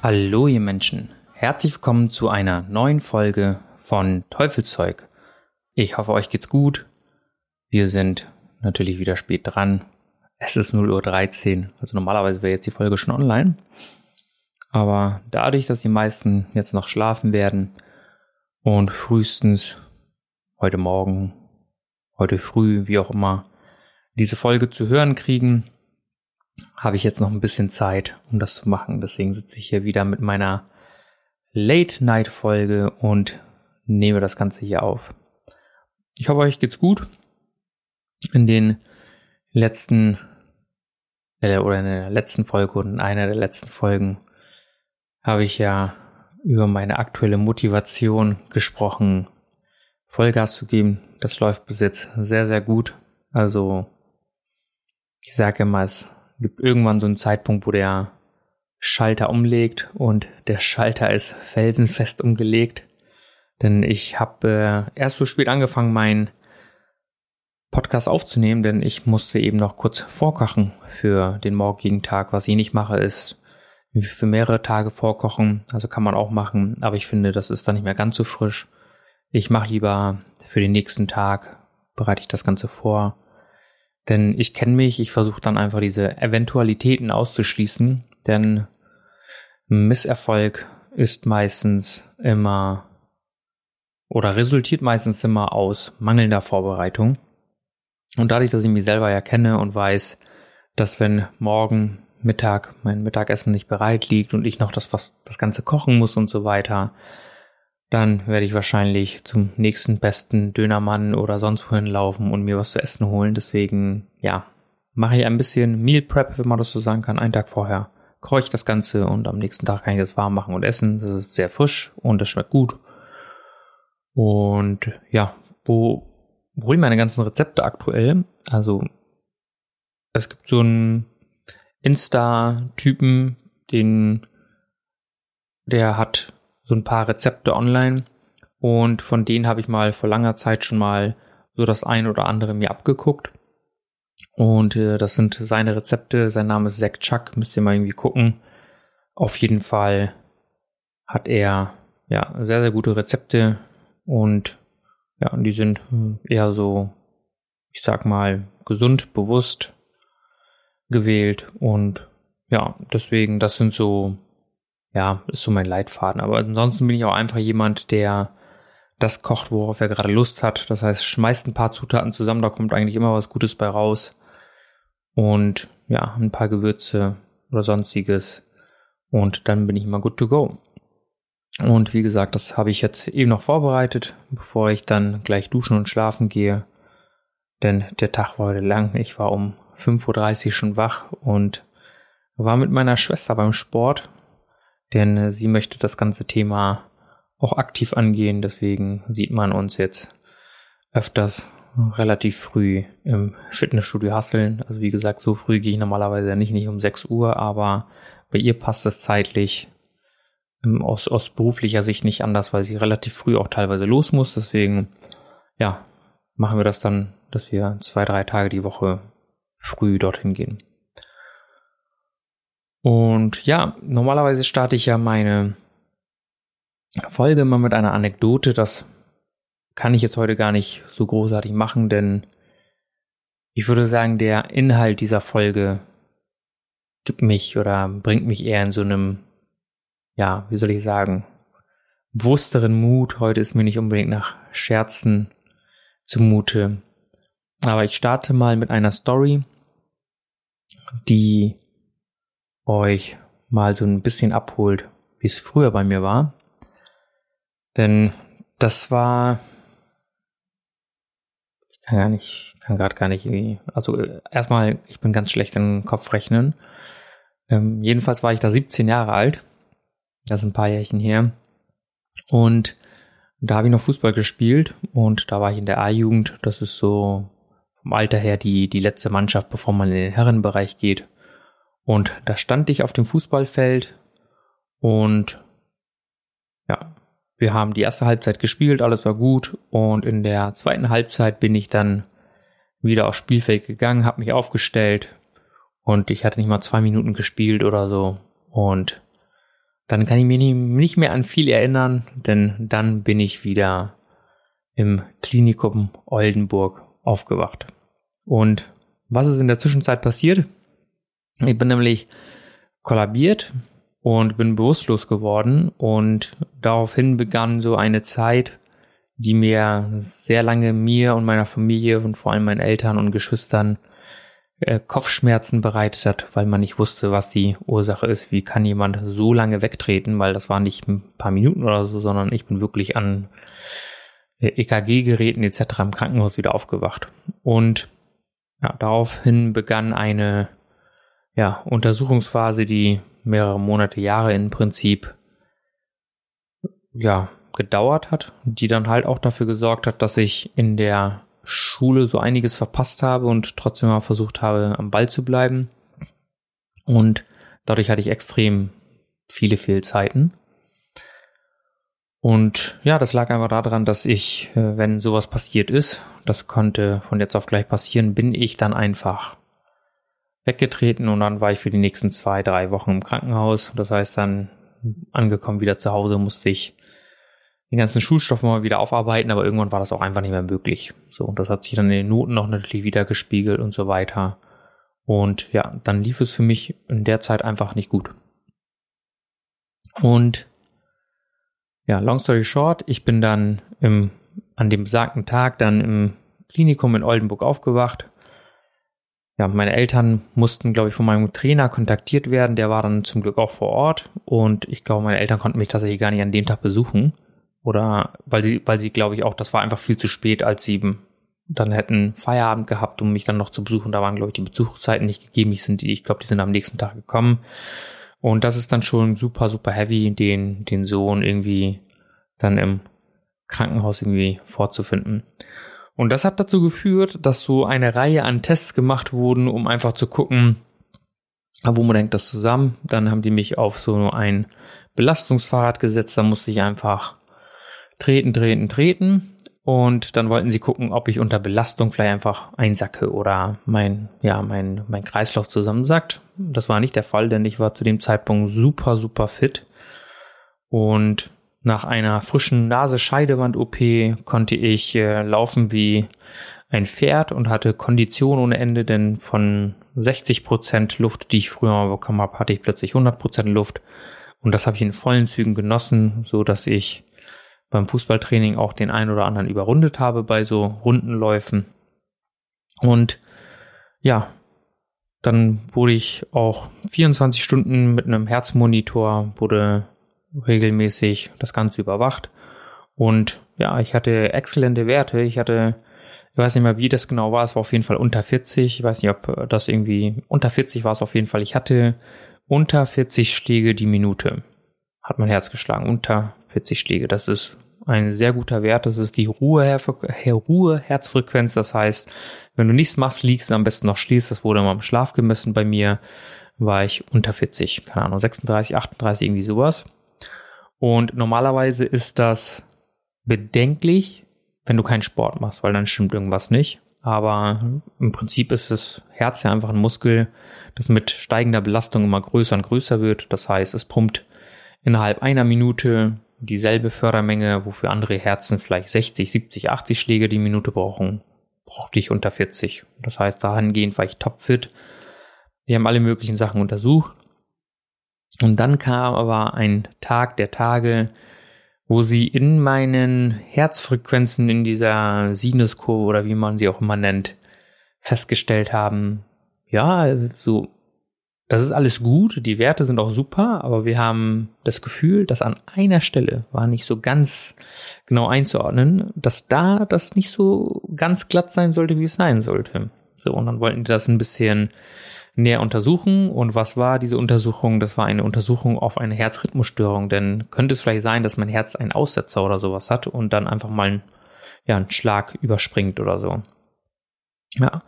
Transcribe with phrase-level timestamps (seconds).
[0.00, 5.08] Hallo ihr Menschen, herzlich willkommen zu einer neuen Folge von Teufelzeug.
[5.74, 6.86] Ich hoffe, euch geht's gut.
[7.68, 9.84] Wir sind natürlich wieder spät dran.
[10.38, 13.56] Es ist 0.13 Uhr, also normalerweise wäre jetzt die Folge schon online.
[14.70, 17.74] Aber dadurch, dass die meisten jetzt noch schlafen werden
[18.62, 19.78] und frühestens
[20.60, 21.34] heute Morgen,
[22.16, 23.46] heute früh, wie auch immer,
[24.14, 25.64] diese Folge zu hören kriegen,
[26.76, 29.00] habe ich jetzt noch ein bisschen Zeit, um das zu machen.
[29.00, 30.68] Deswegen sitze ich hier wieder mit meiner
[31.52, 33.40] Late-Night-Folge und
[33.86, 35.14] nehme das Ganze hier auf.
[36.18, 37.08] Ich hoffe, euch geht's gut.
[38.32, 38.78] In den
[39.52, 40.18] letzten
[41.40, 44.18] oder in der letzten Folge und in einer der letzten Folgen
[45.22, 45.94] habe ich ja
[46.44, 49.28] über meine aktuelle Motivation gesprochen,
[50.06, 51.00] Vollgas zu geben.
[51.20, 52.96] Das läuft bis jetzt sehr, sehr gut.
[53.30, 53.86] Also
[55.20, 58.12] ich sage immer, es gibt irgendwann so einen Zeitpunkt, wo der
[58.78, 62.84] Schalter umlegt und der Schalter ist felsenfest umgelegt.
[63.60, 66.30] Denn ich habe äh, erst so spät angefangen, meinen
[67.70, 72.32] Podcast aufzunehmen, denn ich musste eben noch kurz vorkochen für den morgigen Tag.
[72.32, 73.42] Was ich nicht mache, ist
[74.00, 75.64] für mehrere Tage vorkochen.
[75.72, 78.24] Also kann man auch machen, aber ich finde, das ist dann nicht mehr ganz so
[78.24, 78.68] frisch.
[79.30, 81.58] Ich mache lieber für den nächsten Tag,
[81.96, 83.16] bereite ich das Ganze vor
[84.08, 88.66] denn ich kenne mich, ich versuche dann einfach diese Eventualitäten auszuschließen, denn
[89.68, 92.88] Misserfolg ist meistens immer
[94.08, 97.18] oder resultiert meistens immer aus mangelnder Vorbereitung.
[98.16, 100.18] Und dadurch, dass ich mich selber ja kenne und weiß,
[100.76, 105.38] dass wenn morgen Mittag mein Mittagessen nicht bereit liegt und ich noch das, was das
[105.38, 106.94] Ganze kochen muss und so weiter,
[107.90, 112.72] dann werde ich wahrscheinlich zum nächsten besten Dönermann oder sonst wohin laufen und mir was
[112.72, 113.34] zu essen holen.
[113.34, 114.46] Deswegen, ja,
[114.92, 117.90] mache ich ein bisschen Meal Prep, wenn man das so sagen kann, einen Tag vorher.
[118.20, 121.00] Koche ich das Ganze und am nächsten Tag kann ich das warm machen und essen.
[121.00, 122.78] Das ist sehr frisch und das schmeckt gut.
[124.12, 126.08] Und ja, wo,
[126.60, 128.24] hole ich meine ganzen Rezepte aktuell?
[128.50, 128.82] Also,
[130.12, 131.06] es gibt so einen
[131.80, 133.36] Insta-Typen,
[133.70, 134.26] den,
[135.66, 136.32] der hat
[136.68, 138.04] so ein paar Rezepte online
[138.60, 141.16] und von denen habe ich mal vor langer Zeit schon mal
[141.54, 143.32] so das ein oder andere mir abgeguckt.
[144.32, 146.30] Und äh, das sind seine Rezepte.
[146.30, 148.40] Sein Name ist Zack Chuck, müsst ihr mal irgendwie gucken.
[149.14, 150.12] Auf jeden Fall
[151.06, 151.72] hat er
[152.06, 153.58] ja sehr, sehr gute Rezepte
[154.04, 154.58] und
[155.20, 155.80] ja, und die sind
[156.28, 156.90] eher so,
[157.72, 159.72] ich sag mal, gesund, bewusst
[160.90, 162.10] gewählt und
[162.50, 164.18] ja, deswegen, das sind so
[164.98, 166.20] ja, ist so mein Leitfaden.
[166.20, 168.30] Aber ansonsten bin ich auch einfach jemand, der
[168.98, 170.68] das kocht, worauf er gerade Lust hat.
[170.70, 174.18] Das heißt, schmeißt ein paar Zutaten zusammen, da kommt eigentlich immer was Gutes bei raus.
[175.14, 177.14] Und ja, ein paar Gewürze
[177.52, 178.44] oder sonstiges.
[179.12, 180.58] Und dann bin ich immer good to go.
[181.60, 185.76] Und wie gesagt, das habe ich jetzt eben noch vorbereitet, bevor ich dann gleich duschen
[185.76, 186.64] und schlafen gehe.
[187.62, 188.96] Denn der Tag war heute lang.
[188.96, 191.64] Ich war um 5.30 Uhr schon wach und
[192.36, 194.10] war mit meiner Schwester beim Sport
[194.92, 196.84] denn äh, sie möchte das ganze Thema
[197.38, 198.42] auch aktiv angehen.
[198.42, 200.14] Deswegen sieht man uns jetzt
[200.92, 201.50] öfters
[201.96, 204.64] relativ früh im Fitnessstudio hasseln.
[204.68, 207.88] Also wie gesagt, so früh gehe ich normalerweise nicht, nicht um 6 Uhr, aber
[208.30, 209.68] bei ihr passt es zeitlich
[210.64, 214.34] ähm, aus, aus beruflicher Sicht nicht anders, weil sie relativ früh auch teilweise los muss.
[214.34, 214.88] Deswegen,
[215.58, 215.84] ja,
[216.34, 219.00] machen wir das dann, dass wir zwei, drei Tage die Woche
[219.58, 220.58] früh dorthin gehen.
[222.82, 225.56] Und ja, normalerweise starte ich ja meine
[227.10, 228.54] Folge immer mit einer Anekdote.
[228.54, 228.84] Das
[229.74, 232.26] kann ich jetzt heute gar nicht so großartig machen, denn
[233.54, 235.80] ich würde sagen, der Inhalt dieser Folge
[237.04, 239.18] gibt mich oder bringt mich eher in so einem,
[240.14, 241.26] ja, wie soll ich sagen,
[242.12, 243.20] bewussteren Mut.
[243.20, 245.30] Heute ist mir nicht unbedingt nach Scherzen
[246.04, 246.82] zumute.
[247.62, 249.42] Aber ich starte mal mit einer Story,
[251.08, 251.56] die
[252.76, 253.16] euch
[253.48, 254.88] mal so ein bisschen abholt,
[255.20, 256.34] wie es früher bei mir war.
[257.76, 258.12] Denn
[258.58, 259.40] das war,
[261.70, 265.30] ich kann gar nicht, kann gerade gar nicht irgendwie, also äh, erstmal, ich bin ganz
[265.30, 266.54] schlecht im Kopfrechnen.
[267.48, 269.42] Ähm, jedenfalls war ich da 17 Jahre alt
[270.26, 271.32] Das ist ein paar Jährchen her.
[272.28, 272.76] Und
[273.40, 276.38] da habe ich noch Fußball gespielt und da war ich in der A-Jugend.
[276.42, 277.30] Das ist so
[277.82, 281.08] vom Alter her die, die letzte Mannschaft, bevor man in den Herrenbereich geht.
[281.88, 283.98] Und da stand ich auf dem Fußballfeld
[284.78, 285.42] und
[286.68, 286.94] ja,
[287.38, 291.54] wir haben die erste Halbzeit gespielt, alles war gut und in der zweiten Halbzeit bin
[291.54, 292.04] ich dann
[292.82, 295.16] wieder aufs Spielfeld gegangen, habe mich aufgestellt
[295.80, 298.18] und ich hatte nicht mal zwei Minuten gespielt oder so
[298.50, 299.00] und
[299.86, 303.94] dann kann ich mich nicht mehr an viel erinnern, denn dann bin ich wieder
[304.74, 307.66] im Klinikum Oldenburg aufgewacht.
[308.26, 308.70] Und
[309.08, 310.44] was ist in der Zwischenzeit passiert?
[311.44, 312.08] Ich bin nämlich
[312.82, 313.52] kollabiert
[314.00, 318.58] und bin bewusstlos geworden und daraufhin begann so eine Zeit,
[319.16, 323.78] die mir sehr lange mir und meiner Familie und vor allem meinen Eltern und Geschwistern
[324.60, 328.32] äh, Kopfschmerzen bereitet hat, weil man nicht wusste, was die Ursache ist.
[328.32, 330.18] Wie kann jemand so lange wegtreten?
[330.18, 333.28] Weil das waren nicht ein paar Minuten oder so, sondern ich bin wirklich an
[334.38, 335.80] äh, EKG-Geräten etc.
[335.80, 337.08] im Krankenhaus wieder aufgewacht.
[337.42, 337.88] Und
[338.62, 340.48] ja, daraufhin begann eine
[341.38, 345.14] ja, Untersuchungsphase, die mehrere Monate, Jahre im Prinzip
[346.92, 352.08] ja, gedauert hat, die dann halt auch dafür gesorgt hat, dass ich in der Schule
[352.08, 355.70] so einiges verpasst habe und trotzdem mal versucht habe, am Ball zu bleiben.
[356.84, 357.24] Und
[357.66, 358.70] dadurch hatte ich extrem
[359.28, 360.32] viele Fehlzeiten.
[362.18, 367.00] Und ja, das lag einfach daran, dass ich, äh, wenn sowas passiert ist, das konnte
[367.08, 369.36] von jetzt auf gleich passieren, bin ich dann einfach
[370.48, 373.72] weggetreten und dann war ich für die nächsten zwei, drei Wochen im Krankenhaus.
[373.76, 374.50] Das heißt, dann
[375.12, 376.74] angekommen wieder zu Hause musste ich
[377.70, 380.94] den ganzen Schulstoff mal wieder aufarbeiten, aber irgendwann war das auch einfach nicht mehr möglich.
[381.10, 383.86] So, und das hat sich dann in den Noten noch natürlich wieder gespiegelt und so
[383.86, 384.38] weiter.
[385.04, 388.14] Und ja, dann lief es für mich in der Zeit einfach nicht gut.
[390.00, 390.48] Und
[391.84, 394.10] ja, long story short, ich bin dann im,
[394.56, 396.16] an dem besagten Tag dann im
[396.48, 398.08] Klinikum in Oldenburg aufgewacht.
[399.38, 402.56] Ja, meine Eltern mussten, glaube ich, von meinem Trainer kontaktiert werden.
[402.56, 404.10] Der war dann zum Glück auch vor Ort.
[404.24, 407.12] Und ich glaube, meine Eltern konnten mich tatsächlich gar nicht an dem Tag besuchen.
[407.62, 410.64] Oder weil sie, weil sie, glaube ich, auch, das war einfach viel zu spät, als
[410.64, 410.96] sie
[411.46, 413.92] dann hätten Feierabend gehabt, um mich dann noch zu besuchen.
[413.92, 415.52] Da waren, glaube ich, die Besuchszeiten nicht gegeben.
[415.52, 417.38] Ich, sind, ich glaube, die sind am nächsten Tag gekommen.
[418.20, 421.80] Und das ist dann schon super, super heavy, den, den Sohn irgendwie
[422.38, 422.80] dann im
[423.46, 425.22] Krankenhaus irgendwie vorzufinden.
[425.98, 429.94] Und das hat dazu geführt, dass so eine Reihe an Tests gemacht wurden, um einfach
[429.94, 430.54] zu gucken,
[431.64, 432.78] wo man denkt das zusammen.
[432.84, 434.46] Dann haben die mich auf so ein
[434.94, 436.16] Belastungsfahrrad gesetzt.
[436.16, 437.16] Da musste ich einfach
[437.98, 439.34] treten, treten, treten.
[439.64, 444.40] Und dann wollten sie gucken, ob ich unter Belastung vielleicht einfach einsacke oder mein, ja,
[444.40, 446.20] mein, mein Kreislauf zusammensackt.
[446.36, 449.66] Das war nicht der Fall, denn ich war zu dem Zeitpunkt super, super fit.
[450.68, 456.06] Und nach einer frischen Nase-Scheidewand-OP konnte ich äh, laufen wie
[456.68, 461.88] ein Pferd und hatte Kondition ohne Ende, denn von 60 Prozent Luft, die ich früher
[461.88, 463.80] bekommen habe, hatte ich plötzlich 100 Prozent Luft.
[464.40, 467.04] Und das habe ich in vollen Zügen genossen, so dass ich
[467.70, 471.66] beim Fußballtraining auch den einen oder anderen überrundet habe bei so Rundenläufen.
[472.80, 473.18] Und
[474.00, 474.32] ja,
[475.22, 479.88] dann wurde ich auch 24 Stunden mit einem Herzmonitor, wurde
[480.34, 482.30] regelmäßig das Ganze überwacht.
[482.94, 485.20] Und ja, ich hatte exzellente Werte.
[485.20, 485.76] Ich hatte,
[486.32, 487.44] ich weiß nicht mehr, wie das genau war.
[487.44, 488.78] Es war auf jeden Fall unter 40.
[488.78, 491.42] Ich weiß nicht, ob das irgendwie unter 40 war es auf jeden Fall.
[491.42, 491.96] Ich hatte
[492.46, 494.42] unter 40 Schläge die Minute.
[495.02, 495.88] Hat mein Herz geschlagen.
[495.88, 497.08] Unter 40 Schläge.
[497.08, 497.56] Das ist
[497.86, 498.86] ein sehr guter Wert.
[498.86, 501.54] Das ist die Ruhe-Herzfrequenz.
[501.54, 502.10] Das heißt,
[502.56, 504.30] wenn du nichts machst, liegst, am besten noch schließt.
[504.30, 506.00] Das wurde mal im Schlaf gemessen bei mir.
[506.58, 507.86] War ich unter 40.
[507.86, 509.84] Keine Ahnung, 36, 38, irgendwie sowas.
[510.78, 512.62] Und normalerweise ist das
[513.24, 514.24] bedenklich,
[514.64, 516.80] wenn du keinen Sport machst, weil dann stimmt irgendwas nicht.
[517.00, 517.60] Aber
[518.00, 520.28] im Prinzip ist das Herz ja einfach ein Muskel,
[520.74, 523.32] das mit steigender Belastung immer größer und größer wird.
[523.32, 524.26] Das heißt, es pumpt
[524.82, 530.70] innerhalb einer Minute dieselbe Fördermenge, wofür andere Herzen vielleicht 60, 70, 80 Schläge die Minute
[530.70, 531.22] brauchen,
[531.64, 532.84] brauchte ich unter 40.
[533.02, 534.70] Das heißt, dahingehend war ich topfit.
[535.66, 537.14] Die haben alle möglichen Sachen untersucht.
[538.42, 541.10] Und dann kam aber ein Tag der Tage,
[541.86, 547.36] wo sie in meinen Herzfrequenzen in dieser Sinuskurve oder wie man sie auch immer nennt,
[548.00, 549.24] festgestellt haben,
[549.66, 550.68] ja, so
[551.48, 555.40] das ist alles gut, die Werte sind auch super, aber wir haben das Gefühl, dass
[555.40, 557.56] an einer Stelle war nicht so ganz
[558.04, 562.90] genau einzuordnen, dass da das nicht so ganz glatt sein sollte, wie es sein sollte.
[563.16, 564.68] So, und dann wollten die das ein bisschen
[565.38, 566.30] näher untersuchen.
[566.30, 567.80] Und was war diese Untersuchung?
[567.80, 570.08] Das war eine Untersuchung auf eine Herzrhythmusstörung.
[570.08, 573.46] Denn könnte es vielleicht sein, dass mein Herz einen Aussetzer oder sowas hat und dann
[573.46, 574.02] einfach mal
[574.66, 576.42] ja, einen Schlag überspringt oder so.
[577.54, 577.82] Ja.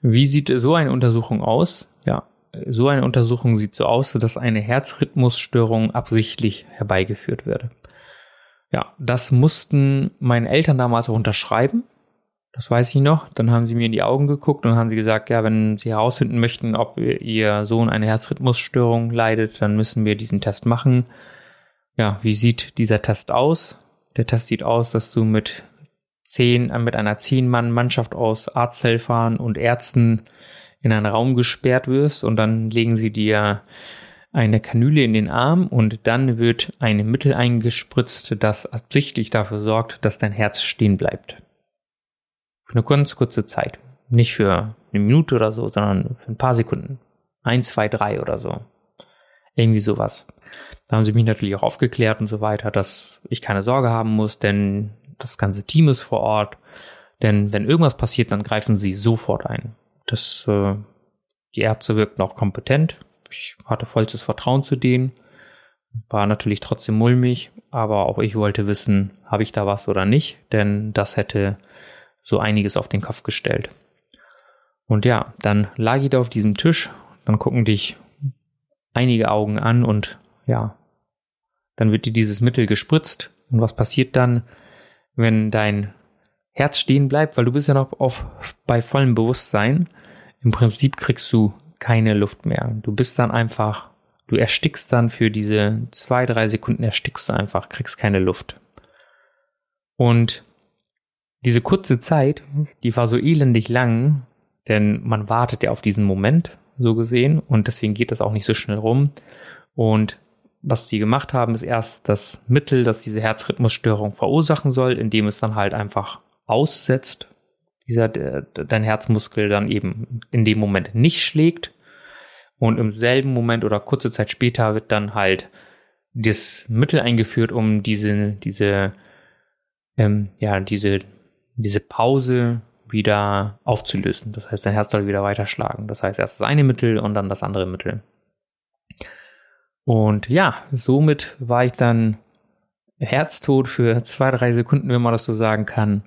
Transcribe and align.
Wie 0.00 0.26
sieht 0.26 0.52
so 0.54 0.74
eine 0.74 0.92
Untersuchung 0.92 1.42
aus? 1.42 1.88
Ja, 2.04 2.24
so 2.66 2.88
eine 2.88 3.04
Untersuchung 3.04 3.56
sieht 3.56 3.74
so 3.74 3.86
aus, 3.86 4.12
dass 4.12 4.36
eine 4.36 4.60
Herzrhythmusstörung 4.60 5.92
absichtlich 5.92 6.66
herbeigeführt 6.68 7.46
wird. 7.46 7.70
Ja, 8.70 8.92
das 8.98 9.30
mussten 9.30 10.10
meine 10.18 10.48
Eltern 10.48 10.78
damals 10.78 11.08
auch 11.08 11.14
unterschreiben. 11.14 11.84
Das 12.54 12.70
weiß 12.70 12.94
ich 12.94 13.00
noch. 13.00 13.28
Dann 13.34 13.50
haben 13.50 13.66
sie 13.66 13.74
mir 13.74 13.86
in 13.86 13.92
die 13.92 14.04
Augen 14.04 14.28
geguckt 14.28 14.64
und 14.64 14.76
haben 14.76 14.88
sie 14.88 14.96
gesagt, 14.96 15.28
ja, 15.28 15.42
wenn 15.42 15.76
sie 15.76 15.90
herausfinden 15.90 16.38
möchten, 16.38 16.76
ob 16.76 16.98
ihr 16.98 17.66
Sohn 17.66 17.90
eine 17.90 18.06
Herzrhythmusstörung 18.06 19.10
leidet, 19.10 19.60
dann 19.60 19.76
müssen 19.76 20.04
wir 20.04 20.16
diesen 20.16 20.40
Test 20.40 20.64
machen. 20.64 21.06
Ja, 21.96 22.20
wie 22.22 22.34
sieht 22.34 22.78
dieser 22.78 23.02
Test 23.02 23.32
aus? 23.32 23.78
Der 24.16 24.26
Test 24.26 24.46
sieht 24.46 24.62
aus, 24.62 24.92
dass 24.92 25.12
du 25.12 25.24
mit 25.24 25.64
zehn, 26.22 26.70
äh, 26.70 26.78
mit 26.78 26.94
einer 26.94 27.18
zehn 27.18 27.48
Mann 27.48 27.72
Mannschaft 27.72 28.14
aus 28.14 28.48
Arzthelfern 28.48 29.36
und 29.36 29.58
Ärzten 29.58 30.22
in 30.80 30.92
einen 30.92 31.06
Raum 31.06 31.34
gesperrt 31.34 31.88
wirst 31.88 32.22
und 32.22 32.36
dann 32.36 32.70
legen 32.70 32.96
sie 32.96 33.10
dir 33.10 33.62
eine 34.32 34.60
Kanüle 34.60 35.02
in 35.02 35.12
den 35.12 35.28
Arm 35.28 35.66
und 35.66 36.06
dann 36.06 36.38
wird 36.38 36.72
ein 36.78 37.04
Mittel 37.08 37.34
eingespritzt, 37.34 38.36
das 38.40 38.66
absichtlich 38.66 39.30
dafür 39.30 39.60
sorgt, 39.60 40.04
dass 40.04 40.18
dein 40.18 40.32
Herz 40.32 40.62
stehen 40.62 40.96
bleibt. 40.96 41.36
Für 42.74 42.78
eine 42.78 42.88
ganz 42.88 43.14
kurze 43.14 43.46
Zeit. 43.46 43.78
Nicht 44.08 44.34
für 44.34 44.74
eine 44.92 45.00
Minute 45.00 45.36
oder 45.36 45.52
so, 45.52 45.68
sondern 45.68 46.16
für 46.18 46.32
ein 46.32 46.36
paar 46.36 46.56
Sekunden. 46.56 46.98
Eins, 47.44 47.68
zwei, 47.68 47.88
drei 47.88 48.20
oder 48.20 48.38
so. 48.38 48.62
Irgendwie 49.54 49.78
sowas. 49.78 50.26
Da 50.88 50.96
haben 50.96 51.04
sie 51.04 51.12
mich 51.12 51.24
natürlich 51.24 51.54
auch 51.54 51.62
aufgeklärt 51.62 52.18
und 52.18 52.26
so 52.26 52.40
weiter, 52.40 52.72
dass 52.72 53.20
ich 53.28 53.42
keine 53.42 53.62
Sorge 53.62 53.90
haben 53.90 54.10
muss, 54.10 54.40
denn 54.40 54.90
das 55.18 55.38
ganze 55.38 55.62
Team 55.62 55.86
ist 55.86 56.02
vor 56.02 56.18
Ort. 56.18 56.58
Denn 57.22 57.52
wenn 57.52 57.68
irgendwas 57.68 57.96
passiert, 57.96 58.32
dann 58.32 58.42
greifen 58.42 58.76
sie 58.76 58.92
sofort 58.92 59.46
ein. 59.46 59.76
Das, 60.06 60.44
äh, 60.48 60.74
die 61.54 61.60
Ärzte 61.60 61.94
wirkten 61.94 62.22
auch 62.22 62.34
kompetent. 62.34 62.98
Ich 63.30 63.56
hatte 63.66 63.86
vollstes 63.86 64.24
Vertrauen 64.24 64.64
zu 64.64 64.74
denen. 64.74 65.12
War 66.08 66.26
natürlich 66.26 66.58
trotzdem 66.58 66.96
mulmig, 66.96 67.52
aber 67.70 68.06
auch 68.06 68.18
ich 68.18 68.34
wollte 68.34 68.66
wissen, 68.66 69.12
habe 69.24 69.44
ich 69.44 69.52
da 69.52 69.64
was 69.64 69.86
oder 69.86 70.06
nicht, 70.06 70.38
denn 70.50 70.92
das 70.92 71.16
hätte 71.16 71.56
so 72.24 72.40
einiges 72.40 72.76
auf 72.76 72.88
den 72.88 73.00
Kopf 73.00 73.22
gestellt. 73.22 73.70
Und 74.86 75.04
ja, 75.04 75.34
dann 75.38 75.68
lag 75.76 76.02
ich 76.02 76.10
da 76.10 76.18
auf 76.18 76.28
diesem 76.28 76.56
Tisch, 76.56 76.90
dann 77.24 77.38
gucken 77.38 77.64
dich 77.64 77.96
einige 78.92 79.30
Augen 79.30 79.58
an 79.58 79.84
und 79.84 80.18
ja, 80.46 80.76
dann 81.76 81.92
wird 81.92 82.06
dir 82.06 82.12
dieses 82.12 82.40
Mittel 82.40 82.66
gespritzt. 82.66 83.30
Und 83.50 83.60
was 83.60 83.76
passiert 83.76 84.16
dann, 84.16 84.42
wenn 85.14 85.50
dein 85.50 85.94
Herz 86.52 86.78
stehen 86.78 87.08
bleibt, 87.08 87.36
weil 87.36 87.44
du 87.44 87.52
bist 87.52 87.68
ja 87.68 87.74
noch 87.74 87.92
auf, 88.00 88.24
bei 88.66 88.80
vollem 88.80 89.14
Bewusstsein. 89.14 89.88
Im 90.42 90.50
Prinzip 90.50 90.96
kriegst 90.96 91.32
du 91.32 91.52
keine 91.78 92.14
Luft 92.14 92.46
mehr. 92.46 92.72
Du 92.82 92.92
bist 92.94 93.18
dann 93.18 93.30
einfach, 93.30 93.90
du 94.28 94.36
erstickst 94.36 94.92
dann 94.92 95.10
für 95.10 95.30
diese 95.30 95.82
zwei, 95.90 96.26
drei 96.26 96.46
Sekunden 96.46 96.84
erstickst 96.84 97.28
du 97.28 97.32
einfach, 97.32 97.68
kriegst 97.68 97.98
keine 97.98 98.20
Luft. 98.20 98.60
Und 99.96 100.44
diese 101.44 101.60
kurze 101.60 101.98
Zeit, 101.98 102.42
die 102.82 102.96
war 102.96 103.08
so 103.08 103.16
elendig 103.16 103.68
lang, 103.68 104.26
denn 104.68 105.02
man 105.04 105.28
wartet 105.28 105.62
ja 105.62 105.70
auf 105.70 105.82
diesen 105.82 106.04
Moment, 106.04 106.56
so 106.78 106.94
gesehen, 106.94 107.38
und 107.38 107.66
deswegen 107.66 107.94
geht 107.94 108.10
das 108.10 108.20
auch 108.20 108.32
nicht 108.32 108.46
so 108.46 108.54
schnell 108.54 108.78
rum. 108.78 109.10
Und 109.74 110.18
was 110.62 110.88
sie 110.88 110.98
gemacht 110.98 111.32
haben, 111.32 111.54
ist 111.54 111.62
erst 111.62 112.08
das 112.08 112.42
Mittel, 112.48 112.84
das 112.84 113.02
diese 113.02 113.20
Herzrhythmusstörung 113.20 114.12
verursachen 114.14 114.72
soll, 114.72 114.94
indem 114.94 115.26
es 115.26 115.38
dann 115.38 115.54
halt 115.54 115.74
einfach 115.74 116.20
aussetzt, 116.46 117.28
dieser, 117.86 118.08
dein 118.08 118.82
Herzmuskel 118.82 119.48
dann 119.48 119.70
eben 119.70 120.20
in 120.30 120.44
dem 120.44 120.58
Moment 120.58 120.94
nicht 120.94 121.22
schlägt. 121.22 121.74
Und 122.58 122.78
im 122.78 122.92
selben 122.92 123.34
Moment 123.34 123.64
oder 123.64 123.78
kurze 123.80 124.10
Zeit 124.10 124.30
später 124.30 124.74
wird 124.74 124.90
dann 124.90 125.14
halt 125.14 125.50
das 126.14 126.66
Mittel 126.70 127.00
eingeführt, 127.00 127.52
um 127.52 127.82
diese, 127.82 128.32
diese, 128.32 128.94
ähm, 129.98 130.30
ja, 130.38 130.60
diese 130.60 131.00
diese 131.56 131.80
Pause 131.80 132.60
wieder 132.88 133.58
aufzulösen. 133.64 134.32
Das 134.32 134.50
heißt, 134.50 134.66
dein 134.66 134.74
Herz 134.74 134.92
soll 134.92 135.06
wieder 135.06 135.22
weiterschlagen. 135.22 135.88
Das 135.88 136.02
heißt, 136.02 136.18
erst 136.18 136.40
das 136.40 136.46
eine 136.46 136.64
Mittel 136.64 136.98
und 136.98 137.14
dann 137.14 137.28
das 137.28 137.42
andere 137.42 137.66
Mittel. 137.66 138.02
Und 139.84 140.28
ja, 140.28 140.56
somit 140.72 141.36
war 141.38 141.64
ich 141.64 141.72
dann 141.72 142.18
herztot 142.98 143.68
für 143.68 144.02
zwei, 144.02 144.30
drei 144.30 144.52
Sekunden, 144.52 144.88
wenn 144.88 145.02
man 145.02 145.12
das 145.12 145.24
so 145.24 145.34
sagen 145.34 145.66
kann. 145.66 146.02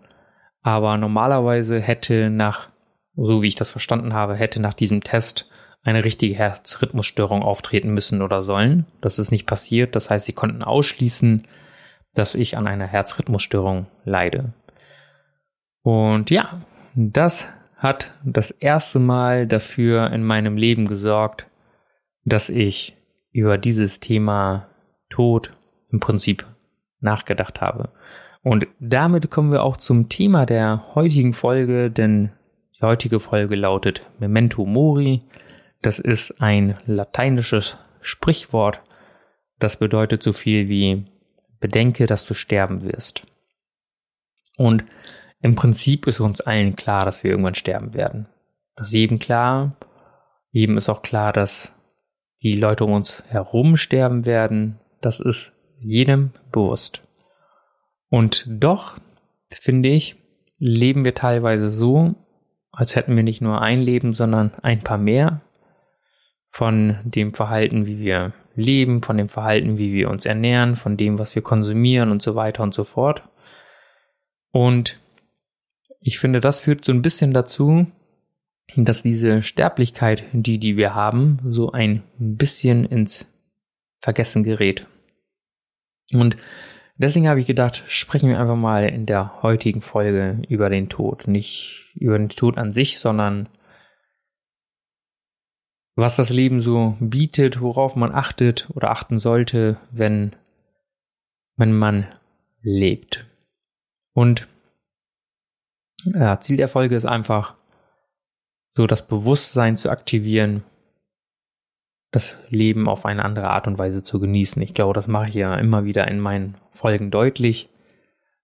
Aber 0.62 0.98
normalerweise 0.98 1.80
hätte 1.80 2.30
nach, 2.30 2.70
so 3.16 3.42
wie 3.42 3.48
ich 3.48 3.56
das 3.56 3.72
verstanden 3.72 4.14
habe, 4.14 4.36
hätte 4.36 4.62
nach 4.62 4.74
diesem 4.74 5.02
Test 5.02 5.50
eine 5.84 6.04
richtige 6.04 6.36
Herzrhythmusstörung 6.36 7.44
auftreten 7.44 7.94
müssen 7.94 8.22
oder 8.22 8.44
sollen. 8.44 8.86
Das 9.00 9.20
ist 9.20 9.32
nicht 9.32 9.46
passiert. 9.46 9.96
Das 9.96 10.10
heißt, 10.10 10.26
sie 10.26 10.34
konnten 10.34 10.64
ausschließen, 10.64 11.44
dass 12.14 12.36
ich 12.36 12.58
an 12.58 12.68
einer 12.68 12.88
Herzrhythmusstörung 12.88 13.86
leide. 14.04 14.54
Und 15.82 16.30
ja, 16.30 16.62
das 16.96 17.54
hat 17.78 18.12
das 18.24 18.52
erste 18.52 19.00
Mal 19.00 19.48
dafür 19.48 20.12
in 20.12 20.24
meinem 20.24 20.58
Leben 20.58 20.88
gesorgt, 20.88 21.48
dass 22.26 22.50
ich 22.50 22.98
über 23.32 23.58
dieses 23.58 24.00
Thema 24.00 24.68
Tod 25.10 25.54
im 25.92 26.00
Prinzip 26.00 26.46
nachgedacht 27.00 27.62
habe. 27.62 27.92
Und 28.44 28.68
damit 28.80 29.30
kommen 29.30 29.52
wir 29.52 29.64
auch 29.64 29.78
zum 29.78 30.10
Thema 30.10 30.46
der 30.46 30.96
heutigen 30.96 31.34
Folge, 31.34 31.92
denn 31.92 32.32
die 32.80 32.86
heutige 32.86 33.20
Folge 33.20 33.56
lautet 33.56 34.02
Memento 34.20 34.66
Mori. 34.66 35.22
Das 35.82 36.00
ist 36.00 36.42
ein 36.42 36.78
lateinisches 36.86 37.78
Sprichwort, 38.02 38.82
das 39.60 39.78
bedeutet 39.78 40.24
so 40.24 40.34
viel 40.34 40.70
wie 40.70 41.06
Bedenke, 41.60 42.06
dass 42.06 42.26
du 42.26 42.34
sterben 42.34 42.84
wirst. 42.84 43.26
Und 44.58 44.84
im 45.42 45.56
Prinzip 45.56 46.08
ist 46.08 46.20
uns 46.20 46.42
allen 46.42 46.76
klar, 46.76 47.06
dass 47.06 47.24
wir 47.24 47.32
irgendwann 47.32 47.56
sterben 47.56 47.94
werden. 47.94 48.28
Das 48.76 48.90
ist 48.90 48.94
jedem 48.94 49.20
klar. 49.20 49.78
Jedem 50.52 50.78
ist 50.78 50.90
auch 50.90 51.02
klar, 51.02 51.34
dass 51.34 51.76
die 52.42 52.56
Leute 52.56 52.86
um 52.86 52.92
uns 52.92 53.24
herum 53.28 53.78
sterben 53.78 54.26
werden. 54.26 54.80
Das 55.02 55.20
ist 55.20 55.54
jedem 55.80 56.32
bewusst. 56.52 57.04
Und 58.10 58.46
doch, 58.50 58.98
finde 59.52 59.90
ich, 59.90 60.16
leben 60.58 61.06
wir 61.06 61.14
teilweise 61.14 61.70
so, 61.70 62.16
als 62.72 62.96
hätten 62.96 63.16
wir 63.16 63.24
nicht 63.24 63.42
nur 63.42 63.62
ein 63.62 63.82
Leben, 63.82 64.14
sondern 64.14 64.54
ein 64.62 64.82
paar 64.84 64.98
mehr 64.98 65.42
von 66.50 66.98
dem 67.04 67.34
Verhalten, 67.34 67.86
wie 67.86 68.00
wir 68.00 68.34
leben, 68.56 69.04
von 69.04 69.18
dem 69.18 69.30
Verhalten, 69.30 69.78
wie 69.78 69.94
wir 69.94 70.10
uns 70.10 70.26
ernähren, 70.26 70.76
von 70.76 70.98
dem, 70.98 71.20
was 71.20 71.36
wir 71.36 71.44
konsumieren 71.44 72.12
und 72.12 72.24
so 72.24 72.36
weiter 72.36 72.64
und 72.64 72.74
so 72.74 72.84
fort. 72.84 73.24
Und 74.52 75.00
ich 76.00 76.20
finde, 76.20 76.40
das 76.40 76.60
führt 76.60 76.86
so 76.86 76.92
ein 76.92 77.02
bisschen 77.02 77.34
dazu, 77.34 77.88
dass 78.76 79.04
diese 79.04 79.44
Sterblichkeit, 79.44 80.24
die, 80.34 80.60
die 80.60 80.78
wir 80.78 80.94
haben, 80.94 81.40
so 81.50 81.72
ein 81.72 82.04
bisschen 82.18 82.86
ins 82.86 83.32
Vergessen 84.00 84.44
gerät. 84.44 84.88
Und 86.14 86.38
deswegen 86.98 87.28
habe 87.28 87.40
ich 87.40 87.48
gedacht, 87.48 87.84
sprechen 87.88 88.30
wir 88.30 88.40
einfach 88.40 88.56
mal 88.56 88.88
in 88.88 89.06
der 89.06 89.42
heutigen 89.42 89.82
Folge 89.82 90.42
über 90.48 90.70
den 90.70 90.90
Tod. 90.90 91.28
Nicht 91.28 91.92
über 91.96 92.18
den 92.18 92.30
Tod 92.30 92.58
an 92.58 92.74
sich, 92.74 93.00
sondern 93.00 93.50
was 95.96 96.16
das 96.16 96.30
Leben 96.30 96.62
so 96.62 96.96
bietet, 97.00 97.60
worauf 97.60 97.96
man 97.96 98.14
achtet 98.14 98.70
oder 98.76 98.92
achten 98.92 99.18
sollte, 99.18 99.78
wenn, 99.92 100.36
wenn 101.56 101.74
man 101.74 102.06
lebt. 102.62 103.26
Und 104.14 104.48
ja, 106.14 106.40
Ziel 106.40 106.58
der 106.58 106.70
Folge 106.70 106.96
ist 106.96 107.06
einfach, 107.06 107.56
so 108.74 108.88
das 108.88 109.08
Bewusstsein 109.08 109.76
zu 109.76 109.90
aktivieren, 109.90 110.64
das 112.12 112.38
Leben 112.50 112.88
auf 112.88 113.06
eine 113.06 113.26
andere 113.26 113.50
Art 113.50 113.68
und 113.68 113.78
Weise 113.78 114.04
zu 114.04 114.20
genießen. 114.20 114.62
Ich 114.62 114.74
glaube, 114.74 114.94
das 114.94 115.08
mache 115.08 115.30
ich 115.30 115.36
ja 115.36 115.56
immer 115.56 115.84
wieder 115.84 116.08
in 116.08 116.20
meinen 116.20 116.56
Folgen 116.72 117.12
deutlich, 117.12 117.70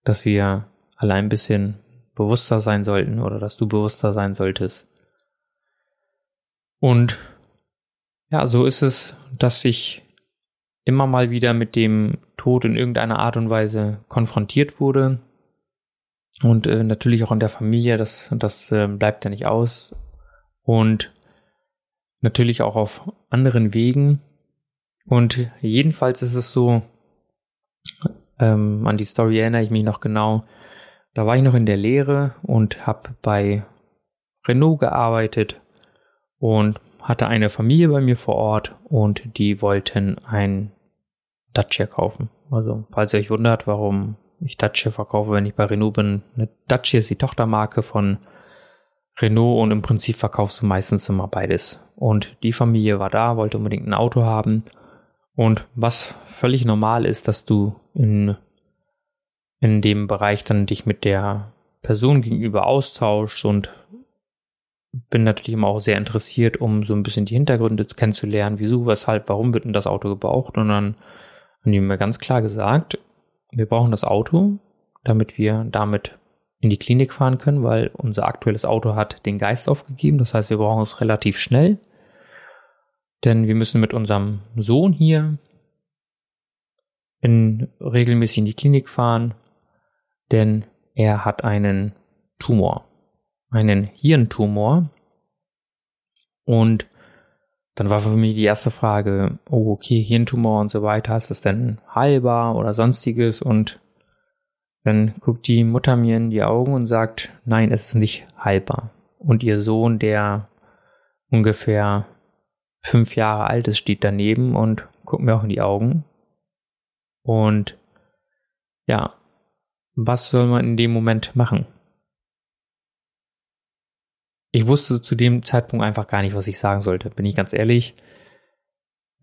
dass 0.03 0.25
wir 0.25 0.65
alle 0.98 1.13
ein 1.13 1.29
bisschen 1.29 1.79
bewusster 2.15 2.60
sein 2.60 2.84
sollten 2.84 3.20
oder 3.20 3.39
dass 3.39 3.58
du 3.58 3.67
bewusster 3.67 4.12
sein 4.13 4.34
solltest. 4.34 4.88
Und 6.79 7.17
ja, 8.29 8.48
so 8.48 8.65
ist 8.65 8.82
es, 8.82 9.15
dass 9.38 9.63
ich 9.63 10.03
immer 10.84 11.08
mal 11.08 11.29
wieder 11.29 11.53
mit 11.53 11.75
dem 11.75 12.17
Tod 12.36 12.65
in 12.65 12.75
irgendeiner 12.75 13.20
Art 13.20 13.38
und 13.38 13.50
Weise 13.50 14.00
konfrontiert 14.10 14.79
wurde 14.79 15.20
und 16.42 16.68
äh, 16.68 16.84
natürlich 16.84 17.24
auch 17.24 17.32
in 17.32 17.40
der 17.40 17.50
Familie, 17.50 17.98
das, 17.98 18.30
das 18.34 18.72
äh, 18.72 18.88
bleibt 18.88 19.24
ja 19.24 19.30
nicht 19.30 19.46
aus. 19.46 19.96
Und 20.63 21.13
natürlich 22.22 22.62
auch 22.62 22.75
auf 22.75 23.12
anderen 23.30 23.74
Wegen. 23.74 24.22
Und 25.06 25.52
jedenfalls 25.62 26.22
ist 26.22 26.36
es 26.36 26.52
so, 26.52 26.82
ähm, 28.40 28.88
an 28.88 28.98
die 28.98 29.06
Story 29.06 29.40
erinnere 29.40 29.63
ich 29.63 29.70
mich 29.70 29.84
noch 29.84 30.00
genau, 30.00 30.46
da 31.13 31.25
war 31.25 31.36
ich 31.36 31.44
noch 31.44 31.54
in 31.54 31.66
der 31.66 31.78
Lehre 31.78 32.36
und 32.42 32.88
habe 32.88 33.16
bei 33.22 33.63
Renault 34.48 34.80
gearbeitet 34.80 35.62
und 36.40 36.80
hatte 37.00 37.28
eine 37.28 37.50
Familie 37.50 37.90
bei 37.90 38.02
mir 38.02 38.18
vor 38.18 38.36
Ort 38.36 38.75
und 38.86 39.38
die 39.38 39.62
wollten 39.62 40.18
ein 40.20 40.72
Dacia 41.54 41.86
kaufen. 41.86 42.30
Also, 42.50 42.86
falls 42.92 43.13
ihr 43.13 43.20
euch 43.20 43.30
wundert, 43.30 43.68
warum 43.68 44.16
ich 44.44 44.58
Dacia 44.58 44.92
verkaufe, 44.92 45.32
wenn 45.32 45.46
ich 45.46 45.56
bei 45.56 45.66
Renault 45.66 45.94
bin. 45.94 46.24
Dacia 46.68 47.00
ist 47.00 47.10
die 47.10 47.16
Tochtermarke 47.16 47.82
von 47.82 48.18
Renault 49.20 49.62
und 49.62 49.72
im 49.72 49.82
Prinzip 49.82 50.16
verkaufst 50.16 50.62
du 50.62 50.66
meistens 50.66 51.08
immer 51.10 51.28
beides. 51.28 51.88
Und 51.96 52.36
die 52.44 52.54
Familie 52.54 53.00
war 53.00 53.10
da, 53.10 53.38
wollte 53.38 53.58
unbedingt 53.58 53.88
ein 53.88 53.94
Auto 53.94 54.24
haben. 54.24 54.64
Und 55.36 55.66
was 55.76 56.16
völlig 56.26 56.66
normal 56.66 57.06
ist, 57.06 57.28
dass 57.28 57.46
du 57.46 57.76
in, 57.94 58.36
in 59.60 59.82
dem 59.82 60.08
Bereich 60.08 60.44
dann 60.44 60.66
dich 60.66 60.86
mit 60.86 61.04
der 61.04 61.54
Person 61.82 62.22
gegenüber 62.22 62.66
austauschst 62.68 63.46
und 63.46 63.72
bin 65.10 65.24
natürlich 65.24 65.56
immer 65.56 65.68
auch 65.68 65.80
sehr 65.80 65.98
interessiert, 65.98 66.58
um 66.58 66.84
so 66.84 66.94
ein 66.94 67.04
bisschen 67.04 67.26
die 67.26 67.34
Hintergründe 67.34 67.86
kennenzulernen, 67.86 68.60
wieso, 68.60 68.86
weshalb, 68.86 69.28
warum 69.28 69.54
wird 69.54 69.66
denn 69.66 69.74
das 69.74 69.88
Auto 69.88 70.10
gebraucht? 70.10 70.58
Und 70.58 70.68
dann 70.68 70.96
haben 71.62 71.72
die 71.72 71.80
mir 71.80 71.98
ganz 71.98 72.20
klar 72.20 72.42
gesagt, 72.42 73.00
wir 73.56 73.66
brauchen 73.66 73.92
das 73.92 74.04
Auto, 74.04 74.58
damit 75.04 75.38
wir 75.38 75.66
damit 75.70 76.18
in 76.60 76.70
die 76.70 76.78
Klinik 76.78 77.14
fahren 77.14 77.38
können, 77.38 77.64
weil 77.64 77.92
unser 77.94 78.26
aktuelles 78.26 78.66
Auto 78.66 78.96
hat 78.96 79.26
den 79.26 79.38
Geist 79.38 79.68
aufgegeben. 79.68 80.18
Das 80.18 80.34
heißt, 80.34 80.50
wir 80.50 80.58
brauchen 80.58 80.84
es 80.84 81.02
relativ 81.02 81.38
schnell, 81.38 81.78
denn 83.24 83.48
wir 83.48 83.56
müssen 83.56 83.82
mit 83.82 83.94
unserem 83.94 84.42
Sohn 84.56 84.94
hier 84.94 85.38
in 87.20 87.70
regelmäßig 87.80 88.40
in 88.40 88.46
die 88.46 88.54
Klinik 88.54 88.90
fahren, 88.90 89.34
denn 90.32 90.66
er 90.96 91.26
hat 91.26 91.44
einen 91.44 91.94
Tumor 92.40 92.86
einen 93.54 93.86
Hirntumor. 93.94 94.90
Und 96.44 96.88
dann 97.75 97.89
war 97.89 98.00
für 98.00 98.10
mich 98.10 98.36
die 98.36 98.44
erste 98.44 98.72
Frage, 98.72 99.39
oh, 99.50 99.72
okay, 99.72 100.01
Hirntumor 100.01 100.62
und 100.62 100.72
so 100.72 100.84
weiter, 100.84 101.15
ist 101.15 101.32
das 101.32 101.42
denn 101.42 101.80
heilbar 101.94 102.56
oder 102.56 102.74
sonstiges? 102.74 103.42
Und 103.42 103.80
dann 104.84 105.15
guckt 105.22 105.48
die 105.48 105.63
Mutter 105.63 105.96
mir 105.96 106.18
in 106.18 106.30
die 106.30 106.44
Augen 106.44 106.74
und 106.74 106.86
sagt, 106.86 107.32
nein, 107.46 107.72
es 107.72 107.89
ist 107.89 107.96
nicht 107.96 108.27
heilbar. 108.38 108.92
Und 109.18 109.42
ihr 109.42 109.62
Sohn, 109.62 109.98
der 109.98 110.50
ungefähr 111.30 112.06
fünf 112.82 113.15
Jahre 113.15 113.48
alt 113.48 113.68
ist, 113.68 113.77
steht 113.80 114.03
daneben 114.03 114.56
und 114.56 114.88
guckt 115.06 115.24
mir 115.24 115.36
auch 115.36 115.44
in 115.44 115.50
die 115.50 115.62
Augen. 115.62 116.06
Und 117.24 117.80
ja, 118.86 119.13
was 119.96 120.30
soll 120.30 120.46
man 120.48 120.65
in 120.65 120.77
dem 120.77 120.92
Moment 120.92 121.36
machen? 121.36 121.65
Ich 124.54 124.68
wusste 124.68 125.02
zu 125.02 125.16
dem 125.16 125.44
Zeitpunkt 125.44 125.84
einfach 125.84 126.06
gar 126.06 126.22
nicht, 126.22 126.36
was 126.36 126.48
ich 126.48 126.60
sagen 126.60 126.82
sollte, 126.82 127.10
bin 127.10 127.26
ich 127.26 127.36
ganz 127.36 127.54
ehrlich. 127.54 127.96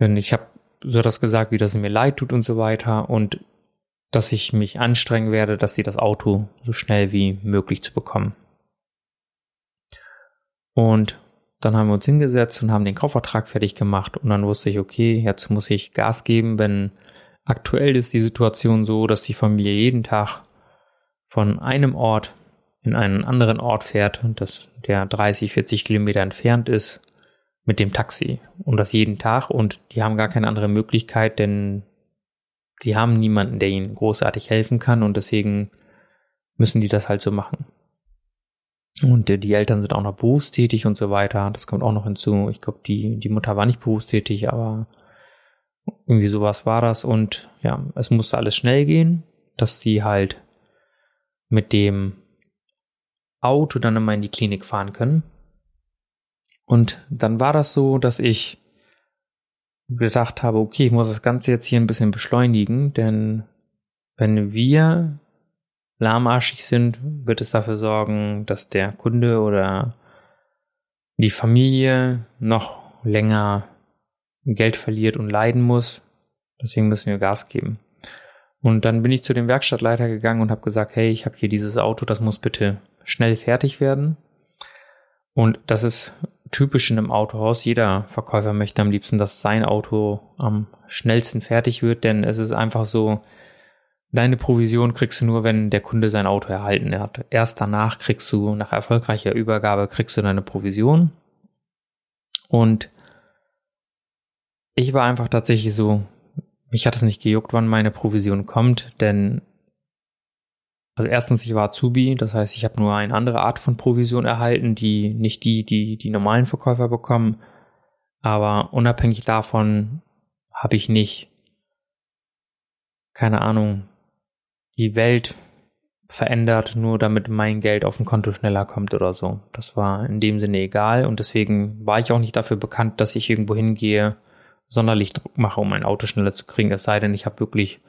Denn 0.00 0.16
ich 0.16 0.32
habe 0.32 0.46
so 0.82 1.02
das 1.02 1.20
gesagt, 1.20 1.52
wie 1.52 1.56
das 1.56 1.76
mir 1.76 1.88
leid 1.88 2.16
tut 2.16 2.32
und 2.32 2.42
so 2.42 2.56
weiter 2.56 3.08
und 3.08 3.38
dass 4.10 4.32
ich 4.32 4.52
mich 4.52 4.80
anstrengen 4.80 5.30
werde, 5.30 5.56
dass 5.56 5.76
sie 5.76 5.84
das 5.84 5.96
Auto 5.96 6.48
so 6.64 6.72
schnell 6.72 7.12
wie 7.12 7.38
möglich 7.44 7.80
zu 7.80 7.94
bekommen. 7.94 8.34
Und 10.74 11.20
dann 11.60 11.76
haben 11.76 11.86
wir 11.86 11.94
uns 11.94 12.06
hingesetzt 12.06 12.60
und 12.64 12.72
haben 12.72 12.84
den 12.84 12.96
Kaufvertrag 12.96 13.48
fertig 13.48 13.76
gemacht 13.76 14.16
und 14.16 14.30
dann 14.30 14.44
wusste 14.44 14.68
ich, 14.68 14.80
okay, 14.80 15.20
jetzt 15.20 15.48
muss 15.48 15.70
ich 15.70 15.94
Gas 15.94 16.24
geben, 16.24 16.58
wenn 16.58 16.90
aktuell 17.44 17.94
ist 17.94 18.12
die 18.14 18.20
Situation 18.20 18.84
so, 18.84 19.06
dass 19.06 19.22
die 19.22 19.34
Familie 19.34 19.74
jeden 19.74 20.02
Tag 20.02 20.42
von 21.28 21.60
einem 21.60 21.94
Ort 21.94 22.34
in 22.82 22.94
einen 22.94 23.24
anderen 23.24 23.60
Ort 23.60 23.84
fährt, 23.84 24.20
das 24.36 24.70
der 24.86 25.06
30, 25.06 25.52
40 25.52 25.84
Kilometer 25.84 26.20
entfernt 26.20 26.68
ist, 26.68 27.02
mit 27.64 27.78
dem 27.78 27.92
Taxi. 27.92 28.40
Und 28.58 28.78
das 28.78 28.92
jeden 28.92 29.18
Tag 29.18 29.50
und 29.50 29.80
die 29.92 30.02
haben 30.02 30.16
gar 30.16 30.28
keine 30.28 30.48
andere 30.48 30.68
Möglichkeit, 30.68 31.38
denn 31.38 31.82
die 32.82 32.96
haben 32.96 33.18
niemanden, 33.18 33.58
der 33.58 33.68
ihnen 33.68 33.94
großartig 33.94 34.48
helfen 34.48 34.78
kann 34.78 35.02
und 35.02 35.16
deswegen 35.16 35.70
müssen 36.56 36.80
die 36.80 36.88
das 36.88 37.08
halt 37.08 37.20
so 37.20 37.30
machen. 37.30 37.66
Und 39.02 39.28
die 39.28 39.52
Eltern 39.52 39.80
sind 39.80 39.92
auch 39.92 40.02
noch 40.02 40.16
berufstätig 40.16 40.84
und 40.84 40.96
so 40.96 41.10
weiter. 41.10 41.50
Das 41.52 41.66
kommt 41.66 41.82
auch 41.82 41.92
noch 41.92 42.04
hinzu. 42.04 42.48
Ich 42.50 42.60
glaube, 42.60 42.80
die, 42.86 43.18
die 43.18 43.28
Mutter 43.28 43.56
war 43.56 43.64
nicht 43.64 43.80
berufstätig, 43.80 44.52
aber 44.52 44.88
irgendwie 46.06 46.28
sowas 46.28 46.66
war 46.66 46.82
das. 46.82 47.04
Und 47.04 47.48
ja, 47.62 47.82
es 47.94 48.10
musste 48.10 48.36
alles 48.36 48.54
schnell 48.54 48.84
gehen, 48.84 49.22
dass 49.56 49.80
die 49.80 50.02
halt 50.02 50.42
mit 51.48 51.72
dem 51.72 52.19
Auto 53.40 53.78
dann 53.78 53.96
immer 53.96 54.14
in 54.14 54.22
die 54.22 54.28
Klinik 54.28 54.64
fahren 54.64 54.92
können. 54.92 55.22
Und 56.66 57.04
dann 57.10 57.40
war 57.40 57.52
das 57.52 57.72
so, 57.72 57.98
dass 57.98 58.18
ich 58.20 58.58
gedacht 59.88 60.42
habe, 60.42 60.58
okay, 60.58 60.86
ich 60.86 60.92
muss 60.92 61.08
das 61.08 61.22
Ganze 61.22 61.50
jetzt 61.50 61.66
hier 61.66 61.80
ein 61.80 61.86
bisschen 61.86 62.12
beschleunigen, 62.12 62.92
denn 62.92 63.44
wenn 64.16 64.52
wir 64.52 65.18
lahmarschig 65.98 66.64
sind, 66.64 66.98
wird 67.02 67.40
es 67.40 67.50
dafür 67.50 67.76
sorgen, 67.76 68.46
dass 68.46 68.68
der 68.68 68.92
Kunde 68.92 69.40
oder 69.40 69.94
die 71.16 71.30
Familie 71.30 72.24
noch 72.38 73.04
länger 73.04 73.68
Geld 74.44 74.76
verliert 74.76 75.16
und 75.16 75.28
leiden 75.28 75.62
muss. 75.62 76.02
Deswegen 76.62 76.88
müssen 76.88 77.10
wir 77.10 77.18
Gas 77.18 77.48
geben. 77.48 77.78
Und 78.62 78.84
dann 78.84 79.02
bin 79.02 79.12
ich 79.12 79.24
zu 79.24 79.34
dem 79.34 79.48
Werkstattleiter 79.48 80.08
gegangen 80.08 80.42
und 80.42 80.50
habe 80.50 80.60
gesagt, 80.60 80.94
hey, 80.96 81.10
ich 81.10 81.26
habe 81.26 81.36
hier 81.36 81.48
dieses 81.48 81.76
Auto, 81.76 82.04
das 82.04 82.20
muss 82.20 82.38
bitte 82.38 82.80
schnell 83.10 83.36
fertig 83.36 83.80
werden. 83.80 84.16
Und 85.34 85.58
das 85.66 85.84
ist 85.84 86.12
typisch 86.50 86.90
in 86.90 86.98
einem 86.98 87.10
Autohaus. 87.10 87.64
Jeder 87.64 88.04
Verkäufer 88.10 88.52
möchte 88.52 88.82
am 88.82 88.90
liebsten, 88.90 89.18
dass 89.18 89.40
sein 89.40 89.64
Auto 89.64 90.20
am 90.38 90.66
schnellsten 90.86 91.40
fertig 91.40 91.82
wird, 91.82 92.04
denn 92.04 92.24
es 92.24 92.38
ist 92.38 92.52
einfach 92.52 92.86
so, 92.86 93.20
deine 94.12 94.36
Provision 94.36 94.94
kriegst 94.94 95.20
du 95.20 95.26
nur, 95.26 95.44
wenn 95.44 95.70
der 95.70 95.80
Kunde 95.80 96.10
sein 96.10 96.26
Auto 96.26 96.48
erhalten 96.48 96.98
hat. 96.98 97.24
Erst 97.30 97.60
danach 97.60 97.98
kriegst 97.98 98.30
du, 98.32 98.54
nach 98.54 98.72
erfolgreicher 98.72 99.34
Übergabe, 99.34 99.88
kriegst 99.88 100.16
du 100.16 100.22
deine 100.22 100.42
Provision. 100.42 101.12
Und 102.48 102.90
ich 104.74 104.92
war 104.92 105.04
einfach 105.04 105.28
tatsächlich 105.28 105.74
so, 105.74 106.02
mich 106.70 106.86
hat 106.86 106.96
es 106.96 107.02
nicht 107.02 107.22
gejuckt, 107.22 107.52
wann 107.52 107.68
meine 107.68 107.90
Provision 107.90 108.46
kommt, 108.46 108.92
denn 109.00 109.42
also 111.00 111.10
erstens, 111.10 111.46
ich 111.46 111.54
war 111.54 111.70
Azubi, 111.70 112.14
das 112.14 112.34
heißt, 112.34 112.54
ich 112.56 112.64
habe 112.64 112.78
nur 112.78 112.94
eine 112.94 113.14
andere 113.14 113.40
Art 113.40 113.58
von 113.58 113.78
Provision 113.78 114.26
erhalten, 114.26 114.74
die 114.74 115.14
nicht 115.14 115.44
die, 115.44 115.64
die 115.64 115.96
die 115.96 116.10
normalen 116.10 116.44
Verkäufer 116.44 116.88
bekommen. 116.88 117.40
Aber 118.20 118.74
unabhängig 118.74 119.22
davon 119.24 120.02
habe 120.52 120.76
ich 120.76 120.90
nicht, 120.90 121.30
keine 123.14 123.40
Ahnung, 123.40 123.88
die 124.76 124.94
Welt 124.94 125.34
verändert, 126.06 126.76
nur 126.76 126.98
damit 126.98 127.28
mein 127.28 127.62
Geld 127.62 127.86
auf 127.86 127.96
dem 127.96 128.04
Konto 128.04 128.32
schneller 128.32 128.66
kommt 128.66 128.92
oder 128.92 129.14
so. 129.14 129.40
Das 129.54 129.78
war 129.78 130.04
in 130.04 130.20
dem 130.20 130.38
Sinne 130.38 130.58
egal 130.58 131.06
und 131.06 131.18
deswegen 131.18 131.86
war 131.86 131.98
ich 131.98 132.12
auch 132.12 132.18
nicht 132.18 132.36
dafür 132.36 132.58
bekannt, 132.58 133.00
dass 133.00 133.16
ich 133.16 133.30
irgendwo 133.30 133.54
hingehe, 133.54 134.16
sonderlich 134.68 135.14
Druck 135.14 135.38
mache, 135.38 135.62
um 135.62 135.72
ein 135.72 135.82
Auto 135.84 136.06
schneller 136.06 136.34
zu 136.34 136.44
kriegen. 136.44 136.70
Es 136.70 136.82
sei 136.82 137.00
denn, 137.00 137.14
ich 137.14 137.24
habe 137.24 137.40
wirklich 137.40 137.80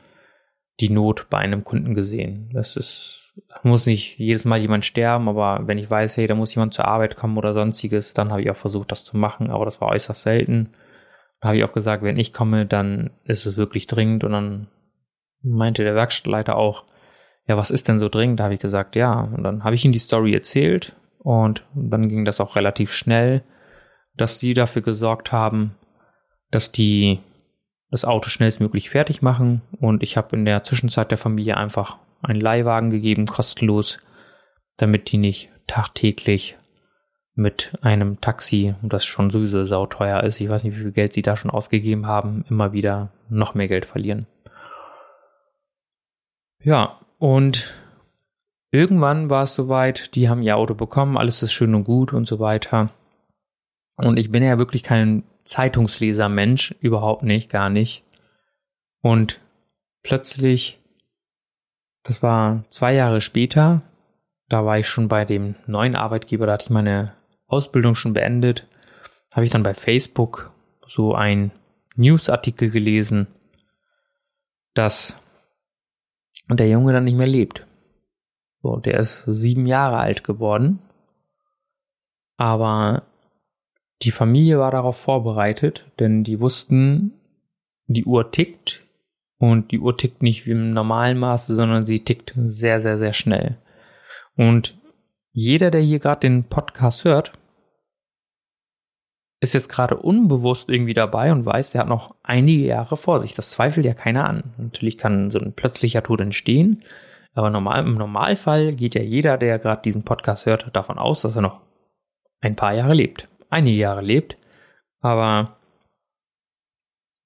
die 0.79 0.89
Not 0.89 1.27
bei 1.29 1.38
einem 1.38 1.63
Kunden 1.63 1.93
gesehen. 1.93 2.49
Das 2.53 2.75
ist, 2.75 3.34
muss 3.63 3.86
nicht 3.86 4.17
jedes 4.17 4.45
Mal 4.45 4.60
jemand 4.60 4.86
sterben, 4.86 5.29
aber 5.29 5.67
wenn 5.67 5.77
ich 5.77 5.89
weiß, 5.89 6.17
hey, 6.17 6.27
da 6.27 6.36
muss 6.36 6.55
jemand 6.55 6.73
zur 6.73 6.86
Arbeit 6.86 7.15
kommen 7.15 7.38
oder 7.38 7.53
sonstiges, 7.53 8.13
dann 8.13 8.31
habe 8.31 8.41
ich 8.41 8.49
auch 8.49 8.57
versucht, 8.57 8.91
das 8.91 9.03
zu 9.03 9.17
machen, 9.17 9.49
aber 9.49 9.65
das 9.65 9.81
war 9.81 9.89
äußerst 9.89 10.23
selten. 10.23 10.73
Da 11.39 11.49
habe 11.49 11.57
ich 11.57 11.63
auch 11.63 11.73
gesagt, 11.73 12.03
wenn 12.03 12.17
ich 12.17 12.34
komme, 12.34 12.65
dann 12.65 13.12
ist 13.23 13.45
es 13.45 13.57
wirklich 13.57 13.88
dringend 13.88 14.23
und 14.23 14.31
dann 14.31 14.67
meinte 15.43 15.84
der 15.84 15.95
Werkstattleiter 15.95 16.55
auch, 16.55 16.86
ja, 17.47 17.57
was 17.57 17.71
ist 17.71 17.88
denn 17.88 17.99
so 17.99 18.10
dringend? 18.10 18.39
Da 18.39 18.45
habe 18.45 18.53
ich 18.53 18.60
gesagt, 18.60 18.95
ja, 18.95 19.21
und 19.21 19.43
dann 19.43 19.63
habe 19.63 19.75
ich 19.75 19.84
ihm 19.84 19.91
die 19.91 19.99
Story 19.99 20.34
erzählt 20.34 20.95
und 21.17 21.65
dann 21.73 22.10
ging 22.10 22.25
das 22.25 22.39
auch 22.39 22.55
relativ 22.55 22.91
schnell, 22.91 23.43
dass 24.15 24.39
die 24.39 24.53
dafür 24.53 24.81
gesorgt 24.81 25.31
haben, 25.31 25.75
dass 26.51 26.71
die 26.71 27.19
das 27.91 28.06
Auto 28.06 28.30
schnellstmöglich 28.30 28.89
fertig 28.89 29.21
machen 29.21 29.62
und 29.80 30.01
ich 30.01 30.15
habe 30.17 30.36
in 30.36 30.45
der 30.45 30.63
Zwischenzeit 30.63 31.12
der 31.12 31.17
Familie 31.17 31.58
einfach 31.58 31.97
einen 32.21 32.39
Leihwagen 32.39 32.89
gegeben, 32.89 33.25
kostenlos, 33.25 33.99
damit 34.77 35.12
die 35.12 35.17
nicht 35.17 35.49
tagtäglich 35.67 36.58
mit 37.36 37.73
einem 37.82 38.21
Taxi, 38.21 38.75
das 38.82 39.06
schon 39.06 39.30
sowieso 39.30 39.65
sauteuer 39.65 40.23
ist, 40.23 40.39
ich 40.39 40.49
weiß 40.49 40.63
nicht, 40.63 40.77
wie 40.77 40.82
viel 40.82 40.91
Geld 40.91 41.13
sie 41.13 41.21
da 41.21 41.36
schon 41.36 41.51
ausgegeben 41.51 42.08
haben, 42.08 42.45
immer 42.49 42.71
wieder 42.71 43.12
noch 43.30 43.56
mehr 43.56 43.67
Geld 43.67 43.86
verlieren. 43.86 44.25
Ja, 46.63 46.99
und 47.17 47.75
irgendwann 48.71 49.30
war 49.30 49.43
es 49.43 49.56
soweit, 49.56 50.15
die 50.15 50.30
haben 50.30 50.43
ihr 50.43 50.56
Auto 50.56 50.75
bekommen, 50.75 51.17
alles 51.17 51.43
ist 51.43 51.51
schön 51.51 51.75
und 51.75 51.84
gut 51.84 52.13
und 52.13 52.27
so 52.27 52.39
weiter. 52.39 52.89
Und 53.95 54.17
ich 54.17 54.32
bin 54.32 54.43
ja 54.43 54.60
wirklich 54.60 54.84
kein 54.84 55.23
Zeitungsleser-Mensch, 55.43 56.75
überhaupt 56.80 57.23
nicht, 57.23 57.49
gar 57.49 57.69
nicht. 57.69 58.04
Und 59.01 59.39
plötzlich, 60.04 60.80
das 62.04 62.21
war 62.21 62.63
zwei 62.69 62.93
Jahre 62.93 63.21
später, 63.21 63.82
da 64.49 64.65
war 64.65 64.77
ich 64.77 64.88
schon 64.88 65.08
bei 65.08 65.25
dem 65.25 65.56
neuen 65.65 65.95
Arbeitgeber, 65.95 66.45
da 66.45 66.54
hatte 66.54 66.65
ich 66.65 66.69
meine 66.69 67.15
Ausbildung 67.47 67.95
schon 67.95 68.13
beendet, 68.13 68.67
habe 69.34 69.45
ich 69.45 69.51
dann 69.51 69.63
bei 69.63 69.73
Facebook 69.73 70.51
so 70.88 71.15
ein 71.15 71.51
Newsartikel 71.95 72.69
gelesen, 72.69 73.27
dass 74.73 75.17
der 76.49 76.67
Junge 76.67 76.93
dann 76.93 77.06
nicht 77.06 77.17
mehr 77.17 77.27
lebt. 77.27 77.65
So, 78.62 78.77
der 78.77 78.99
ist 78.99 79.23
sieben 79.25 79.65
Jahre 79.65 79.97
alt 79.97 80.23
geworden. 80.23 80.80
Aber 82.38 83.04
die 84.03 84.11
Familie 84.11 84.59
war 84.59 84.71
darauf 84.71 84.97
vorbereitet, 84.97 85.85
denn 85.99 86.23
die 86.23 86.39
wussten, 86.39 87.13
die 87.87 88.05
Uhr 88.05 88.31
tickt 88.31 88.83
und 89.37 89.71
die 89.71 89.79
Uhr 89.79 89.97
tickt 89.97 90.23
nicht 90.23 90.45
wie 90.45 90.51
im 90.51 90.71
normalen 90.71 91.17
Maße, 91.17 91.55
sondern 91.55 91.85
sie 91.85 91.99
tickt 91.99 92.33
sehr, 92.47 92.79
sehr, 92.79 92.97
sehr 92.97 93.13
schnell. 93.13 93.57
Und 94.35 94.77
jeder, 95.31 95.71
der 95.71 95.81
hier 95.81 95.99
gerade 95.99 96.21
den 96.21 96.45
Podcast 96.45 97.05
hört, 97.05 97.31
ist 99.39 99.53
jetzt 99.53 99.69
gerade 99.69 99.97
unbewusst 99.97 100.69
irgendwie 100.69 100.93
dabei 100.93 101.31
und 101.31 101.45
weiß, 101.45 101.71
der 101.71 101.81
hat 101.81 101.87
noch 101.87 102.15
einige 102.21 102.65
Jahre 102.65 102.95
vor 102.95 103.19
sich. 103.19 103.33
Das 103.33 103.49
zweifelt 103.49 103.85
ja 103.85 103.93
keiner 103.93 104.29
an. 104.29 104.53
Natürlich 104.57 104.97
kann 104.97 105.31
so 105.31 105.39
ein 105.39 105.53
plötzlicher 105.53 106.03
Tod 106.03 106.21
entstehen, 106.21 106.83
aber 107.33 107.49
normal, 107.49 107.85
im 107.85 107.95
Normalfall 107.95 108.73
geht 108.73 108.93
ja 108.93 109.01
jeder, 109.01 109.37
der 109.37 109.57
gerade 109.57 109.81
diesen 109.81 110.03
Podcast 110.03 110.45
hört, 110.45 110.75
davon 110.75 110.99
aus, 110.99 111.21
dass 111.21 111.35
er 111.35 111.41
noch 111.41 111.61
ein 112.41 112.55
paar 112.55 112.73
Jahre 112.73 112.93
lebt. 112.93 113.27
Einige 113.51 113.77
Jahre 113.77 114.01
lebt. 114.01 114.37
Aber 114.99 115.57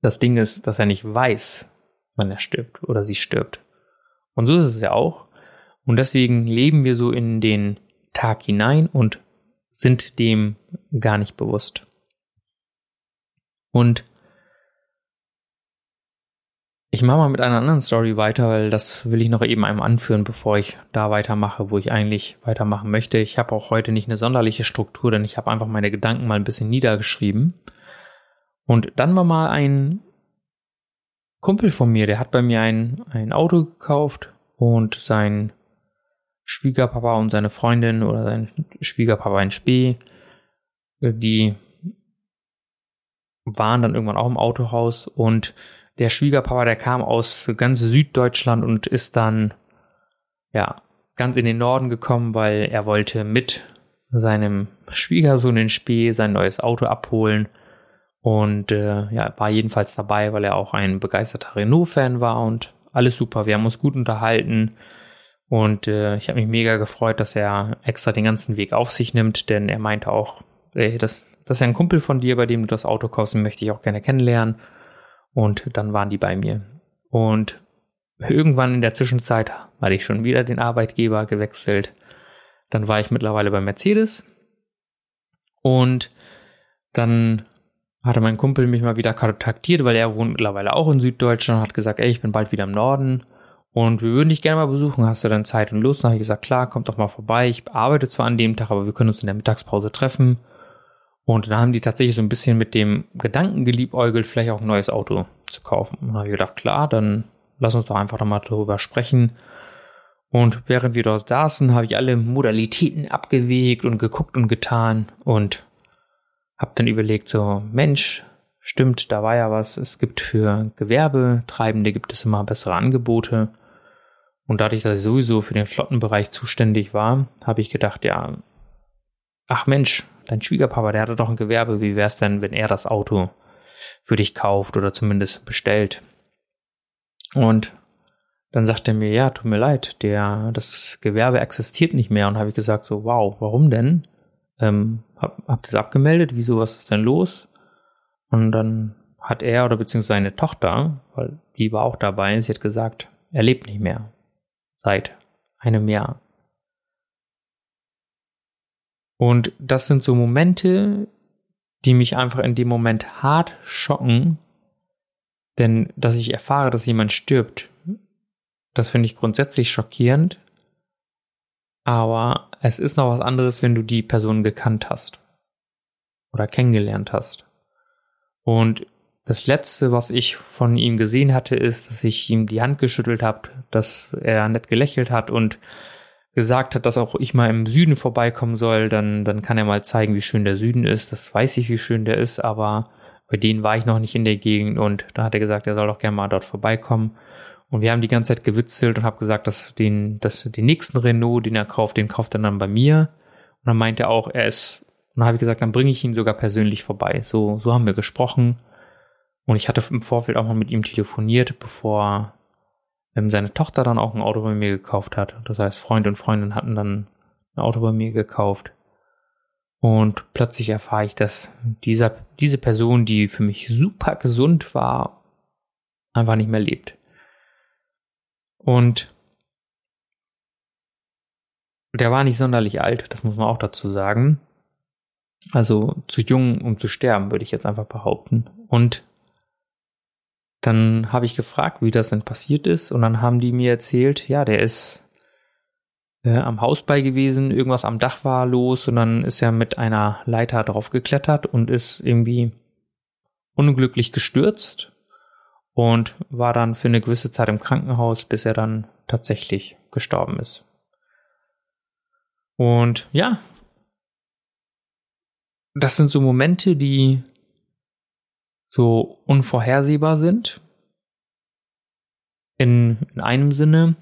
das 0.01 0.19
Ding 0.19 0.35
ist, 0.37 0.67
dass 0.67 0.79
er 0.79 0.85
nicht 0.85 1.05
weiß, 1.05 1.65
wann 2.15 2.31
er 2.31 2.39
stirbt 2.39 2.83
oder 2.83 3.03
sie 3.03 3.15
stirbt. 3.15 3.61
Und 4.33 4.47
so 4.47 4.55
ist 4.55 4.65
es 4.65 4.81
ja 4.81 4.91
auch. 4.91 5.27
Und 5.85 5.95
deswegen 5.97 6.47
leben 6.47 6.83
wir 6.83 6.95
so 6.95 7.11
in 7.11 7.39
den 7.39 7.79
Tag 8.11 8.43
hinein 8.43 8.87
und 8.87 9.19
sind 9.71 10.19
dem 10.19 10.55
gar 10.99 11.17
nicht 11.17 11.37
bewusst. 11.37 11.85
Und 13.71 14.03
ich 16.95 17.03
mache 17.03 17.17
mal 17.17 17.29
mit 17.29 17.41
einer 17.41 17.57
anderen 17.57 17.81
Story 17.81 18.15
weiter, 18.15 18.47
weil 18.47 18.69
das 18.69 19.09
will 19.11 19.21
ich 19.21 19.27
noch 19.27 19.41
eben 19.41 19.65
einmal 19.65 19.85
anführen, 19.85 20.23
bevor 20.23 20.57
ich 20.57 20.77
da 20.93 21.11
weitermache, 21.11 21.69
wo 21.69 21.77
ich 21.77 21.91
eigentlich 21.91 22.37
weitermachen 22.43 22.89
möchte. 22.89 23.17
Ich 23.17 23.37
habe 23.37 23.51
auch 23.53 23.69
heute 23.69 23.91
nicht 23.91 24.07
eine 24.07 24.17
sonderliche 24.17 24.63
Struktur, 24.63 25.11
denn 25.11 25.25
ich 25.25 25.35
habe 25.35 25.51
einfach 25.51 25.67
meine 25.67 25.91
Gedanken 25.91 26.25
mal 26.25 26.35
ein 26.35 26.45
bisschen 26.45 26.69
niedergeschrieben. 26.69 27.53
Und 28.65 28.93
dann 28.95 29.13
war 29.13 29.25
mal 29.25 29.49
ein 29.49 29.99
Kumpel 31.41 31.69
von 31.69 31.91
mir, 31.91 32.07
der 32.07 32.17
hat 32.17 32.31
bei 32.31 32.41
mir 32.41 32.61
ein, 32.61 33.03
ein 33.09 33.33
Auto 33.33 33.65
gekauft 33.65 34.33
und 34.55 34.95
sein 34.95 35.51
Schwiegerpapa 36.45 37.17
und 37.17 37.29
seine 37.29 37.49
Freundin 37.49 38.03
oder 38.03 38.23
sein 38.23 38.51
Schwiegerpapa 38.79 39.41
in 39.41 39.51
Spee, 39.51 39.97
die 41.01 41.55
waren 43.43 43.81
dann 43.81 43.95
irgendwann 43.95 44.17
auch 44.17 44.27
im 44.27 44.37
Autohaus 44.37 45.07
und 45.07 45.53
der 45.99 46.09
Schwiegerpapa, 46.09 46.65
der 46.65 46.75
kam 46.75 47.01
aus 47.01 47.49
ganz 47.57 47.79
Süddeutschland 47.79 48.63
und 48.63 48.87
ist 48.87 49.15
dann, 49.15 49.53
ja, 50.51 50.81
ganz 51.15 51.37
in 51.37 51.45
den 51.45 51.57
Norden 51.57 51.89
gekommen, 51.89 52.33
weil 52.33 52.67
er 52.71 52.85
wollte 52.85 53.23
mit 53.23 53.63
seinem 54.09 54.67
Schwiegersohn 54.89 55.57
in 55.57 55.69
Spee 55.69 56.11
sein 56.11 56.33
neues 56.33 56.59
Auto 56.59 56.85
abholen 56.85 57.47
und 58.21 58.71
äh, 58.71 59.09
ja, 59.11 59.33
war 59.37 59.49
jedenfalls 59.49 59.95
dabei, 59.95 60.33
weil 60.33 60.43
er 60.43 60.55
auch 60.55 60.73
ein 60.73 60.99
begeisterter 60.99 61.55
Renault-Fan 61.55 62.19
war 62.19 62.43
und 62.43 62.73
alles 62.91 63.17
super. 63.17 63.45
Wir 63.45 63.55
haben 63.55 63.65
uns 63.65 63.79
gut 63.79 63.95
unterhalten 63.95 64.77
und 65.47 65.87
äh, 65.87 66.17
ich 66.17 66.27
habe 66.27 66.39
mich 66.39 66.49
mega 66.49 66.77
gefreut, 66.77 67.19
dass 67.19 67.35
er 67.35 67.77
extra 67.83 68.11
den 68.11 68.25
ganzen 68.25 68.57
Weg 68.57 68.73
auf 68.73 68.91
sich 68.91 69.13
nimmt, 69.13 69.49
denn 69.49 69.69
er 69.69 69.79
meinte 69.79 70.11
auch, 70.11 70.41
ey, 70.73 70.97
das 70.97 71.25
das 71.45 71.57
ist 71.57 71.61
ja 71.61 71.67
ein 71.67 71.73
Kumpel 71.73 72.01
von 72.01 72.19
dir, 72.19 72.35
bei 72.35 72.45
dem 72.45 72.61
du 72.61 72.67
das 72.67 72.85
Auto 72.85 73.07
kaufst, 73.07 73.35
den 73.35 73.43
möchte 73.43 73.63
ich 73.63 73.71
auch 73.71 73.81
gerne 73.81 74.01
kennenlernen. 74.01 74.55
Und 75.35 75.65
dann 75.73 75.93
waren 75.93 76.09
die 76.09 76.17
bei 76.17 76.35
mir. 76.35 76.61
Und 77.11 77.61
irgendwann 78.17 78.73
in 78.73 78.81
der 78.81 78.93
Zwischenzeit 78.93 79.51
hatte 79.51 79.93
ich 79.93 80.05
schon 80.05 80.23
wieder 80.23 80.43
den 80.43 80.57
Arbeitgeber 80.57 81.25
gewechselt. 81.27 81.93
Dann 82.69 82.87
war 82.87 82.99
ich 82.99 83.11
mittlerweile 83.11 83.51
bei 83.51 83.61
Mercedes. 83.61 84.25
Und 85.61 86.09
dann 86.93 87.45
hatte 88.01 88.21
mein 88.21 88.37
Kumpel 88.37 88.65
mich 88.65 88.81
mal 88.81 88.95
wieder 88.95 89.13
kontaktiert, 89.13 89.83
weil 89.83 89.95
er 89.95 90.15
wohnt 90.15 90.31
mittlerweile 90.31 90.73
auch 90.73 90.89
in 90.89 91.01
Süddeutschland 91.01 91.59
und 91.59 91.67
hat 91.67 91.73
gesagt, 91.73 91.99
ey, 91.99 92.09
ich 92.09 92.21
bin 92.21 92.31
bald 92.31 92.51
wieder 92.51 92.63
im 92.63 92.71
Norden 92.71 93.23
und 93.73 94.01
wir 94.01 94.11
würden 94.11 94.29
dich 94.29 94.41
gerne 94.41 94.61
mal 94.61 94.71
besuchen. 94.71 95.05
Hast 95.05 95.25
du 95.25 95.27
dann 95.27 95.43
Zeit 95.43 95.73
und 95.73 95.81
Lust? 95.81 96.03
Dann 96.03 96.11
habe 96.11 96.15
ich 96.15 96.21
gesagt, 96.21 96.45
klar, 96.45 96.69
komm 96.69 96.85
doch 96.85 96.95
mal 96.95 97.09
vorbei. 97.09 97.49
Ich 97.49 97.67
arbeite 97.69 98.07
zwar 98.07 98.25
an 98.25 98.37
dem 98.37 98.55
Tag, 98.55 98.71
aber 98.71 98.85
wir 98.85 98.93
können 98.93 99.09
uns 99.09 99.19
in 99.19 99.25
der 99.27 99.35
Mittagspause 99.35 99.91
treffen. 99.91 100.37
Und 101.25 101.47
dann 101.49 101.59
haben 101.59 101.73
die 101.73 101.81
tatsächlich 101.81 102.15
so 102.15 102.21
ein 102.21 102.29
bisschen 102.29 102.57
mit 102.57 102.75
dem 102.75 103.05
Gedanken 103.15 103.65
geliebäugelt, 103.65 104.27
vielleicht 104.27 104.51
auch 104.51 104.61
ein 104.61 104.67
neues 104.67 104.89
Auto 104.89 105.25
zu 105.47 105.61
kaufen. 105.61 105.97
Und 105.99 106.07
dann 106.09 106.17
habe 106.17 106.27
ich 106.27 106.31
gedacht, 106.31 106.55
klar, 106.55 106.87
dann 106.87 107.25
lass 107.59 107.75
uns 107.75 107.85
doch 107.85 107.95
einfach 107.95 108.23
mal 108.23 108.39
darüber 108.39 108.77
sprechen. 108.77 109.33
Und 110.29 110.63
während 110.67 110.95
wir 110.95 111.03
dort 111.03 111.27
saßen, 111.27 111.73
habe 111.73 111.85
ich 111.85 111.95
alle 111.95 112.15
Modalitäten 112.15 113.09
abgewegt 113.09 113.85
und 113.85 113.97
geguckt 113.97 114.37
und 114.37 114.47
getan 114.47 115.07
und 115.23 115.65
habe 116.57 116.73
dann 116.75 116.87
überlegt, 116.87 117.29
so 117.29 117.63
Mensch, 117.71 118.23
stimmt, 118.59 119.11
da 119.11 119.23
war 119.23 119.35
ja 119.35 119.49
was. 119.49 119.77
Es 119.77 119.97
gibt 119.97 120.21
für 120.21 120.71
Gewerbetreibende 120.75 121.91
gibt 121.91 122.13
es 122.13 122.25
immer 122.25 122.43
bessere 122.43 122.75
Angebote. 122.75 123.49
Und 124.47 124.61
dadurch, 124.61 124.83
dass 124.83 124.99
ich 124.99 125.03
sowieso 125.03 125.41
für 125.41 125.55
den 125.55 125.65
Flottenbereich 125.65 126.29
zuständig 126.29 126.93
war, 126.93 127.27
habe 127.43 127.61
ich 127.61 127.71
gedacht, 127.71 128.05
ja, 128.05 128.37
ach 129.47 129.67
Mensch, 129.67 130.05
dein 130.27 130.41
Schwiegerpapa, 130.41 130.91
der 130.91 131.01
hatte 131.01 131.15
doch 131.15 131.29
ein 131.29 131.35
Gewerbe, 131.35 131.81
wie 131.81 131.95
wär's 131.95 132.17
denn, 132.17 132.41
wenn 132.41 132.53
er 132.53 132.67
das 132.67 132.87
Auto 132.87 133.29
für 134.03 134.15
dich 134.15 134.35
kauft 134.35 134.77
oder 134.77 134.93
zumindest 134.93 135.45
bestellt? 135.45 136.01
Und 137.35 137.73
dann 138.51 138.65
sagt 138.65 138.87
er 138.87 138.93
mir, 138.93 139.11
ja, 139.11 139.29
tut 139.31 139.45
mir 139.45 139.57
leid, 139.57 140.01
der, 140.01 140.51
das 140.53 140.99
Gewerbe 141.01 141.41
existiert 141.41 141.93
nicht 141.93 142.09
mehr. 142.09 142.27
Und 142.27 142.37
habe 142.37 142.49
ich 142.49 142.55
gesagt, 142.55 142.85
so, 142.85 143.03
wow, 143.03 143.35
warum 143.39 143.69
denn? 143.69 144.07
Ähm, 144.59 145.03
hab, 145.17 145.43
habt 145.47 145.67
es 145.67 145.75
abgemeldet? 145.75 146.35
Wieso, 146.35 146.57
was 146.57 146.77
ist 146.77 146.89
denn 146.89 147.03
los? 147.03 147.49
Und 148.29 148.53
dann 148.53 148.95
hat 149.19 149.43
er 149.43 149.65
oder 149.65 149.75
beziehungsweise 149.75 150.07
seine 150.07 150.35
Tochter, 150.35 151.01
weil 151.15 151.39
die 151.57 151.71
war 151.71 151.83
auch 151.83 151.97
dabei, 151.97 152.39
sie 152.39 152.53
hat 152.53 152.61
gesagt, 152.61 153.09
er 153.31 153.43
lebt 153.43 153.67
nicht 153.67 153.81
mehr. 153.81 154.13
Seit 154.77 155.11
einem 155.57 155.89
Jahr. 155.89 156.21
Und 159.17 159.53
das 159.59 159.87
sind 159.87 160.03
so 160.03 160.15
Momente, 160.15 161.07
die 161.85 161.93
mich 161.93 162.17
einfach 162.17 162.39
in 162.39 162.55
dem 162.55 162.67
Moment 162.67 163.23
hart 163.23 163.53
schocken, 163.63 164.37
denn 165.57 165.93
dass 165.95 166.17
ich 166.17 166.33
erfahre, 166.33 166.69
dass 166.69 166.85
jemand 166.85 167.11
stirbt, 167.13 167.69
das 168.73 168.89
finde 168.89 169.05
ich 169.05 169.15
grundsätzlich 169.15 169.71
schockierend. 169.71 170.37
Aber 171.85 172.49
es 172.61 172.79
ist 172.79 172.97
noch 172.97 173.09
was 173.09 173.21
anderes, 173.21 173.61
wenn 173.61 173.75
du 173.75 173.83
die 173.83 174.03
Person 174.03 174.43
gekannt 174.43 174.89
hast 174.89 175.21
oder 176.33 176.47
kennengelernt 176.47 177.13
hast. 177.13 177.45
Und 178.43 178.85
das 179.23 179.47
letzte, 179.47 179.91
was 179.91 180.11
ich 180.11 180.35
von 180.35 180.77
ihm 180.77 180.97
gesehen 180.97 181.33
hatte, 181.33 181.55
ist, 181.55 181.89
dass 181.89 182.03
ich 182.03 182.29
ihm 182.29 182.47
die 182.47 182.61
Hand 182.61 182.79
geschüttelt 182.79 183.23
habe, 183.23 183.49
dass 183.71 184.13
er 184.13 184.49
nett 184.49 184.67
gelächelt 184.67 185.09
hat 185.09 185.31
und 185.31 185.57
gesagt 186.35 186.75
hat, 186.75 186.85
dass 186.85 186.97
auch 186.97 187.15
ich 187.15 187.33
mal 187.33 187.49
im 187.49 187.65
Süden 187.65 187.95
vorbeikommen 187.95 188.57
soll, 188.57 188.89
dann, 188.89 189.23
dann 189.23 189.41
kann 189.41 189.57
er 189.57 189.65
mal 189.65 189.83
zeigen, 189.83 190.15
wie 190.15 190.21
schön 190.21 190.43
der 190.43 190.57
Süden 190.57 190.85
ist. 190.85 191.11
Das 191.11 191.33
weiß 191.33 191.57
ich, 191.57 191.69
wie 191.69 191.77
schön 191.77 192.05
der 192.05 192.17
ist, 192.17 192.39
aber 192.39 192.91
bei 193.27 193.37
denen 193.37 193.63
war 193.63 193.77
ich 193.77 193.85
noch 193.85 193.99
nicht 193.99 194.15
in 194.15 194.25
der 194.25 194.35
Gegend 194.35 194.77
und 194.77 195.07
da 195.13 195.23
hat 195.23 195.33
er 195.33 195.39
gesagt, 195.39 195.65
er 195.65 195.75
soll 195.75 195.87
doch 195.87 195.97
gerne 195.97 196.15
mal 196.15 196.27
dort 196.27 196.43
vorbeikommen. 196.43 197.17
Und 197.69 197.81
wir 197.81 197.91
haben 197.91 198.01
die 198.01 198.07
ganze 198.07 198.35
Zeit 198.35 198.43
gewitzelt 198.43 198.97
und 198.99 199.03
habe 199.03 199.17
gesagt, 199.17 199.47
dass 199.47 199.73
den, 199.73 200.19
dass 200.19 200.43
den 200.43 200.65
nächsten 200.65 200.97
Renault, 200.97 201.45
den 201.45 201.55
er 201.55 201.65
kauft, 201.65 201.97
den 201.97 202.07
kauft 202.07 202.35
er 202.35 202.41
dann 202.41 202.59
bei 202.59 202.67
mir. 202.67 203.09
Und 203.61 203.67
dann 203.67 203.77
meinte 203.77 204.03
er 204.03 204.09
auch, 204.09 204.29
er 204.29 204.45
ist, 204.45 204.85
und 205.15 205.21
dann 205.21 205.27
habe 205.27 205.37
ich 205.37 205.39
gesagt, 205.39 205.61
dann 205.61 205.71
bringe 205.71 205.89
ich 205.89 206.03
ihn 206.03 206.13
sogar 206.13 206.35
persönlich 206.35 206.83
vorbei. 206.83 207.21
So, 207.23 207.57
so 207.57 207.73
haben 207.73 207.85
wir 207.85 207.93
gesprochen. 207.93 208.59
Und 209.45 209.55
ich 209.55 209.67
hatte 209.67 209.81
im 209.89 210.01
Vorfeld 210.01 210.37
auch 210.37 210.45
mal 210.45 210.53
mit 210.53 210.69
ihm 210.69 210.83
telefoniert, 210.83 211.57
bevor 211.59 212.34
ähm, 213.15 213.31
seine 213.31 213.53
Tochter 213.53 213.83
dann 213.83 213.97
auch 213.97 214.13
ein 214.13 214.21
Auto 214.21 214.41
bei 214.41 214.53
mir 214.53 214.71
gekauft 214.71 215.17
hat. 215.17 215.35
Das 215.45 215.59
heißt, 215.59 215.79
Freund 215.79 216.07
und 216.07 216.17
Freundin 216.17 216.55
hatten 216.55 216.75
dann 216.75 217.07
ein 217.55 217.61
Auto 217.61 217.79
bei 217.79 217.91
mir 217.91 218.11
gekauft. 218.11 218.71
Und 219.79 220.25
plötzlich 220.33 220.69
erfahre 220.69 221.05
ich, 221.05 221.15
dass 221.15 221.51
dieser, 221.83 222.15
diese 222.39 222.57
Person, 222.57 223.05
die 223.05 223.27
für 223.27 223.43
mich 223.43 223.67
super 223.67 224.15
gesund 224.15 224.73
war, 224.73 225.23
einfach 226.13 226.35
nicht 226.35 226.49
mehr 226.49 226.59
lebt. 226.59 226.97
Und 228.57 229.13
der 231.93 232.11
war 232.11 232.23
nicht 232.23 232.37
sonderlich 232.37 232.81
alt, 232.81 233.13
das 233.13 233.23
muss 233.23 233.35
man 233.35 233.47
auch 233.47 233.57
dazu 233.57 233.87
sagen. 233.89 234.41
Also 235.51 235.95
zu 236.07 236.21
jung, 236.21 236.61
um 236.61 236.79
zu 236.79 236.87
sterben, 236.87 237.31
würde 237.31 237.43
ich 237.43 237.51
jetzt 237.51 237.65
einfach 237.65 237.85
behaupten. 237.85 238.49
Und 238.67 239.03
dann 240.65 241.11
habe 241.11 241.25
ich 241.25 241.35
gefragt, 241.35 241.81
wie 241.81 241.91
das 241.91 242.09
denn 242.09 242.21
passiert 242.21 242.67
ist. 242.67 242.91
Und 242.91 243.01
dann 243.01 243.21
haben 243.21 243.39
die 243.39 243.51
mir 243.51 243.71
erzählt, 243.71 244.27
ja, 244.27 244.45
der 244.45 244.59
ist 244.59 245.05
äh, 246.23 246.37
am 246.37 246.61
Haus 246.61 246.81
bei 246.81 247.01
gewesen, 247.01 247.51
irgendwas 247.51 247.85
am 247.85 247.99
Dach 247.99 248.23
war 248.25 248.45
los 248.45 248.87
und 248.87 248.95
dann 248.95 249.23
ist 249.23 249.41
er 249.41 249.51
mit 249.51 249.77
einer 249.77 250.21
Leiter 250.25 250.63
drauf 250.63 250.89
geklettert 250.89 251.45
und 251.45 251.69
ist 251.69 251.99
irgendwie 251.99 252.51
unglücklich 253.53 254.11
gestürzt 254.11 254.91
und 255.73 256.15
war 256.29 256.53
dann 256.53 256.73
für 256.73 256.87
eine 256.87 257.01
gewisse 257.01 257.31
Zeit 257.31 257.49
im 257.49 257.59
Krankenhaus, 257.59 258.25
bis 258.25 258.45
er 258.45 258.53
dann 258.53 258.87
tatsächlich 259.07 259.77
gestorben 259.91 260.39
ist. 260.39 260.65
Und 262.57 263.07
ja, 263.11 263.39
das 265.75 265.97
sind 265.97 266.07
so 266.07 266.21
Momente, 266.21 266.75
die 266.75 267.23
so 268.75 269.21
unvorhersehbar 269.25 270.17
sind. 270.17 270.59
In, 272.57 272.97
in 273.13 273.21
einem 273.21 273.53
Sinne, 273.53 273.95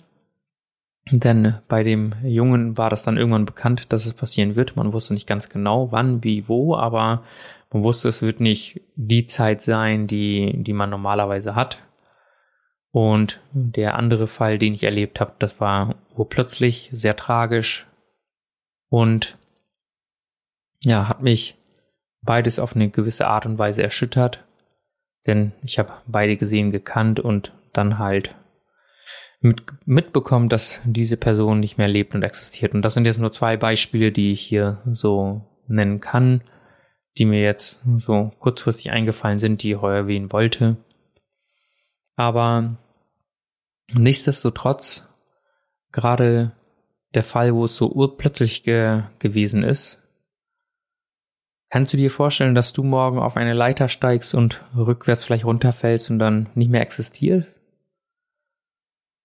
denn 1.12 1.60
bei 1.68 1.84
dem 1.84 2.16
Jungen 2.24 2.76
war 2.76 2.90
das 2.90 3.04
dann 3.04 3.18
irgendwann 3.18 3.46
bekannt, 3.46 3.94
dass 3.94 4.08
es 4.08 4.16
passieren 4.16 4.56
wird. 4.56 4.76
Man 4.76 4.92
wusste 4.92 5.14
nicht 5.14 5.28
ganz 5.28 5.50
genau, 5.50 5.92
wann, 5.92 6.24
wie, 6.24 6.48
wo, 6.48 6.76
aber 6.76 7.24
man 7.72 7.84
wusste, 7.84 8.10
es 8.10 8.24
wird 8.24 8.40
nicht 8.40 8.82
die 8.96 9.28
Zeit 9.28 9.62
sein, 9.62 10.08
die, 10.08 10.64
die 10.64 10.74
man 10.74 10.90
normalerweise 10.90 11.54
hat. 11.54 11.84
Und 12.90 13.42
der 13.52 13.94
andere 13.94 14.28
Fall, 14.28 14.58
den 14.58 14.74
ich 14.74 14.84
erlebt 14.84 15.20
habe, 15.20 15.34
das 15.38 15.60
war 15.60 15.98
urplötzlich, 16.16 16.90
sehr 16.94 17.16
tragisch 17.16 17.86
und 18.90 19.38
ja, 20.82 21.08
hat 21.08 21.22
mich 21.22 21.58
beides 22.24 22.58
auf 22.58 22.76
eine 22.76 22.90
gewisse 22.90 23.28
Art 23.28 23.46
und 23.46 23.60
Weise 23.60 23.84
erschüttert, 23.84 24.44
denn 25.28 25.54
ich 25.64 25.80
habe 25.80 25.94
beide 26.08 26.38
gesehen, 26.38 26.72
gekannt 26.72 27.20
und 27.20 27.54
dann 27.72 27.98
halt 27.98 28.36
mit, 29.42 29.62
mitbekommen, 29.86 30.50
dass 30.50 30.82
diese 30.86 31.18
Person 31.18 31.60
nicht 31.60 31.78
mehr 31.78 31.88
lebt 31.88 32.16
und 32.16 32.24
existiert. 32.24 32.74
Und 32.74 32.82
das 32.82 32.94
sind 32.94 33.06
jetzt 33.06 33.20
nur 33.20 33.32
zwei 33.32 33.58
Beispiele, 33.58 34.12
die 34.12 34.32
ich 34.32 34.42
hier 34.42 34.82
so 34.86 35.42
nennen 35.68 36.00
kann, 36.00 36.42
die 37.18 37.26
mir 37.26 37.42
jetzt 37.42 37.82
so 37.98 38.32
kurzfristig 38.40 38.92
eingefallen 38.92 39.40
sind, 39.40 39.64
die 39.64 39.72
ich 39.72 39.82
heuer 39.82 39.98
erwähnen 39.98 40.32
wollte. 40.32 40.78
Aber 42.16 42.78
nichtsdestotrotz, 43.94 45.10
gerade 45.92 46.54
der 47.14 47.24
Fall, 47.24 47.54
wo 47.54 47.66
es 47.66 47.76
so 47.76 47.92
urplötzlich 47.92 48.64
ge 48.64 49.04
gewesen 49.20 49.64
ist, 49.64 50.03
kannst 51.74 51.92
du 51.92 51.98
dir 51.98 52.12
vorstellen, 52.12 52.54
dass 52.54 52.72
du 52.72 52.84
morgen 52.84 53.18
auf 53.18 53.36
eine 53.36 53.54
Leiter 53.54 53.88
steigst 53.88 54.36
und 54.36 54.64
rückwärts 54.78 55.26
vielleicht 55.26 55.46
runterfällst 55.46 56.12
und 56.12 56.20
dann 56.20 56.48
nicht 56.54 56.70
mehr 56.70 56.82
existierst? 56.82 57.60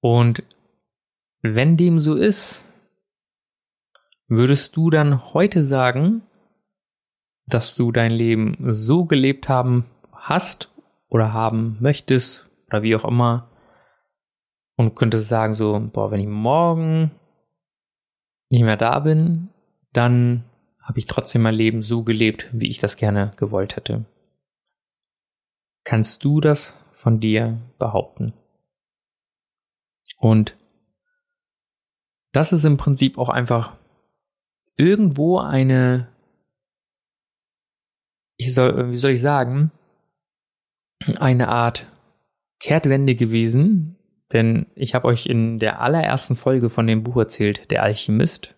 Und 0.01 0.43
wenn 1.43 1.77
dem 1.77 1.99
so 1.99 2.15
ist, 2.15 2.65
würdest 4.29 4.75
du 4.79 4.89
dann 4.89 5.35
heute 5.35 5.63
sagen, 5.63 6.23
dass 7.45 7.77
du 7.77 7.93
dein 7.93 8.13
Leben 8.13 8.57
so 8.73 9.05
gelebt 9.05 9.51
haben 9.51 9.85
hast 10.11 10.73
oder 11.11 11.35
haben 11.35 11.77
möchtest 11.81 12.49
oder 12.69 12.83
wie 12.83 12.97
auch 12.97 13.05
immer 13.05 13.51
und 14.79 14.95
könntest 14.95 15.29
sagen 15.29 15.53
so, 15.53 15.87
boah, 15.93 16.11
wenn 16.11 16.21
ich 16.21 16.27
morgen 16.27 17.11
nicht 18.49 18.63
mehr 18.63 18.79
da 18.79 19.01
bin, 19.01 19.51
dann 19.93 20.48
habe 20.89 20.99
ich 20.99 21.07
trotzdem 21.07 21.43
mein 21.43 21.55
Leben 21.55 21.83
so 21.83 22.03
gelebt, 22.03 22.49
wie 22.53 22.69
ich 22.69 22.79
das 22.79 22.97
gerne 22.97 23.33
gewollt 23.37 23.77
hätte. 23.77 24.07
Kannst 25.85 26.25
du 26.25 26.41
das 26.41 26.75
von 26.93 27.21
dir 27.21 27.59
behaupten? 27.79 28.33
Und 30.17 30.57
das 32.33 32.53
ist 32.53 32.65
im 32.65 32.79
Prinzip 32.79 33.19
auch 33.19 33.29
einfach 33.29 33.77
irgendwo 34.77 35.39
eine, 35.39 36.09
ich 38.39 38.55
soll, 38.55 38.91
wie 38.91 38.97
soll 38.97 39.13
ich 39.13 39.21
sagen, 39.21 39.71
eine 41.19 41.49
Art 41.49 41.87
Kehrtwende 42.61 43.15
gewesen, 43.15 43.97
denn 44.33 44.67
ich 44.75 44.95
habe 44.95 45.07
euch 45.07 45.27
in 45.27 45.59
der 45.59 45.81
allerersten 45.81 46.35
Folge 46.35 46.71
von 46.71 46.87
dem 46.87 47.03
Buch 47.03 47.17
erzählt, 47.17 47.71
Der 47.71 47.83
Alchemist, 47.83 48.55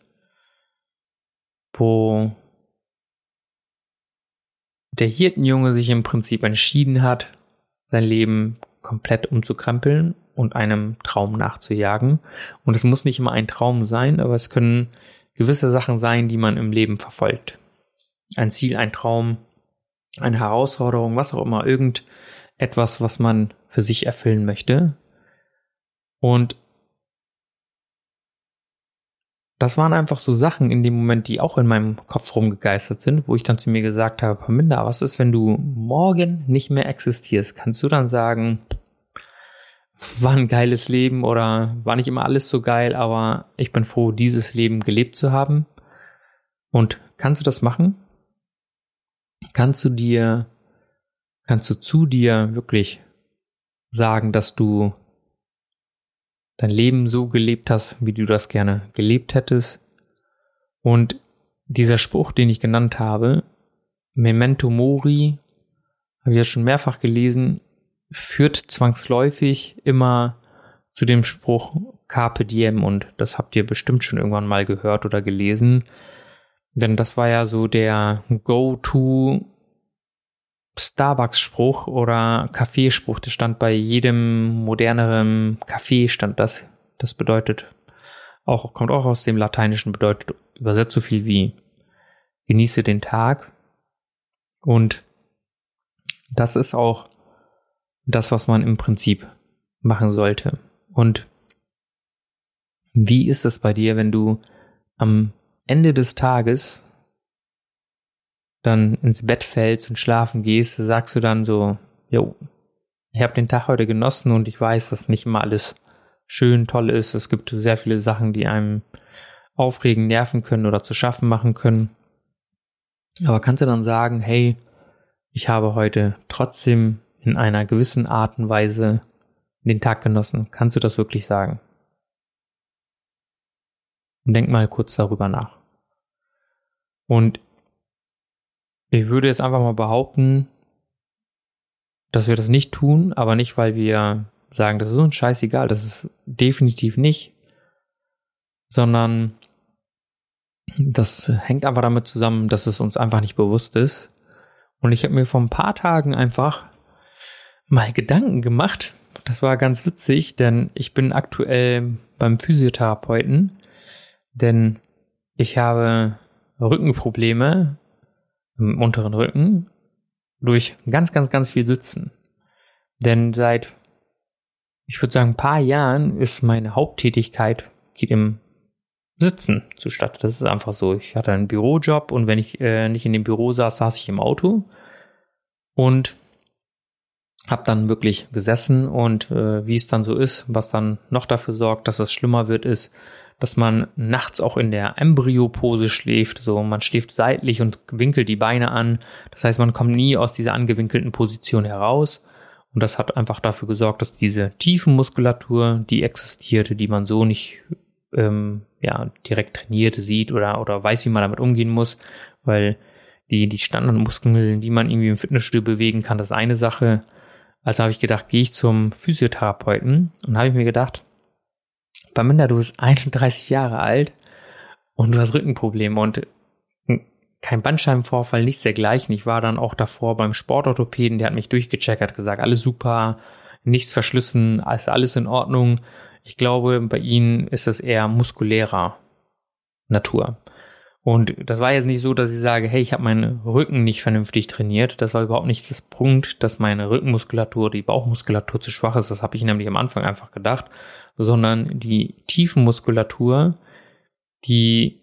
wo 1.73 2.33
der 4.93 5.09
Hirtenjunge 5.09 5.73
sich 5.73 5.91
im 5.91 6.03
Prinzip 6.03 6.43
entschieden 6.43 7.03
hat, 7.03 7.33
sein 7.91 8.05
Leben 8.05 8.59
komplett 8.83 9.27
umzukrempeln 9.27 10.15
und 10.35 10.57
einem 10.57 10.97
Traum 11.03 11.37
nachzujagen. 11.37 12.19
Und 12.65 12.75
es 12.75 12.85
muss 12.85 13.05
nicht 13.05 13.19
immer 13.19 13.33
ein 13.33 13.47
Traum 13.47 13.85
sein, 13.85 14.21
aber 14.21 14.35
es 14.35 14.51
können 14.51 14.89
gewisse 15.35 15.71
Sachen 15.71 15.99
sein, 15.99 16.29
die 16.29 16.37
man 16.37 16.57
im 16.57 16.73
Leben 16.73 16.99
verfolgt. 16.99 17.59
Ein 18.37 18.51
Ziel, 18.51 18.77
ein 18.77 18.93
Traum, 18.93 19.39
eine 20.19 20.39
Herausforderung, 20.39 21.17
was 21.17 21.35
auch 21.35 21.45
immer, 21.45 21.67
irgendetwas, 21.67 23.01
was 23.01 23.19
man 23.19 23.53
für 23.69 23.83
sich 23.83 24.07
erfüllen 24.07 24.45
möchte. 24.45 24.97
Und 26.21 26.57
das 29.61 29.77
waren 29.77 29.93
einfach 29.93 30.19
so 30.19 30.35
Sachen 30.35 30.71
in 30.71 30.83
dem 30.83 30.97
Moment, 30.97 31.29
die 31.29 31.39
auch 31.39 31.59
in 31.59 31.67
meinem 31.67 31.97
Kopf 32.07 32.35
rumgegeistert 32.35 33.03
sind, 33.03 33.29
wo 33.29 33.37
ich 33.37 33.43
dann 33.43 33.59
zu 33.59 33.69
mir 33.69 33.83
gesagt 33.83 34.23
habe, 34.23 34.41
Paminda, 34.41 34.87
was 34.87 35.03
ist, 35.03 35.19
wenn 35.19 35.33
du 35.33 35.59
morgen 35.59 36.45
nicht 36.47 36.71
mehr 36.71 36.89
existierst? 36.89 37.55
Kannst 37.57 37.83
du 37.83 37.89
dann 37.89 38.09
sagen, 38.09 38.61
war 40.21 40.33
ein 40.33 40.49
geiles 40.49 40.89
Leben 40.89 41.25
oder 41.25 41.77
war 41.85 41.95
nicht 41.97 42.09
immer 42.09 42.25
alles 42.25 42.49
so 42.49 42.63
geil, 42.63 42.95
aber 42.97 43.51
ich 43.59 43.71
bin 43.71 43.85
froh, 43.85 44.13
dieses 44.13 44.55
Leben 44.55 44.81
gelebt 44.81 45.17
zu 45.17 45.31
haben? 45.31 45.67
Und 46.71 46.99
kannst 47.19 47.43
du 47.43 47.45
das 47.45 47.61
machen? 47.61 47.97
Kannst 49.53 49.85
du 49.85 49.91
dir, 49.91 50.47
kannst 51.47 51.69
du 51.69 51.75
zu 51.75 52.07
dir 52.07 52.55
wirklich 52.55 53.03
sagen, 53.91 54.33
dass 54.33 54.55
du 54.55 54.95
dein 56.61 56.71
Leben 56.71 57.09
so 57.09 57.27
gelebt 57.27 57.71
hast, 57.71 57.97
wie 58.01 58.13
du 58.13 58.27
das 58.27 58.51
gerne 58.51 58.83
gelebt 58.93 59.33
hättest. 59.33 59.83
Und 60.83 61.19
dieser 61.67 61.97
Spruch, 61.97 62.33
den 62.33 62.51
ich 62.51 62.61
genannt 62.61 62.99
habe, 62.99 63.45
Memento 64.13 64.69
Mori, 64.69 65.39
habe 66.21 66.33
ich 66.33 66.37
ja 66.37 66.45
schon 66.45 66.65
mehrfach 66.65 67.01
gelesen, 67.01 67.63
führt 68.13 68.57
zwangsläufig 68.57 69.81
immer 69.85 70.37
zu 70.93 71.07
dem 71.07 71.25
Spruch 71.25 71.77
Carpe 72.09 72.45
Diem 72.45 72.85
und 72.85 73.07
das 73.17 73.39
habt 73.39 73.57
ihr 73.57 73.65
bestimmt 73.65 74.05
schon 74.05 74.19
irgendwann 74.19 74.47
mal 74.47 74.67
gehört 74.67 75.07
oder 75.07 75.23
gelesen. 75.23 75.85
Denn 76.75 76.95
das 76.95 77.17
war 77.17 77.29
ja 77.29 77.47
so 77.47 77.69
der 77.69 78.23
Go-To 78.45 79.47
Starbucks-Spruch 80.81 81.87
oder 81.87 82.49
Kaffeespruch, 82.53 83.19
der 83.21 83.31
stand 83.31 83.59
bei 83.59 83.73
jedem 83.73 84.65
moderneren 84.65 85.59
Kaffee, 85.67 86.09
stand 86.09 86.41
das. 86.41 86.67
Das 86.99 87.15
bedeutet 87.15 87.73
auch, 88.45 88.73
kommt 88.75 88.91
auch 88.91 89.05
aus 89.05 89.25
dem 89.25 89.37
Lateinischen, 89.37 89.93
bedeutet 89.93 90.35
übersetzt 90.55 90.95
so 90.95 91.01
viel 91.01 91.25
wie 91.25 91.55
genieße 92.47 92.83
den 92.83 93.01
Tag. 93.01 93.53
Und 94.63 95.03
das 96.33 96.57
ist 96.57 96.75
auch 96.75 97.09
das, 98.07 98.33
was 98.33 98.49
man 98.49 98.63
im 98.63 98.77
Prinzip 98.77 99.27
machen 99.81 100.11
sollte. 100.11 100.59
Und 100.93 101.27
wie 102.93 103.29
ist 103.29 103.45
es 103.45 103.59
bei 103.59 103.73
dir, 103.73 103.97
wenn 103.97 104.11
du 104.11 104.41
am 104.97 105.33
Ende 105.67 105.95
des 105.95 106.15
Tages 106.15 106.83
dann 108.63 108.95
ins 109.03 109.27
Bett 109.27 109.45
fällst 109.45 109.89
und 109.91 109.97
schlafen 109.97 110.43
gehst, 110.43 110.77
sagst 110.77 111.17
du 111.17 111.21
dann 111.21 111.45
so, 111.45 111.79
jo, 112.09 112.37
ich 113.13 113.23
habe 113.23 113.35
den 113.35 113.49
Tag 113.49 113.69
heute 113.69 113.87
genossen 113.87 114.33
und 114.33 114.49
ich 114.49 114.61
weiß, 114.61 114.91
dass 114.91 115.09
nicht 115.09 115.27
immer 115.27 115.41
alles 115.41 115.75
schön, 116.27 116.67
toll 116.67 116.91
ist. 116.91 117.15
Es 117.15 117.29
gibt 117.29 117.51
sehr 117.51 117.77
viele 117.77 117.99
Sachen, 117.99 118.33
die 118.33 118.47
einem 118.47 118.83
aufregen, 119.55 120.07
nerven 120.07 120.43
können 120.43 120.67
oder 120.67 120.83
zu 120.83 120.95
schaffen 120.95 121.29
machen 121.29 121.55
können. 121.55 121.91
Aber 123.27 123.41
kannst 123.41 123.63
du 123.63 123.67
dann 123.67 123.83
sagen, 123.83 124.21
hey, 124.21 124.57
ich 125.33 125.49
habe 125.49 125.75
heute 125.75 126.17
trotzdem 126.29 127.01
in 127.21 127.37
einer 127.37 127.67
gewissen 127.67 128.07
Art 128.07 128.39
und 128.39 128.49
Weise 128.49 129.03
den 129.63 129.81
Tag 129.81 130.03
genossen? 130.03 130.49
Kannst 130.51 130.77
du 130.77 130.81
das 130.81 130.99
wirklich 130.99 131.27
sagen? 131.27 131.61
Und 134.25 134.35
denk 134.35 134.49
mal 134.49 134.69
kurz 134.69 134.97
darüber 134.97 135.29
nach. 135.29 135.59
Und 137.07 137.41
ich 138.91 139.09
würde 139.09 139.29
jetzt 139.29 139.41
einfach 139.41 139.61
mal 139.61 139.75
behaupten, 139.75 140.49
dass 142.13 142.29
wir 142.29 142.37
das 142.37 142.49
nicht 142.49 142.73
tun, 142.73 143.13
aber 143.13 143.37
nicht, 143.37 143.57
weil 143.57 143.75
wir 143.75 144.27
sagen, 144.53 144.79
das 144.79 144.91
ist 144.91 144.99
uns 144.99 145.15
scheißegal, 145.15 145.69
das 145.69 145.85
ist 145.85 146.11
definitiv 146.27 146.97
nicht, 146.97 147.35
sondern 148.69 149.35
das 150.79 151.29
hängt 151.29 151.65
einfach 151.65 151.83
damit 151.83 152.07
zusammen, 152.07 152.49
dass 152.49 152.67
es 152.67 152.81
uns 152.81 152.97
einfach 152.97 153.21
nicht 153.21 153.37
bewusst 153.37 153.77
ist. 153.77 154.11
Und 154.81 154.93
ich 154.93 155.05
habe 155.05 155.15
mir 155.15 155.27
vor 155.27 155.41
ein 155.41 155.49
paar 155.49 155.75
Tagen 155.75 156.15
einfach 156.15 156.67
mal 157.67 157.93
Gedanken 157.93 158.43
gemacht. 158.43 158.95
Das 159.25 159.43
war 159.43 159.57
ganz 159.57 159.85
witzig, 159.87 160.37
denn 160.37 160.71
ich 160.75 160.95
bin 160.95 161.13
aktuell 161.13 161.99
beim 162.19 162.39
Physiotherapeuten, 162.39 163.59
denn 164.33 164.79
ich 165.37 165.59
habe 165.59 166.19
Rückenprobleme 166.61 167.79
im 168.61 168.81
unteren 168.81 169.15
Rücken 169.15 169.71
durch 170.41 170.77
ganz, 170.89 171.13
ganz, 171.13 171.31
ganz 171.31 171.51
viel 171.51 171.67
Sitzen. 171.67 172.13
Denn 173.03 173.33
seit, 173.33 173.75
ich 174.87 175.01
würde 175.01 175.13
sagen, 175.13 175.31
ein 175.31 175.37
paar 175.37 175.59
Jahren 175.59 176.19
ist 176.19 176.43
meine 176.43 176.75
Haupttätigkeit, 176.75 177.71
geht 177.95 178.11
im 178.11 178.41
Sitzen 179.17 179.65
zustatte. 179.77 180.21
Das 180.21 180.35
ist 180.35 180.47
einfach 180.47 180.73
so. 180.73 180.95
Ich 180.95 181.15
hatte 181.15 181.33
einen 181.33 181.49
Bürojob 181.49 182.11
und 182.13 182.27
wenn 182.27 182.39
ich 182.39 182.61
äh, 182.61 182.89
nicht 182.89 183.05
in 183.05 183.13
dem 183.13 183.25
Büro 183.25 183.53
saß, 183.53 183.77
saß 183.77 183.99
ich 183.99 184.09
im 184.09 184.21
Auto 184.21 184.65
und 185.75 186.17
habe 187.49 187.65
dann 187.65 187.89
wirklich 187.89 188.31
gesessen 188.33 188.89
und 188.89 189.31
äh, 189.31 189.67
wie 189.67 189.77
es 189.77 189.87
dann 189.87 190.05
so 190.05 190.17
ist, 190.17 190.45
was 190.49 190.71
dann 190.71 190.99
noch 191.11 191.27
dafür 191.27 191.55
sorgt, 191.55 191.89
dass 191.89 191.99
es 191.99 192.13
schlimmer 192.13 192.49
wird, 192.49 192.65
ist, 192.65 192.95
dass 193.41 193.57
man 193.57 193.89
nachts 193.97 194.41
auch 194.41 194.57
in 194.57 194.71
der 194.71 194.95
Embryopose 194.99 195.89
schläft. 195.89 196.39
So, 196.39 196.63
man 196.63 196.83
schläft 196.83 197.11
seitlich 197.11 197.63
und 197.63 197.79
winkelt 197.91 198.29
die 198.29 198.37
Beine 198.37 198.71
an. 198.71 199.01
Das 199.31 199.45
heißt, 199.45 199.59
man 199.59 199.73
kommt 199.73 199.91
nie 199.91 200.17
aus 200.17 200.35
dieser 200.35 200.53
angewinkelten 200.53 201.11
Position 201.11 201.65
heraus. 201.65 202.23
Und 202.73 202.83
das 202.83 202.99
hat 202.99 203.17
einfach 203.17 203.41
dafür 203.41 203.67
gesorgt, 203.67 204.03
dass 204.03 204.17
diese 204.17 204.53
Tiefenmuskulatur, 204.59 205.85
die 205.89 206.03
existierte, 206.03 206.77
die 206.77 206.87
man 206.87 207.07
so 207.07 207.25
nicht 207.25 207.63
ähm, 208.15 208.63
ja, 208.81 209.11
direkt 209.27 209.57
trainiert 209.57 209.95
sieht 209.95 210.33
oder, 210.33 210.61
oder 210.61 210.85
weiß, 210.85 211.07
wie 211.07 211.11
man 211.11 211.23
damit 211.23 211.41
umgehen 211.41 211.71
muss, 211.71 211.99
weil 212.45 212.77
die, 213.31 213.49
die 213.49 213.59
Standardmuskeln, 213.59 214.61
die 214.61 214.71
man 214.71 214.91
irgendwie 214.91 215.09
im 215.09 215.17
Fitnessstudio 215.17 215.63
bewegen 215.63 216.03
kann, 216.03 216.19
das 216.19 216.29
ist 216.29 216.37
eine 216.37 216.57
Sache. 216.57 217.03
Also 217.63 217.83
habe 217.83 217.93
ich 217.93 218.01
gedacht, 218.01 218.29
gehe 218.29 218.41
ich 218.41 218.53
zum 218.53 218.93
Physiotherapeuten 218.93 220.13
und 220.27 220.37
habe 220.37 220.49
ich 220.49 220.55
mir 220.55 220.65
gedacht, 220.65 221.05
Baminda, 222.15 222.47
du 222.47 222.57
bist 222.57 222.81
31 222.81 223.51
Jahre 223.51 223.79
alt 223.79 224.13
und 224.95 225.13
du 225.13 225.19
hast 225.19 225.35
Rückenprobleme 225.35 226.01
und 226.01 226.27
kein 227.41 227.63
Bandscheibenvorfall, 227.63 228.45
nichts 228.45 228.63
dergleichen. 228.63 229.15
Ich 229.15 229.25
war 229.25 229.41
dann 229.41 229.59
auch 229.59 229.75
davor 229.75 230.17
beim 230.17 230.35
Sportorthopäden, 230.35 231.19
der 231.19 231.29
hat 231.29 231.35
mich 231.35 231.49
durchgecheckt, 231.49 232.03
hat 232.03 232.15
gesagt, 232.15 232.43
alles 232.43 232.61
super, 232.61 233.19
nichts 233.65 233.93
verschlissen, 233.93 234.61
alles, 234.61 234.89
alles 234.89 235.17
in 235.17 235.27
Ordnung. 235.27 235.81
Ich 236.23 236.37
glaube, 236.37 236.81
bei 236.81 236.99
ihnen 236.99 237.49
ist 237.49 237.67
es 237.67 237.81
eher 237.81 238.09
muskulärer 238.09 238.99
Natur. 239.89 240.37
Und 241.03 241.35
das 241.39 241.61
war 241.61 241.73
jetzt 241.73 241.87
nicht 241.87 242.03
so, 242.03 242.13
dass 242.13 242.31
ich 242.31 242.39
sage, 242.39 242.69
hey, 242.69 242.81
ich 242.81 242.93
habe 242.93 243.03
meinen 243.03 243.41
Rücken 243.41 243.85
nicht 243.85 244.03
vernünftig 244.03 244.49
trainiert. 244.49 245.01
Das 245.01 245.15
war 245.15 245.23
überhaupt 245.23 245.47
nicht 245.47 245.71
das 245.71 245.81
Punkt, 245.81 246.43
dass 246.43 246.59
meine 246.59 246.91
Rückenmuskulatur, 246.91 247.71
die 247.71 247.83
Bauchmuskulatur 247.83 248.61
zu 248.61 248.71
schwach 248.71 248.97
ist. 248.97 249.11
Das 249.11 249.23
habe 249.23 249.37
ich 249.37 249.45
nämlich 249.45 249.67
am 249.67 249.77
Anfang 249.77 250.05
einfach 250.05 250.31
gedacht. 250.31 250.67
Sondern 251.17 251.81
die 251.81 252.23
Tiefenmuskulatur, 252.27 253.55
die 254.45 255.01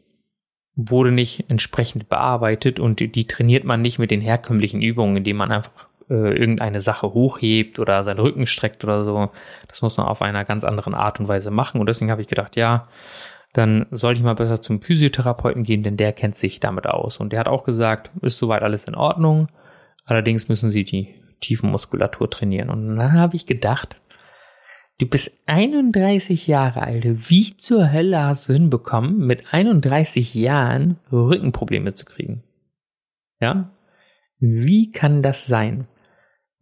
wurde 0.76 1.12
nicht 1.12 1.50
entsprechend 1.50 2.08
bearbeitet 2.08 2.80
und 2.80 3.00
die, 3.00 3.28
trainiert 3.28 3.64
man 3.64 3.82
nicht 3.82 3.98
mit 3.98 4.12
den 4.12 4.22
herkömmlichen 4.22 4.84
Übungen, 4.84 5.18
indem 5.18 5.38
man 5.38 5.52
einfach 5.52 5.88
äh, 6.10 6.38
irgendeine 6.38 6.82
Sache 6.82 7.14
hochhebt 7.14 7.80
oder 7.80 8.04
seinen 8.04 8.20
Rücken 8.20 8.46
streckt 8.46 8.84
oder 8.84 9.04
so. 9.04 9.32
Das 9.68 9.82
muss 9.82 9.98
man 9.98 10.06
auf 10.06 10.22
einer 10.22 10.46
ganz 10.46 10.64
anderen 10.64 10.94
Art 10.94 11.20
und 11.20 11.28
Weise 11.28 11.50
machen. 11.50 11.82
Und 11.82 11.88
deswegen 11.88 12.12
habe 12.12 12.22
ich 12.22 12.28
gedacht, 12.28 12.56
ja, 12.56 12.88
dann 13.58 13.88
sollte 13.89 14.20
ich 14.20 14.24
mal 14.24 14.36
besser 14.36 14.62
zum 14.62 14.82
Physiotherapeuten 14.84 15.63
gehen, 15.63 15.82
denn 15.82 15.98
der 15.98 16.13
kennt 16.13 16.36
sich 16.36 16.60
damit 16.60 16.86
aus. 16.86 17.17
Und 17.17 17.34
der 17.34 17.39
hat 17.39 17.48
auch 17.48 17.63
gesagt, 17.63 18.12
ist 18.22 18.38
soweit 18.38 18.62
alles 18.62 18.86
in 18.86 18.93
Ordnung. 18.93 19.48
Allerdings 20.06 20.48
müssen 20.48 20.70
Sie 20.70 20.84
die 20.84 21.15
Tiefenmuskulatur 21.41 22.30
trainieren. 22.30 22.70
Und 22.70 22.98
dann 22.98 23.13
habe 23.13 23.36
ich 23.36 23.48
gedacht, 23.48 24.00
du 25.00 25.08
bist 25.08 25.41
31 25.48 26.46
Jahre 26.46 26.84
alt. 26.84 27.04
Wie 27.30 27.58
zur 27.58 27.91
Hölle 27.91 28.22
hast 28.22 28.48
du 28.48 28.54
hinbekommen, 28.54 29.26
mit 29.26 29.52
31 29.52 30.36
Jahren 30.36 31.00
Rückenprobleme 31.12 31.96
zu 31.96 32.06
kriegen? 32.06 32.43
Ja? 33.39 33.72
Wie 34.39 34.91
kann 34.91 35.24
das 35.24 35.48
sein? 35.48 35.88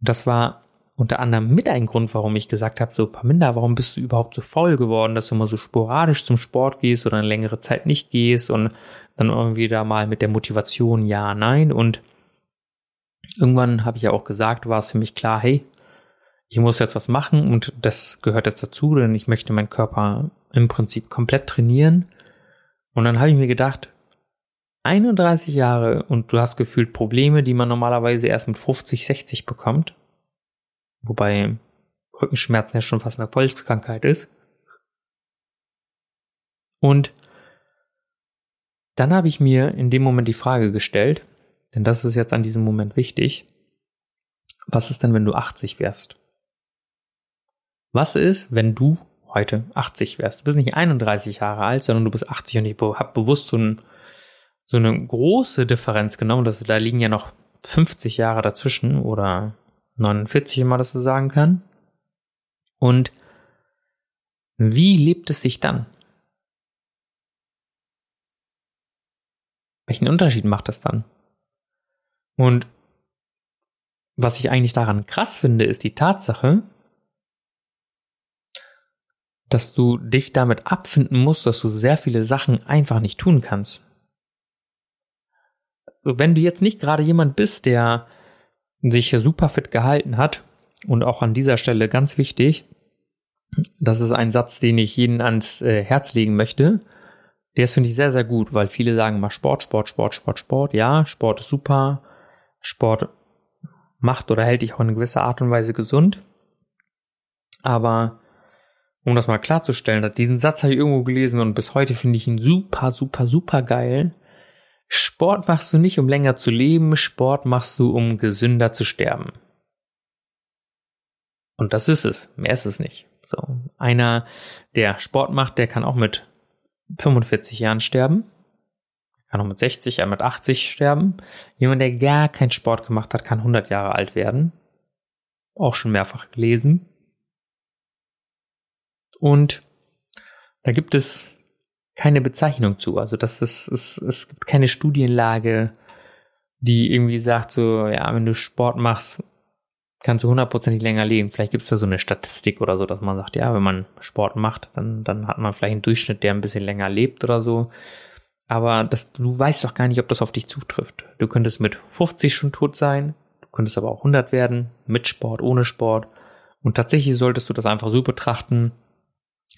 Das 0.00 0.26
war 0.26 0.65
unter 0.96 1.20
anderem 1.20 1.54
mit 1.54 1.68
ein 1.68 1.86
Grund, 1.86 2.14
warum 2.14 2.36
ich 2.36 2.48
gesagt 2.48 2.80
habe, 2.80 2.94
so 2.94 3.06
Paminda, 3.06 3.54
warum 3.54 3.74
bist 3.74 3.96
du 3.96 4.00
überhaupt 4.00 4.34
so 4.34 4.42
faul 4.42 4.76
geworden, 4.76 5.14
dass 5.14 5.28
du 5.28 5.34
immer 5.34 5.46
so 5.46 5.56
sporadisch 5.56 6.24
zum 6.24 6.36
Sport 6.36 6.80
gehst 6.80 7.06
oder 7.06 7.18
eine 7.18 7.26
längere 7.26 7.60
Zeit 7.60 7.86
nicht 7.86 8.10
gehst 8.10 8.50
und 8.50 8.70
dann 9.16 9.28
irgendwie 9.28 9.68
da 9.68 9.84
mal 9.84 10.06
mit 10.06 10.22
der 10.22 10.28
Motivation 10.28 11.06
ja, 11.06 11.34
nein 11.34 11.72
und 11.72 12.00
irgendwann 13.38 13.84
habe 13.84 13.98
ich 13.98 14.04
ja 14.04 14.10
auch 14.10 14.24
gesagt, 14.24 14.68
war 14.68 14.78
es 14.78 14.92
für 14.92 14.98
mich 14.98 15.14
klar, 15.14 15.40
hey, 15.40 15.64
ich 16.48 16.58
muss 16.58 16.78
jetzt 16.78 16.94
was 16.94 17.08
machen 17.08 17.52
und 17.52 17.72
das 17.80 18.22
gehört 18.22 18.46
jetzt 18.46 18.62
dazu, 18.62 18.94
denn 18.94 19.14
ich 19.14 19.26
möchte 19.26 19.52
meinen 19.52 19.70
Körper 19.70 20.30
im 20.52 20.68
Prinzip 20.68 21.10
komplett 21.10 21.48
trainieren. 21.48 22.06
Und 22.94 23.04
dann 23.04 23.18
habe 23.18 23.30
ich 23.30 23.36
mir 23.36 23.48
gedacht, 23.48 23.88
31 24.84 25.54
Jahre 25.54 26.04
und 26.04 26.32
du 26.32 26.38
hast 26.38 26.56
gefühlt 26.56 26.92
Probleme, 26.92 27.42
die 27.42 27.54
man 27.54 27.68
normalerweise 27.68 28.28
erst 28.28 28.46
mit 28.46 28.56
50, 28.56 29.04
60 29.06 29.44
bekommt. 29.44 29.94
Wobei 31.08 31.56
Rückenschmerzen 32.20 32.76
ja 32.76 32.80
schon 32.80 33.00
fast 33.00 33.20
eine 33.20 33.28
Volkskrankheit 33.28 34.04
ist. 34.04 34.28
Und 36.80 37.12
dann 38.94 39.12
habe 39.12 39.28
ich 39.28 39.40
mir 39.40 39.74
in 39.74 39.90
dem 39.90 40.02
Moment 40.02 40.28
die 40.28 40.34
Frage 40.34 40.72
gestellt, 40.72 41.24
denn 41.74 41.84
das 41.84 42.04
ist 42.04 42.14
jetzt 42.14 42.32
an 42.32 42.42
diesem 42.42 42.64
Moment 42.64 42.96
wichtig, 42.96 43.46
was 44.66 44.90
ist 44.90 45.02
denn, 45.02 45.14
wenn 45.14 45.24
du 45.24 45.32
80 45.32 45.78
wärst? 45.78 46.16
Was 47.92 48.16
ist, 48.16 48.52
wenn 48.52 48.74
du 48.74 48.98
heute 49.28 49.64
80 49.74 50.18
wärst? 50.18 50.40
Du 50.40 50.44
bist 50.44 50.56
nicht 50.56 50.74
31 50.74 51.38
Jahre 51.38 51.64
alt, 51.64 51.84
sondern 51.84 52.04
du 52.04 52.10
bist 52.10 52.28
80 52.28 52.58
und 52.58 52.66
ich 52.66 52.78
habe 52.80 53.12
bewusst 53.12 53.48
so, 53.48 53.56
ein, 53.58 53.82
so 54.64 54.76
eine 54.76 55.06
große 55.06 55.66
Differenz 55.66 56.18
genommen, 56.18 56.44
dass 56.44 56.60
da 56.60 56.76
liegen 56.76 57.00
ja 57.00 57.08
noch 57.08 57.32
50 57.64 58.16
Jahre 58.16 58.42
dazwischen 58.42 59.00
oder 59.00 59.54
49, 59.96 60.60
wenn 60.60 60.66
man 60.66 60.78
das 60.78 60.92
so 60.92 61.00
sagen 61.00 61.28
kann. 61.28 61.62
Und 62.78 63.12
wie 64.58 64.96
lebt 64.96 65.30
es 65.30 65.42
sich 65.42 65.60
dann? 65.60 65.86
Welchen 69.86 70.08
Unterschied 70.08 70.44
macht 70.44 70.68
das 70.68 70.80
dann? 70.80 71.04
Und 72.36 72.66
was 74.16 74.38
ich 74.38 74.50
eigentlich 74.50 74.72
daran 74.72 75.06
krass 75.06 75.38
finde, 75.38 75.64
ist 75.64 75.84
die 75.84 75.94
Tatsache, 75.94 76.62
dass 79.48 79.74
du 79.74 79.98
dich 79.98 80.32
damit 80.32 80.66
abfinden 80.66 81.18
musst, 81.18 81.46
dass 81.46 81.60
du 81.60 81.68
sehr 81.68 81.96
viele 81.96 82.24
Sachen 82.24 82.66
einfach 82.66 83.00
nicht 83.00 83.18
tun 83.18 83.40
kannst. 83.40 83.84
Wenn 86.02 86.34
du 86.34 86.40
jetzt 86.40 86.62
nicht 86.62 86.80
gerade 86.80 87.02
jemand 87.02 87.36
bist, 87.36 87.66
der 87.66 88.06
sich 88.90 89.10
super 89.10 89.48
fit 89.48 89.70
gehalten 89.70 90.16
hat. 90.16 90.42
Und 90.86 91.02
auch 91.02 91.22
an 91.22 91.34
dieser 91.34 91.56
Stelle 91.56 91.88
ganz 91.88 92.18
wichtig, 92.18 92.64
das 93.80 94.00
ist 94.00 94.12
ein 94.12 94.32
Satz, 94.32 94.60
den 94.60 94.78
ich 94.78 94.96
jeden 94.96 95.20
ans 95.20 95.62
äh, 95.62 95.82
Herz 95.82 96.14
legen 96.14 96.36
möchte. 96.36 96.80
Der 97.56 97.64
ist, 97.64 97.74
finde 97.74 97.88
ich, 97.88 97.94
sehr, 97.94 98.12
sehr 98.12 98.24
gut, 98.24 98.52
weil 98.52 98.68
viele 98.68 98.94
sagen 98.94 99.16
immer 99.16 99.30
Sport, 99.30 99.62
Sport, 99.62 99.88
Sport, 99.88 100.14
Sport, 100.14 100.38
Sport. 100.38 100.74
Ja, 100.74 101.06
Sport 101.06 101.40
ist 101.40 101.48
super. 101.48 102.02
Sport 102.60 103.08
macht 103.98 104.30
oder 104.30 104.44
hält 104.44 104.62
dich 104.62 104.74
auch 104.74 104.80
in 104.80 104.94
gewisser 104.94 105.22
Art 105.22 105.40
und 105.40 105.50
Weise 105.50 105.72
gesund. 105.72 106.20
Aber 107.62 108.20
um 109.04 109.14
das 109.14 109.26
mal 109.26 109.38
klarzustellen, 109.38 110.12
diesen 110.14 110.38
Satz 110.38 110.62
habe 110.62 110.72
ich 110.72 110.78
irgendwo 110.78 111.02
gelesen 111.02 111.40
und 111.40 111.54
bis 111.54 111.74
heute 111.74 111.94
finde 111.94 112.16
ich 112.16 112.26
ihn 112.26 112.38
super, 112.38 112.92
super, 112.92 113.26
super 113.26 113.62
geil. 113.62 114.14
Sport 114.88 115.48
machst 115.48 115.72
du 115.72 115.78
nicht, 115.78 115.98
um 115.98 116.08
länger 116.08 116.36
zu 116.36 116.50
leben, 116.50 116.96
Sport 116.96 117.44
machst 117.44 117.78
du, 117.78 117.90
um 117.90 118.18
gesünder 118.18 118.72
zu 118.72 118.84
sterben. 118.84 119.32
Und 121.56 121.72
das 121.72 121.88
ist 121.88 122.04
es. 122.04 122.30
Mehr 122.36 122.52
ist 122.52 122.66
es 122.66 122.78
nicht. 122.78 123.06
So. 123.24 123.38
Einer, 123.78 124.26
der 124.74 124.98
Sport 124.98 125.32
macht, 125.32 125.58
der 125.58 125.66
kann 125.66 125.84
auch 125.84 125.96
mit 125.96 126.28
45 126.98 127.58
Jahren 127.58 127.80
sterben. 127.80 128.24
Kann 129.28 129.40
auch 129.40 129.46
mit 129.46 129.58
60, 129.58 129.96
ja, 129.96 130.06
mit 130.06 130.20
80 130.20 130.70
sterben. 130.70 131.16
Jemand, 131.58 131.80
der 131.80 131.92
gar 131.92 132.28
keinen 132.28 132.52
Sport 132.52 132.86
gemacht 132.86 133.12
hat, 133.12 133.24
kann 133.24 133.38
100 133.38 133.70
Jahre 133.70 133.94
alt 133.94 134.14
werden. 134.14 134.52
Auch 135.56 135.74
schon 135.74 135.92
mehrfach 135.92 136.30
gelesen. 136.30 136.88
Und 139.18 139.62
da 140.62 140.72
gibt 140.72 140.94
es 140.94 141.28
keine 141.96 142.20
Bezeichnung 142.20 142.78
zu. 142.78 142.98
Also 142.98 143.16
das 143.16 143.42
ist, 143.42 143.68
es, 143.68 143.98
es 143.98 144.28
gibt 144.28 144.46
keine 144.46 144.68
Studienlage, 144.68 145.72
die 146.60 146.92
irgendwie 146.92 147.18
sagt 147.18 147.50
so, 147.50 147.88
ja, 147.88 148.14
wenn 148.14 148.26
du 148.26 148.34
Sport 148.34 148.76
machst, 148.76 149.22
kannst 150.00 150.22
du 150.22 150.28
hundertprozentig 150.28 150.82
länger 150.82 151.06
leben. 151.06 151.32
Vielleicht 151.32 151.52
gibt 151.52 151.64
es 151.64 151.70
da 151.70 151.76
so 151.76 151.86
eine 151.86 151.98
Statistik 151.98 152.60
oder 152.60 152.76
so, 152.76 152.86
dass 152.86 153.00
man 153.00 153.16
sagt, 153.16 153.34
ja, 153.34 153.52
wenn 153.54 153.62
man 153.62 153.86
Sport 153.98 154.36
macht, 154.36 154.68
dann, 154.74 155.04
dann 155.04 155.26
hat 155.26 155.38
man 155.38 155.52
vielleicht 155.52 155.72
einen 155.72 155.82
Durchschnitt, 155.82 156.22
der 156.22 156.34
ein 156.34 156.42
bisschen 156.42 156.64
länger 156.64 156.88
lebt 156.88 157.24
oder 157.24 157.40
so. 157.40 157.70
Aber 158.46 158.84
das, 158.84 159.12
du 159.12 159.36
weißt 159.36 159.64
doch 159.64 159.74
gar 159.74 159.88
nicht, 159.88 159.98
ob 159.98 160.08
das 160.08 160.22
auf 160.22 160.32
dich 160.32 160.46
zutrifft. 160.46 161.04
Du 161.18 161.26
könntest 161.26 161.60
mit 161.60 161.78
50 161.90 162.34
schon 162.34 162.52
tot 162.52 162.76
sein, 162.76 163.14
du 163.40 163.48
könntest 163.50 163.78
aber 163.78 163.90
auch 163.90 164.00
100 164.00 164.32
werden, 164.32 164.70
mit 164.86 165.08
Sport, 165.08 165.42
ohne 165.42 165.64
Sport. 165.64 166.06
Und 166.62 166.76
tatsächlich 166.76 167.16
solltest 167.16 167.48
du 167.48 167.52
das 167.54 167.66
einfach 167.66 167.90
so 167.90 168.02
betrachten. 168.02 168.72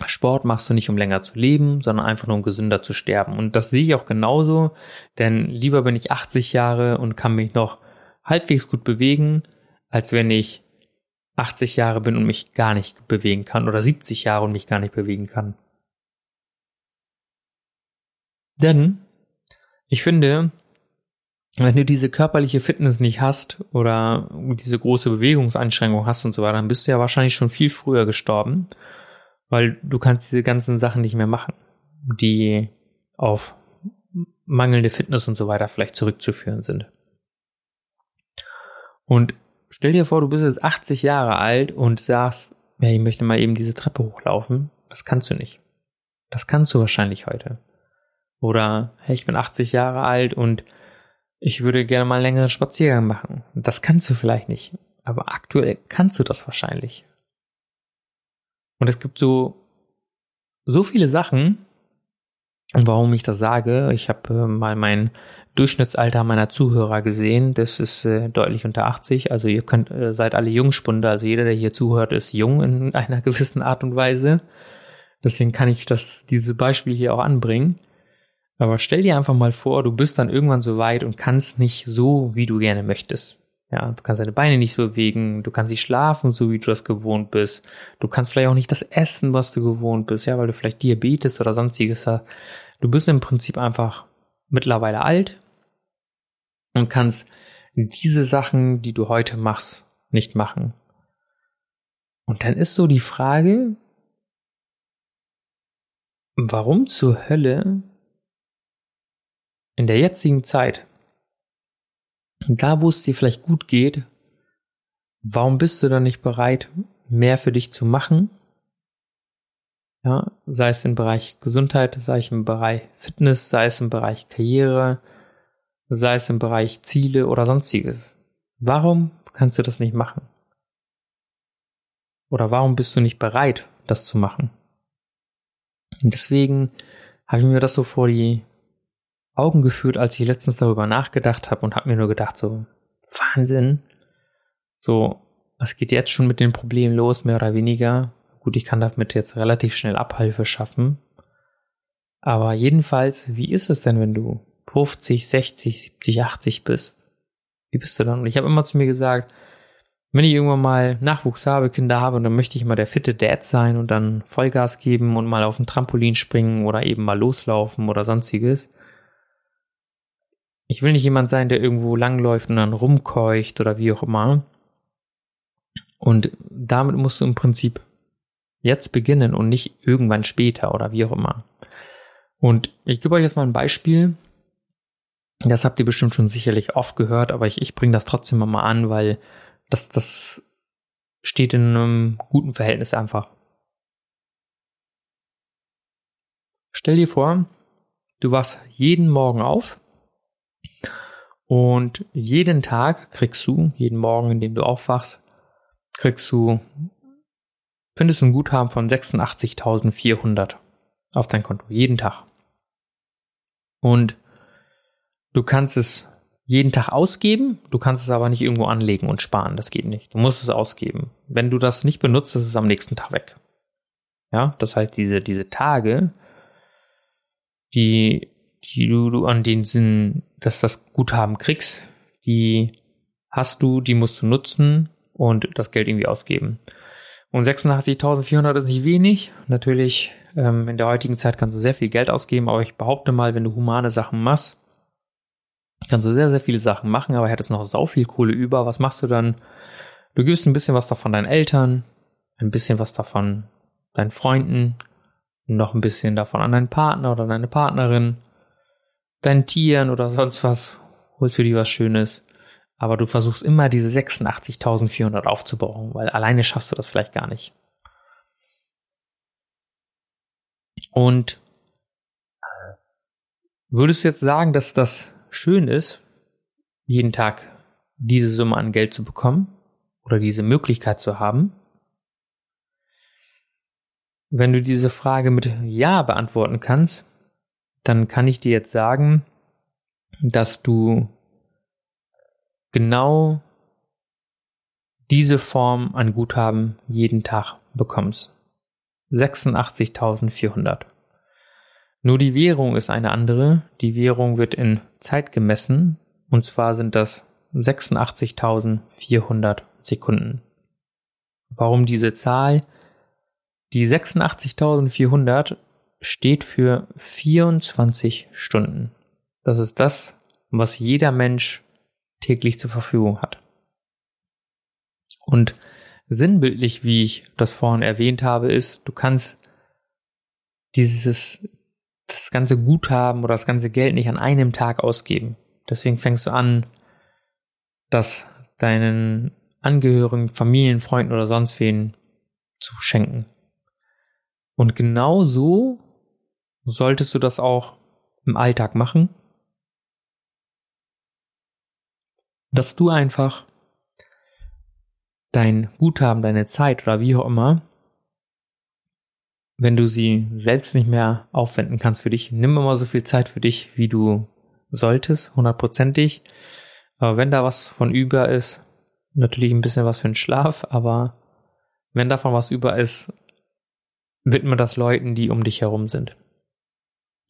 Sport 0.06 0.44
machst 0.44 0.70
du 0.70 0.74
nicht, 0.74 0.88
um 0.88 0.96
länger 0.96 1.22
zu 1.22 1.38
leben, 1.38 1.80
sondern 1.80 2.06
einfach 2.06 2.28
nur, 2.28 2.36
um 2.36 2.42
gesünder 2.42 2.82
zu 2.82 2.92
sterben. 2.92 3.36
Und 3.36 3.56
das 3.56 3.70
sehe 3.70 3.82
ich 3.82 3.94
auch 3.94 4.06
genauso, 4.06 4.72
denn 5.18 5.46
lieber 5.46 5.82
bin 5.82 5.96
ich 5.96 6.12
80 6.12 6.52
Jahre 6.52 6.98
und 6.98 7.16
kann 7.16 7.34
mich 7.34 7.54
noch 7.54 7.78
halbwegs 8.24 8.68
gut 8.68 8.84
bewegen, 8.84 9.42
als 9.88 10.12
wenn 10.12 10.30
ich 10.30 10.62
80 11.36 11.76
Jahre 11.76 12.00
bin 12.00 12.16
und 12.16 12.24
mich 12.24 12.52
gar 12.52 12.74
nicht 12.74 13.08
bewegen 13.08 13.44
kann 13.44 13.68
oder 13.68 13.82
70 13.82 14.24
Jahre 14.24 14.44
und 14.44 14.52
mich 14.52 14.66
gar 14.66 14.78
nicht 14.78 14.94
bewegen 14.94 15.26
kann. 15.26 15.54
Denn 18.60 18.98
ich 19.88 20.02
finde, 20.02 20.50
wenn 21.56 21.76
du 21.76 21.84
diese 21.84 22.10
körperliche 22.10 22.60
Fitness 22.60 23.00
nicht 23.00 23.20
hast 23.20 23.64
oder 23.72 24.28
diese 24.32 24.78
große 24.78 25.10
Bewegungseinschränkung 25.10 26.06
hast 26.06 26.24
und 26.24 26.34
so 26.34 26.42
weiter, 26.42 26.54
dann 26.54 26.68
bist 26.68 26.86
du 26.86 26.90
ja 26.90 26.98
wahrscheinlich 26.98 27.34
schon 27.34 27.48
viel 27.48 27.70
früher 27.70 28.04
gestorben, 28.04 28.68
weil 29.48 29.78
du 29.82 29.98
kannst 29.98 30.30
diese 30.30 30.42
ganzen 30.42 30.78
Sachen 30.78 31.02
nicht 31.02 31.14
mehr 31.14 31.26
machen, 31.26 31.54
die 32.20 32.68
auf 33.16 33.54
mangelnde 34.44 34.90
Fitness 34.90 35.28
und 35.28 35.36
so 35.36 35.48
weiter 35.48 35.68
vielleicht 35.68 35.96
zurückzuführen 35.96 36.62
sind. 36.62 36.90
Und 39.04 39.34
stell 39.70 39.92
dir 39.92 40.04
vor, 40.04 40.20
du 40.20 40.28
bist 40.28 40.44
jetzt 40.44 40.62
80 40.62 41.02
Jahre 41.02 41.36
alt 41.36 41.72
und 41.72 42.00
sagst, 42.00 42.54
ja, 42.80 42.90
ich 42.90 43.00
möchte 43.00 43.24
mal 43.24 43.40
eben 43.40 43.54
diese 43.54 43.74
Treppe 43.74 44.04
hochlaufen. 44.04 44.70
Das 44.88 45.04
kannst 45.04 45.30
du 45.30 45.34
nicht. 45.34 45.60
Das 46.30 46.46
kannst 46.46 46.74
du 46.74 46.80
wahrscheinlich 46.80 47.26
heute. 47.26 47.58
Oder, 48.40 48.94
hey, 48.98 49.14
ich 49.14 49.26
bin 49.26 49.34
80 49.34 49.72
Jahre 49.72 50.02
alt 50.02 50.34
und 50.34 50.62
ich 51.40 51.62
würde 51.62 51.86
gerne 51.86 52.04
mal 52.04 52.16
einen 52.16 52.22
längeren 52.22 52.48
Spaziergang 52.48 53.06
machen. 53.06 53.44
Das 53.54 53.82
kannst 53.82 54.08
du 54.10 54.14
vielleicht 54.14 54.48
nicht. 54.48 54.76
Aber 55.04 55.32
aktuell 55.32 55.78
kannst 55.88 56.18
du 56.18 56.24
das 56.24 56.46
wahrscheinlich. 56.46 57.06
Und 58.78 58.88
es 58.88 59.00
gibt 59.00 59.18
so, 59.18 59.66
so 60.64 60.82
viele 60.82 61.08
Sachen, 61.08 61.66
warum 62.74 63.12
ich 63.12 63.22
das 63.22 63.38
sage. 63.38 63.92
Ich 63.92 64.08
habe 64.08 64.34
äh, 64.34 64.46
mal 64.46 64.76
mein 64.76 65.10
Durchschnittsalter 65.54 66.22
meiner 66.24 66.48
Zuhörer 66.48 67.02
gesehen. 67.02 67.54
Das 67.54 67.80
ist 67.80 68.04
äh, 68.04 68.28
deutlich 68.28 68.64
unter 68.64 68.86
80. 68.86 69.32
Also 69.32 69.48
ihr 69.48 69.62
könnt, 69.62 69.90
äh, 69.90 70.14
seid 70.14 70.34
alle 70.34 70.50
Jungspunde. 70.50 71.08
Also 71.08 71.26
jeder, 71.26 71.44
der 71.44 71.54
hier 71.54 71.72
zuhört, 71.72 72.12
ist 72.12 72.32
jung 72.32 72.62
in 72.62 72.94
einer 72.94 73.20
gewissen 73.20 73.62
Art 73.62 73.82
und 73.82 73.96
Weise. 73.96 74.40
Deswegen 75.24 75.50
kann 75.50 75.68
ich 75.68 75.84
das, 75.86 76.26
diese 76.26 76.54
Beispiele 76.54 76.94
hier 76.94 77.14
auch 77.14 77.18
anbringen. 77.18 77.80
Aber 78.58 78.78
stell 78.78 79.02
dir 79.02 79.16
einfach 79.16 79.34
mal 79.34 79.52
vor, 79.52 79.82
du 79.82 79.92
bist 79.92 80.18
dann 80.18 80.30
irgendwann 80.30 80.62
so 80.62 80.78
weit 80.78 81.04
und 81.04 81.16
kannst 81.16 81.58
nicht 81.58 81.86
so, 81.86 82.34
wie 82.34 82.46
du 82.46 82.58
gerne 82.58 82.82
möchtest. 82.82 83.38
Ja, 83.70 83.92
du 83.92 84.02
kannst 84.02 84.20
deine 84.20 84.32
Beine 84.32 84.56
nicht 84.56 84.72
so 84.72 84.88
bewegen, 84.88 85.42
du 85.42 85.50
kannst 85.50 85.70
nicht 85.70 85.82
schlafen, 85.82 86.32
so 86.32 86.50
wie 86.50 86.58
du 86.58 86.66
das 86.66 86.84
gewohnt 86.84 87.30
bist. 87.30 87.68
Du 88.00 88.08
kannst 88.08 88.32
vielleicht 88.32 88.48
auch 88.48 88.54
nicht 88.54 88.70
das 88.70 88.80
essen, 88.80 89.34
was 89.34 89.52
du 89.52 89.62
gewohnt 89.62 90.06
bist, 90.06 90.26
ja, 90.26 90.38
weil 90.38 90.46
du 90.46 90.54
vielleicht 90.54 90.82
Diabetes 90.82 91.38
oder 91.40 91.52
sonstiges 91.52 92.06
hast. 92.06 92.24
Du 92.80 92.90
bist 92.90 93.08
im 93.08 93.20
Prinzip 93.20 93.58
einfach 93.58 94.06
mittlerweile 94.48 95.02
alt 95.02 95.38
und 96.74 96.88
kannst 96.88 97.30
diese 97.74 98.24
Sachen, 98.24 98.80
die 98.80 98.94
du 98.94 99.08
heute 99.08 99.36
machst, 99.36 99.90
nicht 100.10 100.34
machen. 100.34 100.72
Und 102.24 102.44
dann 102.44 102.54
ist 102.54 102.74
so 102.74 102.86
die 102.86 103.00
Frage, 103.00 103.76
warum 106.36 106.86
zur 106.86 107.28
Hölle 107.28 107.82
in 109.76 109.86
der 109.86 109.98
jetzigen 109.98 110.42
Zeit, 110.42 110.87
da 112.46 112.80
wo 112.80 112.88
es 112.88 113.02
dir 113.02 113.14
vielleicht 113.14 113.42
gut 113.42 113.68
geht, 113.68 114.04
warum 115.22 115.58
bist 115.58 115.82
du 115.82 115.88
dann 115.88 116.02
nicht 116.02 116.22
bereit, 116.22 116.68
mehr 117.08 117.38
für 117.38 117.52
dich 117.52 117.72
zu 117.72 117.84
machen? 117.84 118.30
Ja, 120.04 120.30
sei 120.46 120.68
es 120.68 120.84
im 120.84 120.94
Bereich 120.94 121.38
Gesundheit, 121.40 121.98
sei 122.00 122.18
es 122.18 122.30
im 122.30 122.44
Bereich 122.44 122.82
Fitness, 122.96 123.50
sei 123.50 123.66
es 123.66 123.80
im 123.80 123.90
Bereich 123.90 124.28
Karriere, 124.28 125.00
sei 125.88 126.14
es 126.14 126.30
im 126.30 126.38
Bereich 126.38 126.82
Ziele 126.82 127.26
oder 127.26 127.46
sonstiges. 127.46 128.14
Warum 128.58 129.10
kannst 129.32 129.58
du 129.58 129.62
das 129.62 129.80
nicht 129.80 129.94
machen? 129.94 130.22
Oder 132.30 132.50
warum 132.50 132.76
bist 132.76 132.94
du 132.94 133.00
nicht 133.00 133.18
bereit, 133.18 133.68
das 133.86 134.06
zu 134.06 134.18
machen? 134.18 134.50
Und 136.02 136.14
deswegen 136.14 136.70
habe 137.26 137.42
ich 137.42 137.48
mir 137.48 137.60
das 137.60 137.74
so 137.74 137.82
vor 137.82 138.08
die 138.08 138.42
Augen 139.38 139.62
geführt, 139.62 139.96
als 139.96 140.18
ich 140.18 140.26
letztens 140.26 140.56
darüber 140.56 140.86
nachgedacht 140.86 141.50
habe 141.50 141.62
und 141.62 141.76
habe 141.76 141.88
mir 141.88 141.96
nur 141.96 142.08
gedacht, 142.08 142.36
so 142.36 142.66
Wahnsinn. 143.34 143.82
So, 144.80 145.20
was 145.58 145.76
geht 145.76 145.92
jetzt 145.92 146.10
schon 146.10 146.26
mit 146.26 146.40
dem 146.40 146.52
Problem 146.52 146.92
los, 146.92 147.24
mehr 147.24 147.36
oder 147.36 147.54
weniger? 147.54 148.12
Gut, 148.40 148.56
ich 148.56 148.64
kann 148.64 148.80
damit 148.80 149.14
jetzt 149.14 149.36
relativ 149.36 149.74
schnell 149.74 149.96
Abhilfe 149.96 150.44
schaffen. 150.44 150.98
Aber 152.20 152.52
jedenfalls, 152.52 153.36
wie 153.36 153.50
ist 153.50 153.70
es 153.70 153.80
denn, 153.80 154.00
wenn 154.00 154.14
du 154.14 154.40
50, 154.70 155.28
60, 155.28 155.82
70, 155.82 156.22
80 156.22 156.64
bist? 156.64 156.98
Wie 157.70 157.78
bist 157.78 157.98
du 157.98 158.04
dann? 158.04 158.20
Und 158.20 158.26
ich 158.26 158.36
habe 158.36 158.46
immer 158.46 158.64
zu 158.64 158.76
mir 158.76 158.86
gesagt, 158.86 159.32
wenn 160.12 160.24
ich 160.24 160.32
irgendwann 160.32 160.60
mal 160.60 160.98
Nachwuchs 161.00 161.46
habe, 161.46 161.70
Kinder 161.70 162.00
habe, 162.00 162.20
dann 162.20 162.34
möchte 162.34 162.56
ich 162.56 162.64
mal 162.64 162.76
der 162.76 162.86
fitte 162.86 163.14
Dad 163.14 163.44
sein 163.44 163.76
und 163.76 163.90
dann 163.90 164.22
Vollgas 164.26 164.78
geben 164.78 165.16
und 165.16 165.26
mal 165.26 165.44
auf 165.44 165.58
ein 165.58 165.66
Trampolin 165.66 166.14
springen 166.14 166.66
oder 166.66 166.84
eben 166.84 167.04
mal 167.04 167.18
loslaufen 167.18 167.88
oder 167.88 168.04
sonstiges. 168.04 168.72
Ich 170.68 170.82
will 170.82 170.92
nicht 170.92 171.02
jemand 171.02 171.30
sein, 171.30 171.48
der 171.48 171.60
irgendwo 171.60 171.96
langläuft 171.96 172.50
und 172.50 172.56
dann 172.56 172.74
rumkeucht 172.74 173.60
oder 173.60 173.78
wie 173.78 173.90
auch 173.90 174.02
immer. 174.02 174.44
Und 175.96 176.30
damit 176.38 176.94
musst 176.94 177.20
du 177.20 177.24
im 177.24 177.34
Prinzip 177.34 177.80
jetzt 178.60 178.92
beginnen 178.92 179.34
und 179.34 179.48
nicht 179.48 179.74
irgendwann 179.80 180.24
später 180.24 180.74
oder 180.74 180.92
wie 180.92 181.04
auch 181.06 181.12
immer. 181.12 181.44
Und 182.38 182.72
ich 182.84 183.00
gebe 183.00 183.14
euch 183.14 183.22
jetzt 183.22 183.34
mal 183.36 183.42
ein 183.42 183.54
Beispiel. 183.54 184.14
Das 185.40 185.64
habt 185.64 185.78
ihr 185.78 185.86
bestimmt 185.86 186.14
schon 186.14 186.28
sicherlich 186.28 186.76
oft 186.76 186.96
gehört, 186.96 187.32
aber 187.32 187.46
ich, 187.46 187.62
ich 187.62 187.74
bringe 187.74 187.92
das 187.92 188.04
trotzdem 188.04 188.38
mal 188.38 188.62
an, 188.62 188.90
weil 188.90 189.18
das, 189.70 189.88
das 189.88 190.42
steht 191.22 191.54
in 191.54 191.62
einem 191.62 192.18
guten 192.28 192.54
Verhältnis 192.54 192.92
einfach. 192.92 193.30
Stell 196.72 196.96
dir 196.96 197.08
vor, 197.08 197.46
du 198.20 198.30
wachst 198.30 198.60
jeden 198.70 199.08
Morgen 199.08 199.40
auf 199.40 199.80
und 201.48 202.04
jeden 202.12 202.62
Tag 202.62 203.10
kriegst 203.10 203.46
du, 203.46 203.72
jeden 203.76 203.98
Morgen, 203.98 204.30
in 204.30 204.40
dem 204.40 204.54
du 204.54 204.62
aufwachst, 204.62 205.22
kriegst 205.94 206.30
du, 206.30 206.60
findest 207.96 208.20
du 208.20 208.26
ein 208.26 208.32
Guthaben 208.34 208.70
von 208.70 208.86
86.400 208.86 210.56
auf 211.14 211.26
dein 211.26 211.42
Konto. 211.42 211.64
Jeden 211.70 211.96
Tag. 211.96 212.24
Und 213.80 214.18
du 215.32 215.42
kannst 215.42 215.78
es 215.78 216.06
jeden 216.44 216.70
Tag 216.70 216.90
ausgeben, 216.90 217.58
du 217.70 217.78
kannst 217.78 218.04
es 218.04 218.10
aber 218.10 218.28
nicht 218.28 218.42
irgendwo 218.42 218.66
anlegen 218.66 219.08
und 219.08 219.22
sparen. 219.22 219.56
Das 219.56 219.70
geht 219.70 219.86
nicht. 219.86 220.12
Du 220.12 220.18
musst 220.18 220.42
es 220.42 220.50
ausgeben. 220.50 221.10
Wenn 221.28 221.50
du 221.50 221.58
das 221.58 221.82
nicht 221.82 221.98
benutzt, 221.98 222.36
ist 222.36 222.46
es 222.46 222.56
am 222.56 222.66
nächsten 222.66 222.94
Tag 222.94 223.12
weg. 223.12 223.36
Ja, 224.32 224.54
das 224.58 224.76
heißt, 224.76 224.94
diese, 224.96 225.22
diese 225.22 225.48
Tage, 225.48 226.12
die 227.74 228.37
die 228.74 228.88
du, 228.88 229.26
an 229.26 229.42
den 229.42 229.64
Sinn, 229.64 230.22
dass 230.38 230.60
das 230.60 230.92
Guthaben 230.92 231.38
kriegst, 231.38 231.86
die 232.26 232.72
hast 233.30 233.62
du, 233.62 233.80
die 233.80 233.94
musst 233.94 234.22
du 234.22 234.26
nutzen 234.26 234.90
und 235.12 235.48
das 235.54 235.70
Geld 235.70 235.88
irgendwie 235.88 236.06
ausgeben. 236.06 236.58
Und 237.30 237.46
86.400 237.46 238.56
ist 238.56 238.68
nicht 238.68 238.84
wenig. 238.84 239.32
Natürlich, 239.48 240.14
ähm, 240.36 240.68
in 240.68 240.78
der 240.78 240.86
heutigen 240.86 241.18
Zeit 241.18 241.36
kannst 241.36 241.56
du 241.56 241.60
sehr 241.60 241.74
viel 241.74 241.88
Geld 241.88 242.10
ausgeben, 242.10 242.48
aber 242.48 242.62
ich 242.62 242.74
behaupte 242.76 243.12
mal, 243.12 243.34
wenn 243.34 243.44
du 243.44 243.54
humane 243.54 243.90
Sachen 243.90 244.22
machst, 244.22 244.60
kannst 245.88 246.06
du 246.06 246.12
sehr, 246.12 246.30
sehr 246.30 246.40
viele 246.40 246.58
Sachen 246.58 246.90
machen, 246.90 247.14
aber 247.14 247.28
hättest 247.28 247.50
noch 247.50 247.64
sau 247.64 247.86
viel 247.86 248.04
Kohle 248.04 248.32
über. 248.32 248.66
Was 248.66 248.78
machst 248.78 249.02
du 249.02 249.06
dann? 249.06 249.36
Du 250.14 250.24
gibst 250.24 250.46
ein 250.46 250.52
bisschen 250.52 250.74
was 250.74 250.88
davon 250.88 251.12
deinen 251.12 251.26
Eltern, 251.26 251.84
ein 252.38 252.50
bisschen 252.50 252.78
was 252.78 252.94
davon 252.94 253.44
deinen 253.94 254.10
Freunden, 254.10 254.76
noch 255.46 255.74
ein 255.74 255.80
bisschen 255.80 256.16
davon 256.16 256.40
an 256.40 256.52
deinen 256.52 256.68
Partner 256.68 257.12
oder 257.12 257.26
deine 257.26 257.46
Partnerin 257.46 258.16
deinen 259.22 259.46
Tieren 259.46 259.90
oder 259.90 260.14
sonst 260.14 260.44
was, 260.44 260.80
holst 261.18 261.38
du 261.38 261.42
dir 261.42 261.56
was 261.56 261.68
Schönes. 261.68 262.24
Aber 262.76 262.96
du 262.96 263.06
versuchst 263.06 263.42
immer 263.42 263.68
diese 263.68 263.88
86.400 263.88 265.24
aufzubauen, 265.24 265.92
weil 265.94 266.08
alleine 266.08 266.44
schaffst 266.44 266.70
du 266.70 266.76
das 266.76 266.86
vielleicht 266.86 267.12
gar 267.12 267.26
nicht. 267.26 267.52
Und 270.92 271.40
würdest 273.68 274.04
du 274.04 274.08
jetzt 274.08 274.20
sagen, 274.20 274.52
dass 274.52 274.74
das 274.74 275.12
schön 275.30 275.66
ist, 275.66 276.02
jeden 276.86 277.12
Tag 277.12 277.42
diese 277.96 278.30
Summe 278.30 278.56
an 278.56 278.72
Geld 278.72 278.94
zu 278.94 279.04
bekommen 279.04 279.48
oder 280.04 280.20
diese 280.20 280.42
Möglichkeit 280.42 281.00
zu 281.00 281.18
haben? 281.18 281.52
Wenn 284.30 284.52
du 284.52 284.62
diese 284.62 284.90
Frage 284.90 285.30
mit 285.30 285.46
Ja 285.64 286.02
beantworten 286.02 286.60
kannst, 286.60 287.10
dann 287.84 288.08
kann 288.08 288.26
ich 288.26 288.40
dir 288.40 288.52
jetzt 288.52 288.72
sagen, 288.72 289.24
dass 290.20 290.62
du 290.62 291.08
genau 292.72 293.40
diese 295.10 295.38
Form 295.38 295.94
an 295.94 296.14
Guthaben 296.14 296.78
jeden 296.86 297.22
Tag 297.22 297.56
bekommst. 297.74 298.34
86.400. 299.10 300.84
Nur 302.02 302.18
die 302.18 302.34
Währung 302.34 302.76
ist 302.76 302.90
eine 302.90 303.10
andere. 303.10 303.62
Die 303.80 303.94
Währung 303.94 304.36
wird 304.36 304.52
in 304.54 304.82
Zeit 305.00 305.32
gemessen. 305.32 305.98
Und 306.30 306.44
zwar 306.44 306.74
sind 306.74 306.94
das 306.94 307.26
86.400 307.54 309.62
Sekunden. 309.82 310.42
Warum 311.48 311.86
diese 311.86 312.12
Zahl? 312.12 312.64
Die 313.72 313.88
86.400 313.88 315.56
steht 316.00 316.44
für 316.44 316.88
24 316.96 318.28
Stunden. 318.32 318.92
Das 319.42 319.58
ist 319.58 319.80
das, 319.80 320.14
was 320.50 320.78
jeder 320.78 321.12
Mensch 321.12 321.64
täglich 322.20 322.58
zur 322.58 322.70
Verfügung 322.70 323.20
hat. 323.20 323.42
Und 325.24 325.54
sinnbildlich, 326.08 326.84
wie 326.84 327.02
ich 327.02 327.24
das 327.36 327.52
vorhin 327.52 327.82
erwähnt 327.82 328.22
habe, 328.22 328.52
ist, 328.52 328.82
du 328.86 328.92
kannst 328.92 329.38
dieses, 330.74 331.48
das 332.06 332.30
ganze 332.30 332.56
Guthaben 332.56 333.24
oder 333.24 333.34
das 333.34 333.46
ganze 333.46 333.70
Geld 333.70 333.94
nicht 333.94 334.08
an 334.08 334.18
einem 334.18 334.52
Tag 334.52 334.82
ausgeben. 334.82 335.36
Deswegen 335.68 335.98
fängst 335.98 336.26
du 336.26 336.30
an, 336.30 336.66
das 337.90 338.28
deinen 338.58 339.32
Angehörigen, 339.60 340.28
Familien, 340.28 340.80
Freunden 340.80 341.12
oder 341.12 341.26
sonst 341.26 341.60
wen 341.60 341.96
zu 342.60 342.74
schenken. 342.80 343.26
Und 344.56 344.74
genau 344.74 345.24
so 345.24 345.78
solltest 346.70 347.14
du 347.14 347.18
das 347.18 347.40
auch 347.40 347.76
im 348.26 348.36
Alltag 348.36 348.74
machen, 348.74 349.08
dass 352.50 352.76
du 352.76 352.88
einfach 352.88 353.46
dein 355.32 355.70
Guthaben, 355.78 356.22
deine 356.22 356.46
Zeit 356.46 356.82
oder 356.82 357.00
wie 357.00 357.14
auch 357.14 357.26
immer, 357.26 357.62
wenn 359.58 359.76
du 359.76 359.88
sie 359.88 360.28
selbst 360.36 360.74
nicht 360.74 360.88
mehr 360.88 361.28
aufwenden 361.32 361.78
kannst 361.78 362.02
für 362.02 362.10
dich, 362.10 362.32
nimm 362.32 362.56
immer 362.56 362.76
so 362.76 362.86
viel 362.86 363.02
Zeit 363.02 363.28
für 363.28 363.40
dich, 363.40 363.76
wie 363.76 363.88
du 363.88 364.28
solltest, 364.70 365.34
hundertprozentig. 365.34 366.22
Aber 366.98 367.16
wenn 367.16 367.30
da 367.30 367.42
was 367.44 367.66
von 367.66 367.92
über 367.92 368.28
ist, 368.28 368.64
natürlich 369.14 369.52
ein 369.52 369.60
bisschen 369.60 369.84
was 369.84 370.00
für 370.00 370.08
den 370.08 370.14
Schlaf, 370.14 370.66
aber 370.70 371.18
wenn 371.92 372.08
davon 372.08 372.32
was 372.32 372.50
über 372.50 372.78
ist, 372.78 373.12
widme 374.24 374.56
das 374.56 374.76
Leuten, 374.76 375.14
die 375.14 375.30
um 375.30 375.42
dich 375.42 375.60
herum 375.60 375.88
sind. 375.88 376.16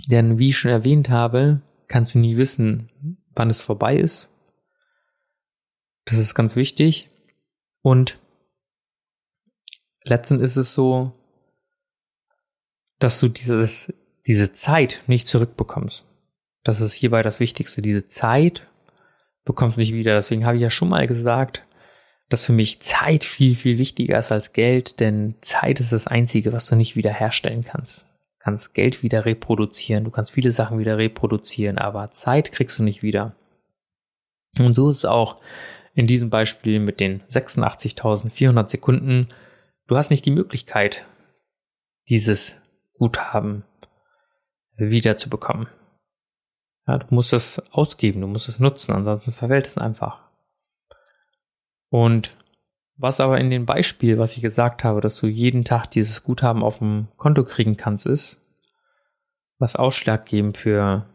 Denn 0.08 0.38
wie 0.38 0.48
ich 0.48 0.58
schon 0.58 0.70
erwähnt 0.70 1.10
habe, 1.10 1.60
kannst 1.86 2.14
du 2.14 2.18
nie 2.18 2.38
wissen, 2.38 2.88
wann 3.34 3.50
es 3.50 3.60
vorbei 3.60 3.96
ist. 3.96 4.30
Das 6.06 6.16
ist 6.16 6.34
ganz 6.34 6.56
wichtig. 6.56 7.10
Und 7.82 8.18
letztendlich 10.04 10.46
ist 10.46 10.56
es 10.56 10.72
so, 10.72 11.12
dass 12.98 13.20
du 13.20 13.28
dieses, 13.28 13.92
diese 14.26 14.52
Zeit 14.52 15.02
nicht 15.06 15.28
zurückbekommst. 15.28 16.04
Das 16.64 16.80
ist 16.80 16.94
hierbei 16.94 17.22
das 17.22 17.38
Wichtigste. 17.38 17.82
Diese 17.82 18.08
Zeit 18.08 18.66
bekommst 19.44 19.76
du 19.76 19.80
nicht 19.80 19.92
wieder. 19.92 20.14
Deswegen 20.14 20.46
habe 20.46 20.56
ich 20.56 20.62
ja 20.62 20.70
schon 20.70 20.88
mal 20.88 21.06
gesagt, 21.06 21.64
dass 22.30 22.46
für 22.46 22.52
mich 22.54 22.80
Zeit 22.80 23.24
viel, 23.24 23.54
viel 23.56 23.76
wichtiger 23.76 24.18
ist 24.18 24.32
als 24.32 24.54
Geld, 24.54 25.00
denn 25.00 25.34
Zeit 25.40 25.80
ist 25.80 25.92
das 25.92 26.06
Einzige, 26.06 26.54
was 26.54 26.66
du 26.66 26.76
nicht 26.76 26.96
wiederherstellen 26.96 27.64
kannst. 27.64 28.07
Kannst 28.48 28.72
Geld 28.72 29.02
wieder 29.02 29.26
reproduzieren, 29.26 30.04
du 30.04 30.10
kannst 30.10 30.30
viele 30.30 30.52
Sachen 30.52 30.78
wieder 30.78 30.96
reproduzieren, 30.96 31.76
aber 31.76 32.12
Zeit 32.12 32.50
kriegst 32.50 32.78
du 32.78 32.82
nicht 32.82 33.02
wieder. 33.02 33.36
Und 34.58 34.72
so 34.72 34.88
ist 34.88 34.96
es 34.96 35.04
auch 35.04 35.42
in 35.92 36.06
diesem 36.06 36.30
Beispiel 36.30 36.80
mit 36.80 36.98
den 36.98 37.20
86.400 37.24 38.68
Sekunden, 38.68 39.28
du 39.86 39.98
hast 39.98 40.08
nicht 40.08 40.24
die 40.24 40.30
Möglichkeit, 40.30 41.04
dieses 42.08 42.56
Guthaben 42.94 43.64
wiederzubekommen. 44.78 45.68
Ja, 46.86 46.96
du 46.96 47.14
musst 47.14 47.34
es 47.34 47.58
ausgeben, 47.70 48.22
du 48.22 48.28
musst 48.28 48.48
es 48.48 48.60
nutzen, 48.60 48.94
ansonsten 48.94 49.32
verfällt 49.32 49.66
es 49.66 49.76
einfach. 49.76 50.22
Und 51.90 52.34
was 52.98 53.20
aber 53.20 53.38
in 53.38 53.48
dem 53.48 53.64
Beispiel, 53.64 54.18
was 54.18 54.36
ich 54.36 54.42
gesagt 54.42 54.84
habe, 54.84 55.00
dass 55.00 55.18
du 55.18 55.28
jeden 55.28 55.64
Tag 55.64 55.90
dieses 55.90 56.24
Guthaben 56.24 56.62
auf 56.62 56.78
dem 56.78 57.08
Konto 57.16 57.44
kriegen 57.44 57.76
kannst, 57.76 58.06
ist, 58.06 58.44
was 59.58 59.76
ausschlaggebend 59.76 60.56
für 60.56 61.06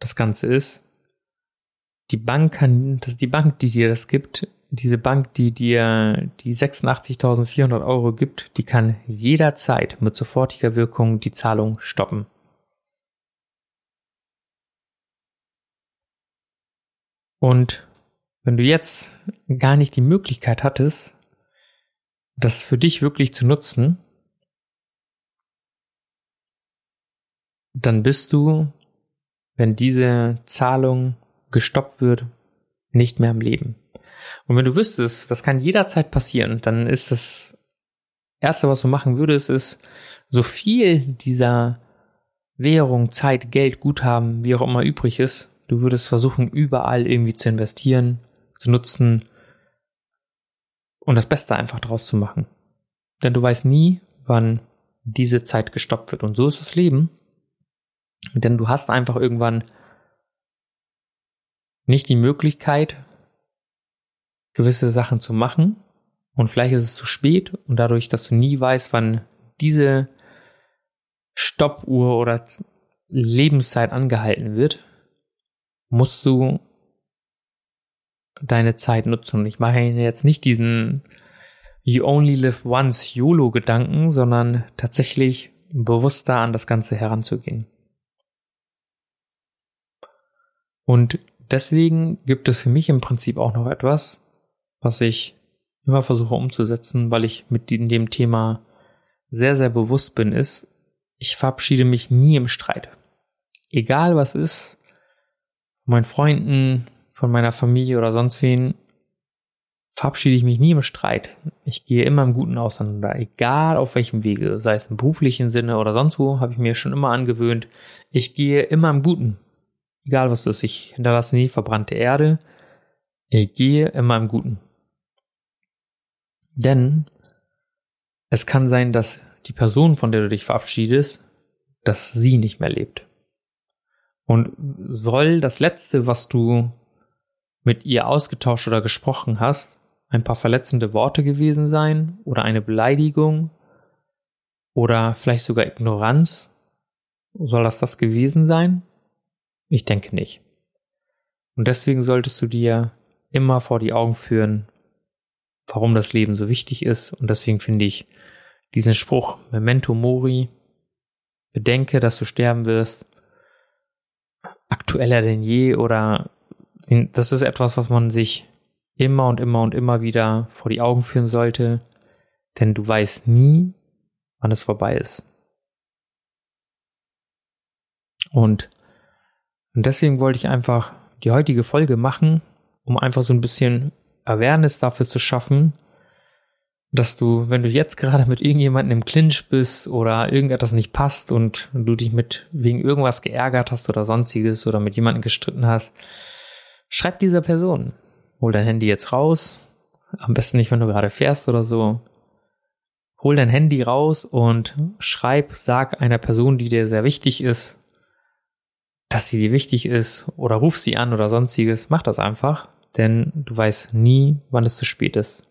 das 0.00 0.16
Ganze 0.16 0.46
ist, 0.52 0.84
die 2.10 2.16
Bank 2.16 2.54
kann, 2.54 2.98
das 3.00 3.10
ist 3.10 3.20
die 3.20 3.26
Bank, 3.26 3.58
die 3.58 3.70
dir 3.70 3.88
das 3.88 4.08
gibt, 4.08 4.48
diese 4.70 4.98
Bank, 4.98 5.34
die 5.34 5.52
dir 5.52 6.30
die 6.40 6.54
86.400 6.54 7.84
Euro 7.84 8.12
gibt, 8.12 8.50
die 8.56 8.64
kann 8.64 8.96
jederzeit 9.06 10.00
mit 10.00 10.16
sofortiger 10.16 10.74
Wirkung 10.74 11.20
die 11.20 11.30
Zahlung 11.30 11.78
stoppen. 11.80 12.26
Und 17.38 17.85
wenn 18.46 18.56
du 18.56 18.62
jetzt 18.62 19.10
gar 19.58 19.76
nicht 19.76 19.96
die 19.96 20.00
Möglichkeit 20.00 20.62
hattest, 20.62 21.14
das 22.36 22.62
für 22.62 22.78
dich 22.78 23.02
wirklich 23.02 23.34
zu 23.34 23.44
nutzen, 23.44 23.98
dann 27.74 28.04
bist 28.04 28.32
du, 28.32 28.72
wenn 29.56 29.74
diese 29.74 30.38
Zahlung 30.46 31.16
gestoppt 31.50 32.00
wird, 32.00 32.24
nicht 32.92 33.18
mehr 33.18 33.30
am 33.30 33.40
Leben. 33.40 33.74
Und 34.46 34.56
wenn 34.56 34.64
du 34.64 34.76
wüsstest, 34.76 35.28
das 35.28 35.42
kann 35.42 35.60
jederzeit 35.60 36.12
passieren, 36.12 36.60
dann 36.60 36.86
ist 36.86 37.10
das 37.10 37.58
Erste, 38.38 38.68
was 38.68 38.80
du 38.80 38.86
machen 38.86 39.18
würdest, 39.18 39.50
ist, 39.50 39.88
so 40.28 40.44
viel 40.44 41.00
dieser 41.00 41.80
Währung, 42.56 43.10
Zeit, 43.10 43.50
Geld, 43.50 43.80
Guthaben, 43.80 44.44
wie 44.44 44.54
auch 44.54 44.62
immer 44.62 44.84
übrig 44.84 45.18
ist, 45.18 45.50
du 45.66 45.80
würdest 45.80 46.06
versuchen, 46.06 46.48
überall 46.48 47.08
irgendwie 47.08 47.34
zu 47.34 47.48
investieren, 47.48 48.20
zu 48.58 48.70
nutzen 48.70 49.24
und 51.00 51.14
das 51.14 51.26
Beste 51.26 51.56
einfach 51.56 51.80
draus 51.80 52.06
zu 52.06 52.16
machen. 52.16 52.46
Denn 53.22 53.32
du 53.32 53.42
weißt 53.42 53.64
nie, 53.64 54.00
wann 54.24 54.60
diese 55.04 55.44
Zeit 55.44 55.72
gestoppt 55.72 56.12
wird. 56.12 56.22
Und 56.22 56.36
so 56.36 56.46
ist 56.46 56.60
das 56.60 56.74
Leben. 56.74 57.10
Denn 58.34 58.58
du 58.58 58.68
hast 58.68 58.90
einfach 58.90 59.16
irgendwann 59.16 59.64
nicht 61.86 62.08
die 62.08 62.16
Möglichkeit, 62.16 62.96
gewisse 64.52 64.90
Sachen 64.90 65.20
zu 65.20 65.32
machen. 65.32 65.76
Und 66.34 66.48
vielleicht 66.48 66.74
ist 66.74 66.82
es 66.82 66.94
zu 66.96 67.06
spät 67.06 67.54
und 67.66 67.76
dadurch, 67.76 68.08
dass 68.08 68.28
du 68.28 68.34
nie 68.34 68.58
weißt, 68.58 68.92
wann 68.92 69.24
diese 69.60 70.08
Stoppuhr 71.34 72.18
oder 72.18 72.44
Lebenszeit 73.08 73.92
angehalten 73.92 74.56
wird, 74.56 74.84
musst 75.88 76.26
du 76.26 76.60
deine 78.42 78.76
Zeit 78.76 79.06
nutzen. 79.06 79.46
Ich 79.46 79.58
mache 79.58 79.78
jetzt 79.78 80.24
nicht 80.24 80.44
diesen 80.44 81.02
You 81.82 82.04
only 82.04 82.34
live 82.34 82.64
once 82.64 83.14
YOLO-Gedanken, 83.14 84.10
sondern 84.10 84.64
tatsächlich 84.76 85.52
bewusster 85.70 86.38
an 86.38 86.52
das 86.52 86.66
Ganze 86.66 86.96
heranzugehen. 86.96 87.66
Und 90.84 91.18
deswegen 91.50 92.24
gibt 92.24 92.48
es 92.48 92.62
für 92.62 92.70
mich 92.70 92.88
im 92.88 93.00
Prinzip 93.00 93.38
auch 93.38 93.54
noch 93.54 93.68
etwas, 93.68 94.20
was 94.80 95.00
ich 95.00 95.36
immer 95.84 96.02
versuche 96.02 96.34
umzusetzen, 96.34 97.10
weil 97.10 97.24
ich 97.24 97.46
mit 97.50 97.70
dem 97.70 98.10
Thema 98.10 98.66
sehr, 99.28 99.56
sehr 99.56 99.70
bewusst 99.70 100.14
bin, 100.14 100.32
ist, 100.32 100.68
ich 101.18 101.36
verabschiede 101.36 101.84
mich 101.84 102.10
nie 102.10 102.36
im 102.36 102.48
Streit. 102.48 102.90
Egal 103.70 104.16
was 104.16 104.34
ist, 104.34 104.76
von 105.84 105.92
meinen 105.92 106.04
Freunden, 106.04 106.86
von 107.16 107.30
meiner 107.30 107.52
Familie 107.52 107.96
oder 107.96 108.12
sonst 108.12 108.42
wen, 108.42 108.74
verabschiede 109.94 110.36
ich 110.36 110.44
mich 110.44 110.60
nie 110.60 110.72
im 110.72 110.82
Streit. 110.82 111.34
Ich 111.64 111.86
gehe 111.86 112.04
immer 112.04 112.22
im 112.22 112.34
Guten 112.34 112.58
auseinander, 112.58 113.16
egal 113.16 113.78
auf 113.78 113.94
welchem 113.94 114.22
Wege, 114.22 114.60
sei 114.60 114.74
es 114.74 114.90
im 114.90 114.98
beruflichen 114.98 115.48
Sinne 115.48 115.78
oder 115.78 115.94
sonst 115.94 116.18
wo, 116.18 116.40
habe 116.40 116.52
ich 116.52 116.58
mir 116.58 116.74
schon 116.74 116.92
immer 116.92 117.08
angewöhnt. 117.08 117.68
Ich 118.10 118.34
gehe 118.34 118.64
immer 118.64 118.90
im 118.90 119.02
Guten. 119.02 119.38
Egal 120.04 120.30
was 120.30 120.44
ist, 120.44 120.62
ich 120.62 120.92
hinterlasse 120.94 121.36
nie 121.36 121.48
verbrannte 121.48 121.94
Erde. 121.94 122.38
Ich 123.28 123.54
gehe 123.54 123.88
immer 123.88 124.18
im 124.18 124.28
Guten. 124.28 124.60
Denn 126.54 127.06
es 128.28 128.44
kann 128.44 128.68
sein, 128.68 128.92
dass 128.92 129.22
die 129.46 129.54
Person, 129.54 129.96
von 129.96 130.12
der 130.12 130.20
du 130.20 130.28
dich 130.28 130.44
verabschiedest, 130.44 131.24
dass 131.82 132.12
sie 132.12 132.36
nicht 132.36 132.60
mehr 132.60 132.68
lebt. 132.68 133.06
Und 134.26 134.52
soll 134.86 135.40
das 135.40 135.60
Letzte, 135.60 136.06
was 136.06 136.28
du 136.28 136.72
mit 137.66 137.84
ihr 137.84 138.06
ausgetauscht 138.06 138.68
oder 138.68 138.80
gesprochen 138.80 139.40
hast, 139.40 139.78
ein 140.08 140.22
paar 140.22 140.36
verletzende 140.36 140.92
Worte 140.92 141.24
gewesen 141.24 141.66
sein 141.66 142.18
oder 142.24 142.44
eine 142.44 142.62
Beleidigung 142.62 143.50
oder 144.72 145.14
vielleicht 145.14 145.44
sogar 145.44 145.66
Ignoranz 145.66 146.54
Soll 147.34 147.64
das 147.64 147.80
das 147.80 147.98
gewesen 147.98 148.46
sein? 148.46 148.82
Ich 149.68 149.84
denke 149.84 150.14
nicht. 150.14 150.42
Und 151.56 151.66
deswegen 151.66 152.04
solltest 152.04 152.40
du 152.40 152.46
dir 152.46 152.92
immer 153.30 153.60
vor 153.60 153.80
die 153.80 153.92
Augen 153.92 154.14
führen, 154.14 154.68
warum 155.66 155.96
das 155.96 156.12
Leben 156.12 156.36
so 156.36 156.48
wichtig 156.48 156.86
ist. 156.86 157.12
Und 157.12 157.28
deswegen 157.28 157.58
finde 157.58 157.84
ich 157.84 158.06
diesen 158.76 158.94
Spruch 158.94 159.38
Memento 159.50 159.92
Mori, 159.92 160.50
bedenke, 161.52 161.98
dass 161.98 162.16
du 162.18 162.24
sterben 162.24 162.64
wirst, 162.64 163.06
aktueller 164.68 165.20
denn 165.20 165.42
je 165.42 165.74
oder 165.74 166.30
das 166.88 167.32
ist 167.32 167.42
etwas, 167.42 167.76
was 167.76 167.90
man 167.90 168.10
sich 168.10 168.48
immer 168.94 169.28
und 169.28 169.40
immer 169.40 169.62
und 169.62 169.74
immer 169.74 170.00
wieder 170.00 170.48
vor 170.50 170.70
die 170.70 170.80
Augen 170.80 171.02
führen 171.02 171.28
sollte, 171.28 171.80
denn 172.58 172.74
du 172.74 172.86
weißt 172.86 173.28
nie, 173.28 173.74
wann 174.38 174.50
es 174.50 174.62
vorbei 174.62 174.96
ist. 174.96 175.24
Und, 178.30 178.70
und 179.74 179.86
deswegen 179.86 180.20
wollte 180.20 180.38
ich 180.38 180.48
einfach 180.48 180.92
die 181.24 181.30
heutige 181.30 181.64
Folge 181.64 181.96
machen, 181.96 182.42
um 182.84 182.98
einfach 182.98 183.22
so 183.22 183.32
ein 183.32 183.40
bisschen 183.40 183.92
Awareness 184.24 184.78
dafür 184.78 185.06
zu 185.06 185.18
schaffen, 185.18 185.72
dass 186.92 187.16
du, 187.16 187.48
wenn 187.48 187.62
du 187.62 187.68
jetzt 187.68 187.96
gerade 187.96 188.26
mit 188.28 188.40
irgendjemandem 188.40 188.98
im 188.98 189.04
Clinch 189.04 189.48
bist 189.48 189.88
oder 189.88 190.32
irgendetwas 190.32 190.72
nicht 190.72 190.92
passt 190.92 191.32
und 191.32 191.68
du 191.72 191.94
dich 191.94 192.12
mit 192.12 192.48
wegen 192.52 192.80
irgendwas 192.80 193.22
geärgert 193.22 193.70
hast 193.70 193.88
oder 193.88 194.04
sonstiges 194.04 194.66
oder 194.66 194.80
mit 194.80 194.96
jemandem 194.96 195.22
gestritten 195.22 195.66
hast, 195.66 195.94
schreib 196.88 197.18
dieser 197.18 197.40
Person. 197.40 197.92
Hol 198.40 198.52
dein 198.52 198.66
Handy 198.66 198.86
jetzt 198.86 199.12
raus. 199.12 199.58
Am 200.18 200.34
besten 200.34 200.56
nicht, 200.56 200.70
wenn 200.70 200.80
du 200.80 200.86
gerade 200.86 201.10
fährst 201.10 201.48
oder 201.48 201.64
so. 201.64 202.00
Hol 203.22 203.36
dein 203.36 203.48
Handy 203.48 203.82
raus 203.82 204.24
und 204.24 204.76
schreib, 204.98 205.54
sag 205.54 206.00
einer 206.00 206.18
Person, 206.18 206.58
die 206.58 206.68
dir 206.68 206.86
sehr 206.86 207.02
wichtig 207.02 207.42
ist, 207.42 207.78
dass 209.08 209.28
sie 209.28 209.38
dir 209.40 209.52
wichtig 209.52 209.86
ist 209.86 210.26
oder 210.36 210.56
ruf 210.56 210.76
sie 210.76 210.96
an 210.96 211.12
oder 211.12 211.28
sonstiges. 211.28 211.90
Mach 211.90 212.02
das 212.02 212.18
einfach, 212.18 212.68
denn 212.96 213.32
du 213.34 213.56
weißt 213.56 213.94
nie, 213.94 214.40
wann 214.50 214.64
es 214.64 214.76
zu 214.76 214.84
spät 214.84 215.16
ist. 215.16 215.42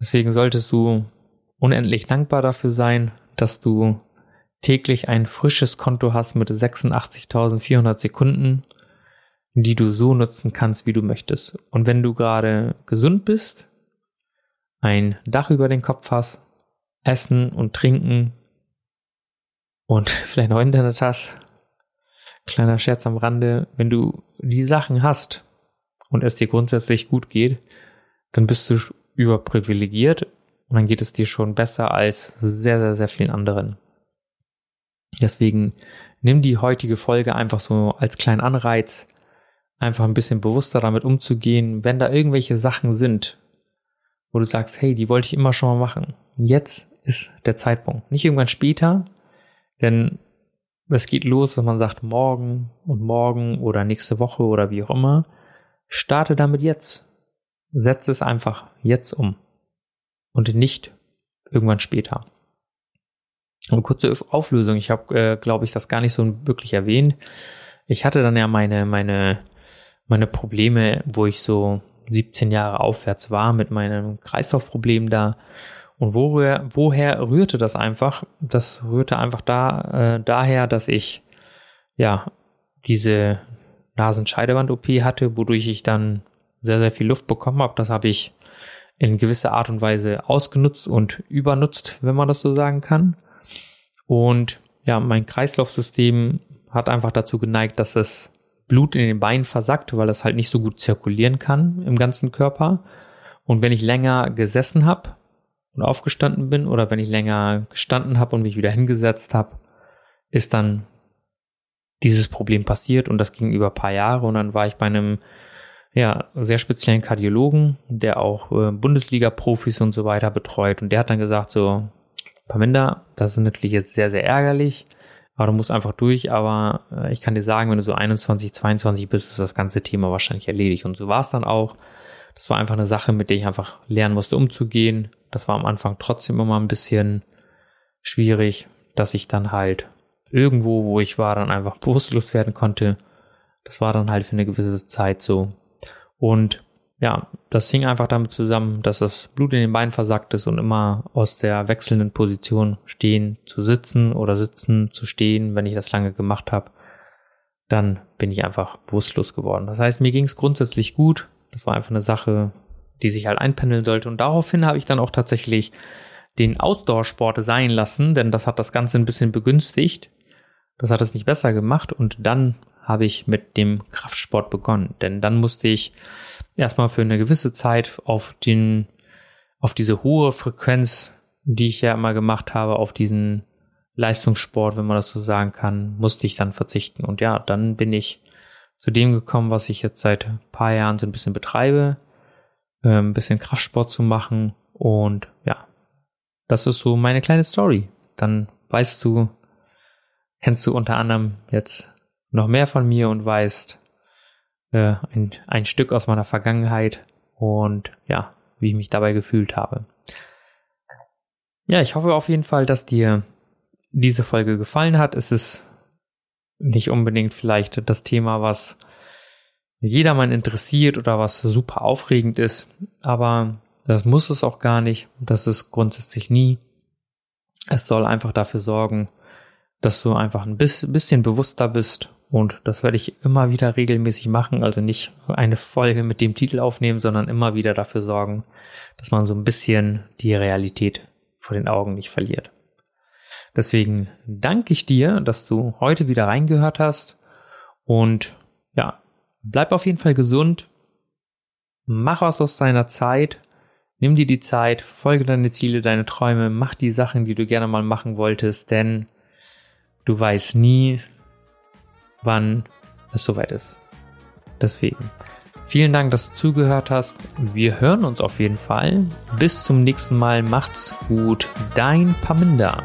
Deswegen 0.00 0.32
solltest 0.32 0.72
du 0.72 1.04
unendlich 1.58 2.06
dankbar 2.06 2.42
dafür 2.42 2.70
sein, 2.70 3.12
dass 3.36 3.60
du 3.60 4.00
täglich 4.62 5.08
ein 5.08 5.26
frisches 5.26 5.76
Konto 5.76 6.12
hast 6.12 6.34
mit 6.34 6.50
86.400 6.50 7.98
Sekunden, 7.98 8.64
die 9.54 9.74
du 9.74 9.92
so 9.92 10.14
nutzen 10.14 10.52
kannst, 10.52 10.86
wie 10.86 10.92
du 10.92 11.02
möchtest. 11.02 11.58
Und 11.70 11.86
wenn 11.86 12.02
du 12.02 12.14
gerade 12.14 12.74
gesund 12.86 13.24
bist, 13.24 13.68
ein 14.80 15.18
Dach 15.26 15.50
über 15.50 15.68
den 15.68 15.82
Kopf 15.82 16.10
hast, 16.10 16.40
Essen 17.04 17.50
und 17.50 17.74
Trinken 17.74 18.32
und 19.86 20.10
vielleicht 20.10 20.50
noch 20.50 20.60
Internet 20.60 21.00
hast, 21.00 21.38
kleiner 22.46 22.78
Scherz 22.78 23.06
am 23.06 23.16
Rande, 23.16 23.68
wenn 23.76 23.90
du 23.90 24.22
die 24.38 24.64
Sachen 24.64 25.02
hast 25.02 25.44
und 26.08 26.24
es 26.24 26.34
dir 26.34 26.48
grundsätzlich 26.48 27.08
gut 27.08 27.30
geht, 27.30 27.58
dann 28.32 28.46
bist 28.46 28.68
du 28.70 28.76
überprivilegiert 29.14 30.26
und 30.68 30.76
dann 30.76 30.86
geht 30.86 31.02
es 31.02 31.12
dir 31.12 31.26
schon 31.26 31.54
besser 31.54 31.92
als 31.92 32.34
sehr, 32.40 32.80
sehr, 32.80 32.94
sehr 32.94 33.08
vielen 33.08 33.30
anderen. 33.30 33.76
Deswegen 35.20 35.74
nimm 36.22 36.40
die 36.40 36.56
heutige 36.56 36.96
Folge 36.96 37.34
einfach 37.34 37.60
so 37.60 37.90
als 37.98 38.16
kleinen 38.16 38.40
Anreiz, 38.40 39.08
einfach 39.82 40.04
ein 40.04 40.14
bisschen 40.14 40.40
bewusster 40.40 40.80
damit 40.80 41.04
umzugehen, 41.04 41.84
wenn 41.84 41.98
da 41.98 42.10
irgendwelche 42.10 42.56
Sachen 42.56 42.94
sind, 42.94 43.38
wo 44.32 44.38
du 44.38 44.44
sagst, 44.44 44.80
hey, 44.80 44.94
die 44.94 45.08
wollte 45.08 45.26
ich 45.26 45.34
immer 45.34 45.52
schon 45.52 45.70
mal 45.70 45.84
machen. 45.84 46.14
Jetzt 46.36 46.92
ist 47.04 47.34
der 47.44 47.56
Zeitpunkt. 47.56 48.10
Nicht 48.10 48.24
irgendwann 48.24 48.46
später, 48.46 49.04
denn 49.80 50.18
es 50.88 51.06
geht 51.06 51.24
los, 51.24 51.54
dass 51.54 51.64
man 51.64 51.78
sagt, 51.78 52.02
morgen 52.02 52.70
und 52.86 53.00
morgen 53.00 53.60
oder 53.60 53.84
nächste 53.84 54.18
Woche 54.18 54.42
oder 54.42 54.70
wie 54.70 54.82
auch 54.82 54.90
immer. 54.90 55.26
Starte 55.88 56.36
damit 56.36 56.62
jetzt. 56.62 57.08
Setz 57.72 58.08
es 58.08 58.20
einfach 58.20 58.68
jetzt 58.82 59.12
um 59.12 59.36
und 60.32 60.54
nicht 60.54 60.92
irgendwann 61.50 61.78
später. 61.78 62.26
Und 63.70 63.82
kurze 63.82 64.12
Auflösung. 64.30 64.76
Ich 64.76 64.90
habe, 64.90 65.14
äh, 65.14 65.36
glaube 65.36 65.64
ich, 65.64 65.72
das 65.72 65.88
gar 65.88 66.00
nicht 66.00 66.12
so 66.12 66.46
wirklich 66.46 66.74
erwähnt. 66.74 67.16
Ich 67.86 68.04
hatte 68.04 68.22
dann 68.22 68.36
ja 68.36 68.46
meine, 68.46 68.84
meine, 68.84 69.40
meine 70.06 70.26
Probleme, 70.26 71.02
wo 71.06 71.26
ich 71.26 71.40
so 71.42 71.80
17 72.10 72.50
Jahre 72.50 72.80
aufwärts 72.80 73.30
war 73.30 73.52
mit 73.52 73.70
meinem 73.70 74.20
Kreislaufproblem 74.20 75.10
da. 75.10 75.36
Und 75.98 76.14
woher, 76.14 76.68
woher 76.72 77.20
rührte 77.28 77.58
das 77.58 77.76
einfach? 77.76 78.24
Das 78.40 78.84
rührte 78.84 79.18
einfach 79.18 79.40
da, 79.40 80.16
äh, 80.16 80.22
daher, 80.22 80.66
dass 80.66 80.88
ich 80.88 81.22
ja 81.96 82.30
diese 82.86 83.40
Nasenscheidewand-OP 83.96 84.86
hatte, 85.02 85.36
wodurch 85.36 85.68
ich 85.68 85.82
dann 85.82 86.22
sehr, 86.62 86.78
sehr 86.78 86.92
viel 86.92 87.06
Luft 87.06 87.26
bekommen 87.26 87.62
habe. 87.62 87.74
Das 87.76 87.90
habe 87.90 88.08
ich 88.08 88.34
in 88.98 89.18
gewisser 89.18 89.52
Art 89.52 89.68
und 89.68 89.80
Weise 89.80 90.28
ausgenutzt 90.28 90.88
und 90.88 91.22
übernutzt, 91.28 91.98
wenn 92.02 92.14
man 92.14 92.28
das 92.28 92.40
so 92.40 92.54
sagen 92.54 92.80
kann. 92.80 93.16
Und 94.06 94.60
ja, 94.84 95.00
mein 95.00 95.26
Kreislaufsystem 95.26 96.40
hat 96.70 96.88
einfach 96.88 97.12
dazu 97.12 97.38
geneigt, 97.38 97.78
dass 97.78 97.96
es 97.96 98.30
Blut 98.68 98.94
in 98.94 99.06
den 99.06 99.20
Beinen 99.20 99.44
versackt, 99.44 99.96
weil 99.96 100.08
es 100.08 100.24
halt 100.24 100.36
nicht 100.36 100.48
so 100.48 100.60
gut 100.60 100.80
zirkulieren 100.80 101.38
kann 101.38 101.82
im 101.86 101.96
ganzen 101.96 102.32
Körper. 102.32 102.84
Und 103.44 103.62
wenn 103.62 103.72
ich 103.72 103.82
länger 103.82 104.30
gesessen 104.30 104.84
habe 104.84 105.16
und 105.74 105.82
aufgestanden 105.82 106.50
bin 106.50 106.66
oder 106.66 106.90
wenn 106.90 106.98
ich 106.98 107.08
länger 107.08 107.66
gestanden 107.70 108.18
habe 108.18 108.36
und 108.36 108.42
mich 108.42 108.56
wieder 108.56 108.70
hingesetzt 108.70 109.34
habe, 109.34 109.58
ist 110.30 110.54
dann 110.54 110.86
dieses 112.02 112.28
Problem 112.28 112.64
passiert 112.64 113.08
und 113.08 113.18
das 113.18 113.32
ging 113.32 113.52
über 113.52 113.68
ein 113.68 113.74
paar 113.74 113.92
Jahre 113.92 114.26
und 114.26 114.34
dann 114.34 114.54
war 114.54 114.66
ich 114.66 114.74
bei 114.74 114.86
einem 114.86 115.18
ja, 115.94 116.30
sehr 116.34 116.58
speziellen 116.58 117.02
Kardiologen, 117.02 117.76
der 117.88 118.18
auch 118.18 118.50
äh, 118.50 118.72
Bundesliga-Profis 118.72 119.80
und 119.82 119.92
so 119.92 120.04
weiter 120.04 120.30
betreut. 120.30 120.80
Und 120.80 120.88
der 120.88 121.00
hat 121.00 121.10
dann 121.10 121.18
gesagt 121.18 121.50
so, 121.50 121.86
Paminda, 122.48 123.04
das 123.14 123.32
ist 123.32 123.44
natürlich 123.44 123.72
jetzt 123.72 123.94
sehr, 123.94 124.10
sehr 124.10 124.24
ärgerlich, 124.24 124.86
aber 125.34 125.46
du 125.46 125.52
musst 125.52 125.70
einfach 125.70 125.94
durch. 125.94 126.30
Aber 126.30 126.86
äh, 126.90 127.12
ich 127.12 127.20
kann 127.20 127.34
dir 127.34 127.42
sagen, 127.42 127.70
wenn 127.70 127.78
du 127.78 127.84
so 127.84 127.94
21, 127.94 128.52
22 128.52 129.08
bist, 129.08 129.30
ist 129.30 129.38
das 129.38 129.54
ganze 129.54 129.82
Thema 129.82 130.10
wahrscheinlich 130.10 130.48
erledigt. 130.48 130.84
Und 130.84 130.96
so 130.96 131.08
war 131.08 131.20
es 131.20 131.30
dann 131.30 131.44
auch. 131.44 131.76
Das 132.34 132.48
war 132.50 132.58
einfach 132.58 132.74
eine 132.74 132.86
Sache, 132.86 133.12
mit 133.12 133.30
der 133.30 133.36
ich 133.36 133.46
einfach 133.46 133.78
lernen 133.88 134.14
musste, 134.14 134.36
umzugehen. 134.36 135.10
Das 135.30 135.48
war 135.48 135.56
am 135.56 135.66
Anfang 135.66 135.96
trotzdem 135.98 136.40
immer 136.40 136.58
ein 136.58 136.68
bisschen 136.68 137.22
schwierig, 138.02 138.68
dass 138.94 139.14
ich 139.14 139.28
dann 139.28 139.52
halt 139.52 139.88
irgendwo, 140.30 140.84
wo 140.84 141.00
ich 141.00 141.18
war, 141.18 141.34
dann 141.34 141.50
einfach 141.50 141.76
bewusstlos 141.78 142.34
werden 142.34 142.54
konnte. 142.54 142.96
Das 143.64 143.80
war 143.80 143.92
dann 143.92 144.10
halt 144.10 144.26
für 144.26 144.32
eine 144.32 144.46
gewisse 144.46 144.86
Zeit 144.86 145.22
so. 145.22 145.52
Und 146.18 146.64
ja, 147.02 147.26
das 147.50 147.68
hing 147.68 147.84
einfach 147.84 148.06
damit 148.06 148.30
zusammen, 148.30 148.80
dass 148.80 149.00
das 149.00 149.26
Blut 149.34 149.52
in 149.52 149.58
den 149.58 149.72
Beinen 149.72 149.90
versackt 149.90 150.34
ist 150.34 150.46
und 150.46 150.58
immer 150.58 151.02
aus 151.14 151.36
der 151.36 151.66
wechselnden 151.66 152.12
Position 152.12 152.78
stehen 152.84 153.38
zu 153.44 153.60
sitzen 153.60 154.12
oder 154.12 154.36
sitzen 154.36 154.92
zu 154.92 155.04
stehen, 155.04 155.56
wenn 155.56 155.66
ich 155.66 155.74
das 155.74 155.90
lange 155.90 156.12
gemacht 156.12 156.52
habe, 156.52 156.70
dann 157.68 157.98
bin 158.18 158.30
ich 158.30 158.44
einfach 158.44 158.76
bewusstlos 158.76 159.34
geworden. 159.34 159.66
Das 159.66 159.80
heißt, 159.80 160.00
mir 160.00 160.12
ging 160.12 160.22
es 160.22 160.36
grundsätzlich 160.36 160.94
gut. 160.94 161.28
Das 161.50 161.66
war 161.66 161.74
einfach 161.74 161.90
eine 161.90 162.02
Sache, 162.02 162.52
die 163.02 163.10
sich 163.10 163.26
halt 163.26 163.40
einpendeln 163.40 163.84
sollte. 163.84 164.08
Und 164.08 164.18
daraufhin 164.18 164.64
habe 164.64 164.78
ich 164.78 164.84
dann 164.84 165.00
auch 165.00 165.10
tatsächlich 165.10 165.72
den 166.38 166.60
Ausdauersport 166.60 167.42
sein 167.42 167.70
lassen, 167.70 168.14
denn 168.14 168.30
das 168.30 168.46
hat 168.46 168.60
das 168.60 168.70
Ganze 168.70 168.96
ein 168.98 169.06
bisschen 169.06 169.32
begünstigt. 169.32 170.08
Das 170.78 170.92
hat 170.92 171.00
es 171.00 171.14
nicht 171.14 171.26
besser 171.26 171.52
gemacht 171.52 171.92
und 171.92 172.18
dann 172.20 172.54
habe 172.82 173.04
ich 173.04 173.26
mit 173.26 173.56
dem 173.56 173.88
Kraftsport 173.90 174.50
begonnen. 174.50 174.94
Denn 175.00 175.20
dann 175.20 175.36
musste 175.36 175.68
ich 175.68 175.92
erstmal 176.56 176.88
für 176.88 177.02
eine 177.02 177.18
gewisse 177.18 177.52
Zeit 177.52 178.00
auf 178.04 178.34
den, 178.44 178.88
auf 179.60 179.74
diese 179.74 180.02
hohe 180.02 180.32
Frequenz, 180.32 181.14
die 181.44 181.68
ich 181.68 181.80
ja 181.80 181.94
immer 181.94 182.14
gemacht 182.14 182.54
habe, 182.54 182.76
auf 182.76 182.92
diesen 182.92 183.44
Leistungssport, 183.94 184.76
wenn 184.76 184.86
man 184.86 184.96
das 184.96 185.10
so 185.10 185.20
sagen 185.20 185.52
kann, 185.52 185.96
musste 185.98 186.26
ich 186.26 186.34
dann 186.34 186.52
verzichten. 186.52 187.04
Und 187.04 187.20
ja, 187.20 187.38
dann 187.38 187.76
bin 187.76 187.92
ich 187.92 188.22
zu 188.78 188.90
dem 188.90 189.12
gekommen, 189.12 189.50
was 189.50 189.68
ich 189.68 189.82
jetzt 189.82 190.00
seit 190.00 190.26
ein 190.26 190.40
paar 190.50 190.72
Jahren 190.72 190.98
so 190.98 191.06
ein 191.06 191.12
bisschen 191.12 191.32
betreibe, 191.32 191.98
ein 192.82 193.12
bisschen 193.12 193.38
Kraftsport 193.38 193.90
zu 193.90 194.02
machen. 194.02 194.54
Und 194.72 195.28
ja, 195.44 195.68
das 196.48 196.66
ist 196.66 196.78
so 196.78 196.96
meine 196.96 197.20
kleine 197.20 197.44
Story. 197.44 197.88
Dann 198.16 198.48
weißt 198.70 199.04
du, 199.04 199.28
kennst 200.40 200.66
du 200.66 200.74
unter 200.74 200.96
anderem 200.96 201.34
jetzt 201.50 201.91
noch 202.32 202.48
mehr 202.48 202.66
von 202.66 202.88
mir 202.88 203.08
und 203.08 203.24
weißt 203.24 203.78
äh, 204.72 204.94
ein, 205.14 205.32
ein 205.46 205.64
Stück 205.64 205.92
aus 205.92 206.06
meiner 206.06 206.24
Vergangenheit 206.24 207.04
und 207.36 207.92
ja, 208.06 208.34
wie 208.58 208.70
ich 208.70 208.74
mich 208.74 208.90
dabei 208.90 209.12
gefühlt 209.12 209.56
habe. 209.56 209.84
Ja, 211.66 211.80
ich 211.80 211.94
hoffe 211.94 212.14
auf 212.14 212.28
jeden 212.28 212.44
Fall, 212.44 212.66
dass 212.66 212.86
dir 212.86 213.22
diese 213.92 214.24
Folge 214.24 214.58
gefallen 214.58 214.98
hat. 214.98 215.14
Es 215.14 215.30
ist 215.30 215.62
nicht 216.58 216.90
unbedingt 216.90 217.34
vielleicht 217.34 217.88
das 217.88 218.02
Thema, 218.02 218.40
was 218.40 218.78
jedermann 219.80 220.32
interessiert 220.32 220.96
oder 220.96 221.18
was 221.18 221.42
super 221.42 221.82
aufregend 221.82 222.38
ist, 222.38 222.74
aber 223.02 223.60
das 223.84 224.04
muss 224.04 224.30
es 224.30 224.44
auch 224.44 224.58
gar 224.58 224.80
nicht. 224.80 225.08
Das 225.18 225.46
ist 225.46 225.70
grundsätzlich 225.70 226.30
nie. 226.30 226.58
Es 227.68 227.86
soll 227.86 228.06
einfach 228.06 228.32
dafür 228.32 228.60
sorgen, 228.60 229.08
dass 229.80 230.02
du 230.02 230.14
einfach 230.14 230.46
ein 230.46 230.56
bisschen 230.56 231.22
bewusster 231.22 231.68
bist 231.68 232.10
und 232.32 232.62
das 232.64 232.82
werde 232.82 232.96
ich 232.96 233.22
immer 233.22 233.50
wieder 233.50 233.76
regelmäßig 233.76 234.28
machen, 234.28 234.64
also 234.64 234.80
nicht 234.80 235.12
eine 235.28 235.56
Folge 235.56 236.02
mit 236.02 236.22
dem 236.22 236.34
Titel 236.34 236.60
aufnehmen, 236.60 236.98
sondern 236.98 237.28
immer 237.28 237.54
wieder 237.54 237.74
dafür 237.74 238.00
sorgen, 238.00 238.42
dass 238.96 239.10
man 239.10 239.26
so 239.26 239.34
ein 239.34 239.44
bisschen 239.44 240.04
die 240.18 240.34
Realität 240.34 241.06
vor 241.36 241.54
den 241.54 241.68
Augen 241.68 241.92
nicht 241.92 242.08
verliert. 242.08 242.50
Deswegen 243.54 244.08
danke 244.26 244.72
ich 244.72 244.86
dir, 244.86 245.20
dass 245.20 245.46
du 245.46 245.74
heute 245.78 246.08
wieder 246.08 246.26
reingehört 246.26 246.78
hast. 246.78 247.18
Und 247.84 248.34
ja, 248.74 249.02
bleib 249.42 249.70
auf 249.70 249.84
jeden 249.84 249.98
Fall 249.98 250.14
gesund, 250.14 250.70
mach 251.84 252.22
was 252.22 252.40
aus 252.40 252.56
deiner 252.56 252.86
Zeit, 252.86 253.40
nimm 253.98 254.16
dir 254.16 254.26
die 254.26 254.40
Zeit, 254.40 254.80
folge 254.80 255.26
deine 255.26 255.50
Ziele, 255.50 255.82
deine 255.82 256.06
Träume, 256.06 256.48
mach 256.48 256.74
die 256.74 256.92
Sachen, 256.92 257.26
die 257.26 257.34
du 257.34 257.44
gerne 257.44 257.68
mal 257.68 257.82
machen 257.82 258.16
wolltest, 258.16 258.70
denn 258.70 259.06
du 260.06 260.18
weißt 260.18 260.54
nie, 260.54 261.02
wann 262.22 262.64
es 263.12 263.24
soweit 263.24 263.52
ist. 263.52 263.78
Deswegen, 264.60 265.10
vielen 265.66 265.92
Dank, 265.92 266.10
dass 266.10 266.30
du 266.30 266.36
zugehört 266.36 266.90
hast. 266.90 267.16
Wir 267.38 267.80
hören 267.80 268.04
uns 268.04 268.20
auf 268.20 268.40
jeden 268.40 268.56
Fall. 268.56 269.04
Bis 269.38 269.64
zum 269.64 269.84
nächsten 269.84 270.16
Mal. 270.16 270.42
Macht's 270.42 270.94
gut. 271.08 271.48
Dein 271.74 272.14
Paminda. 272.22 272.82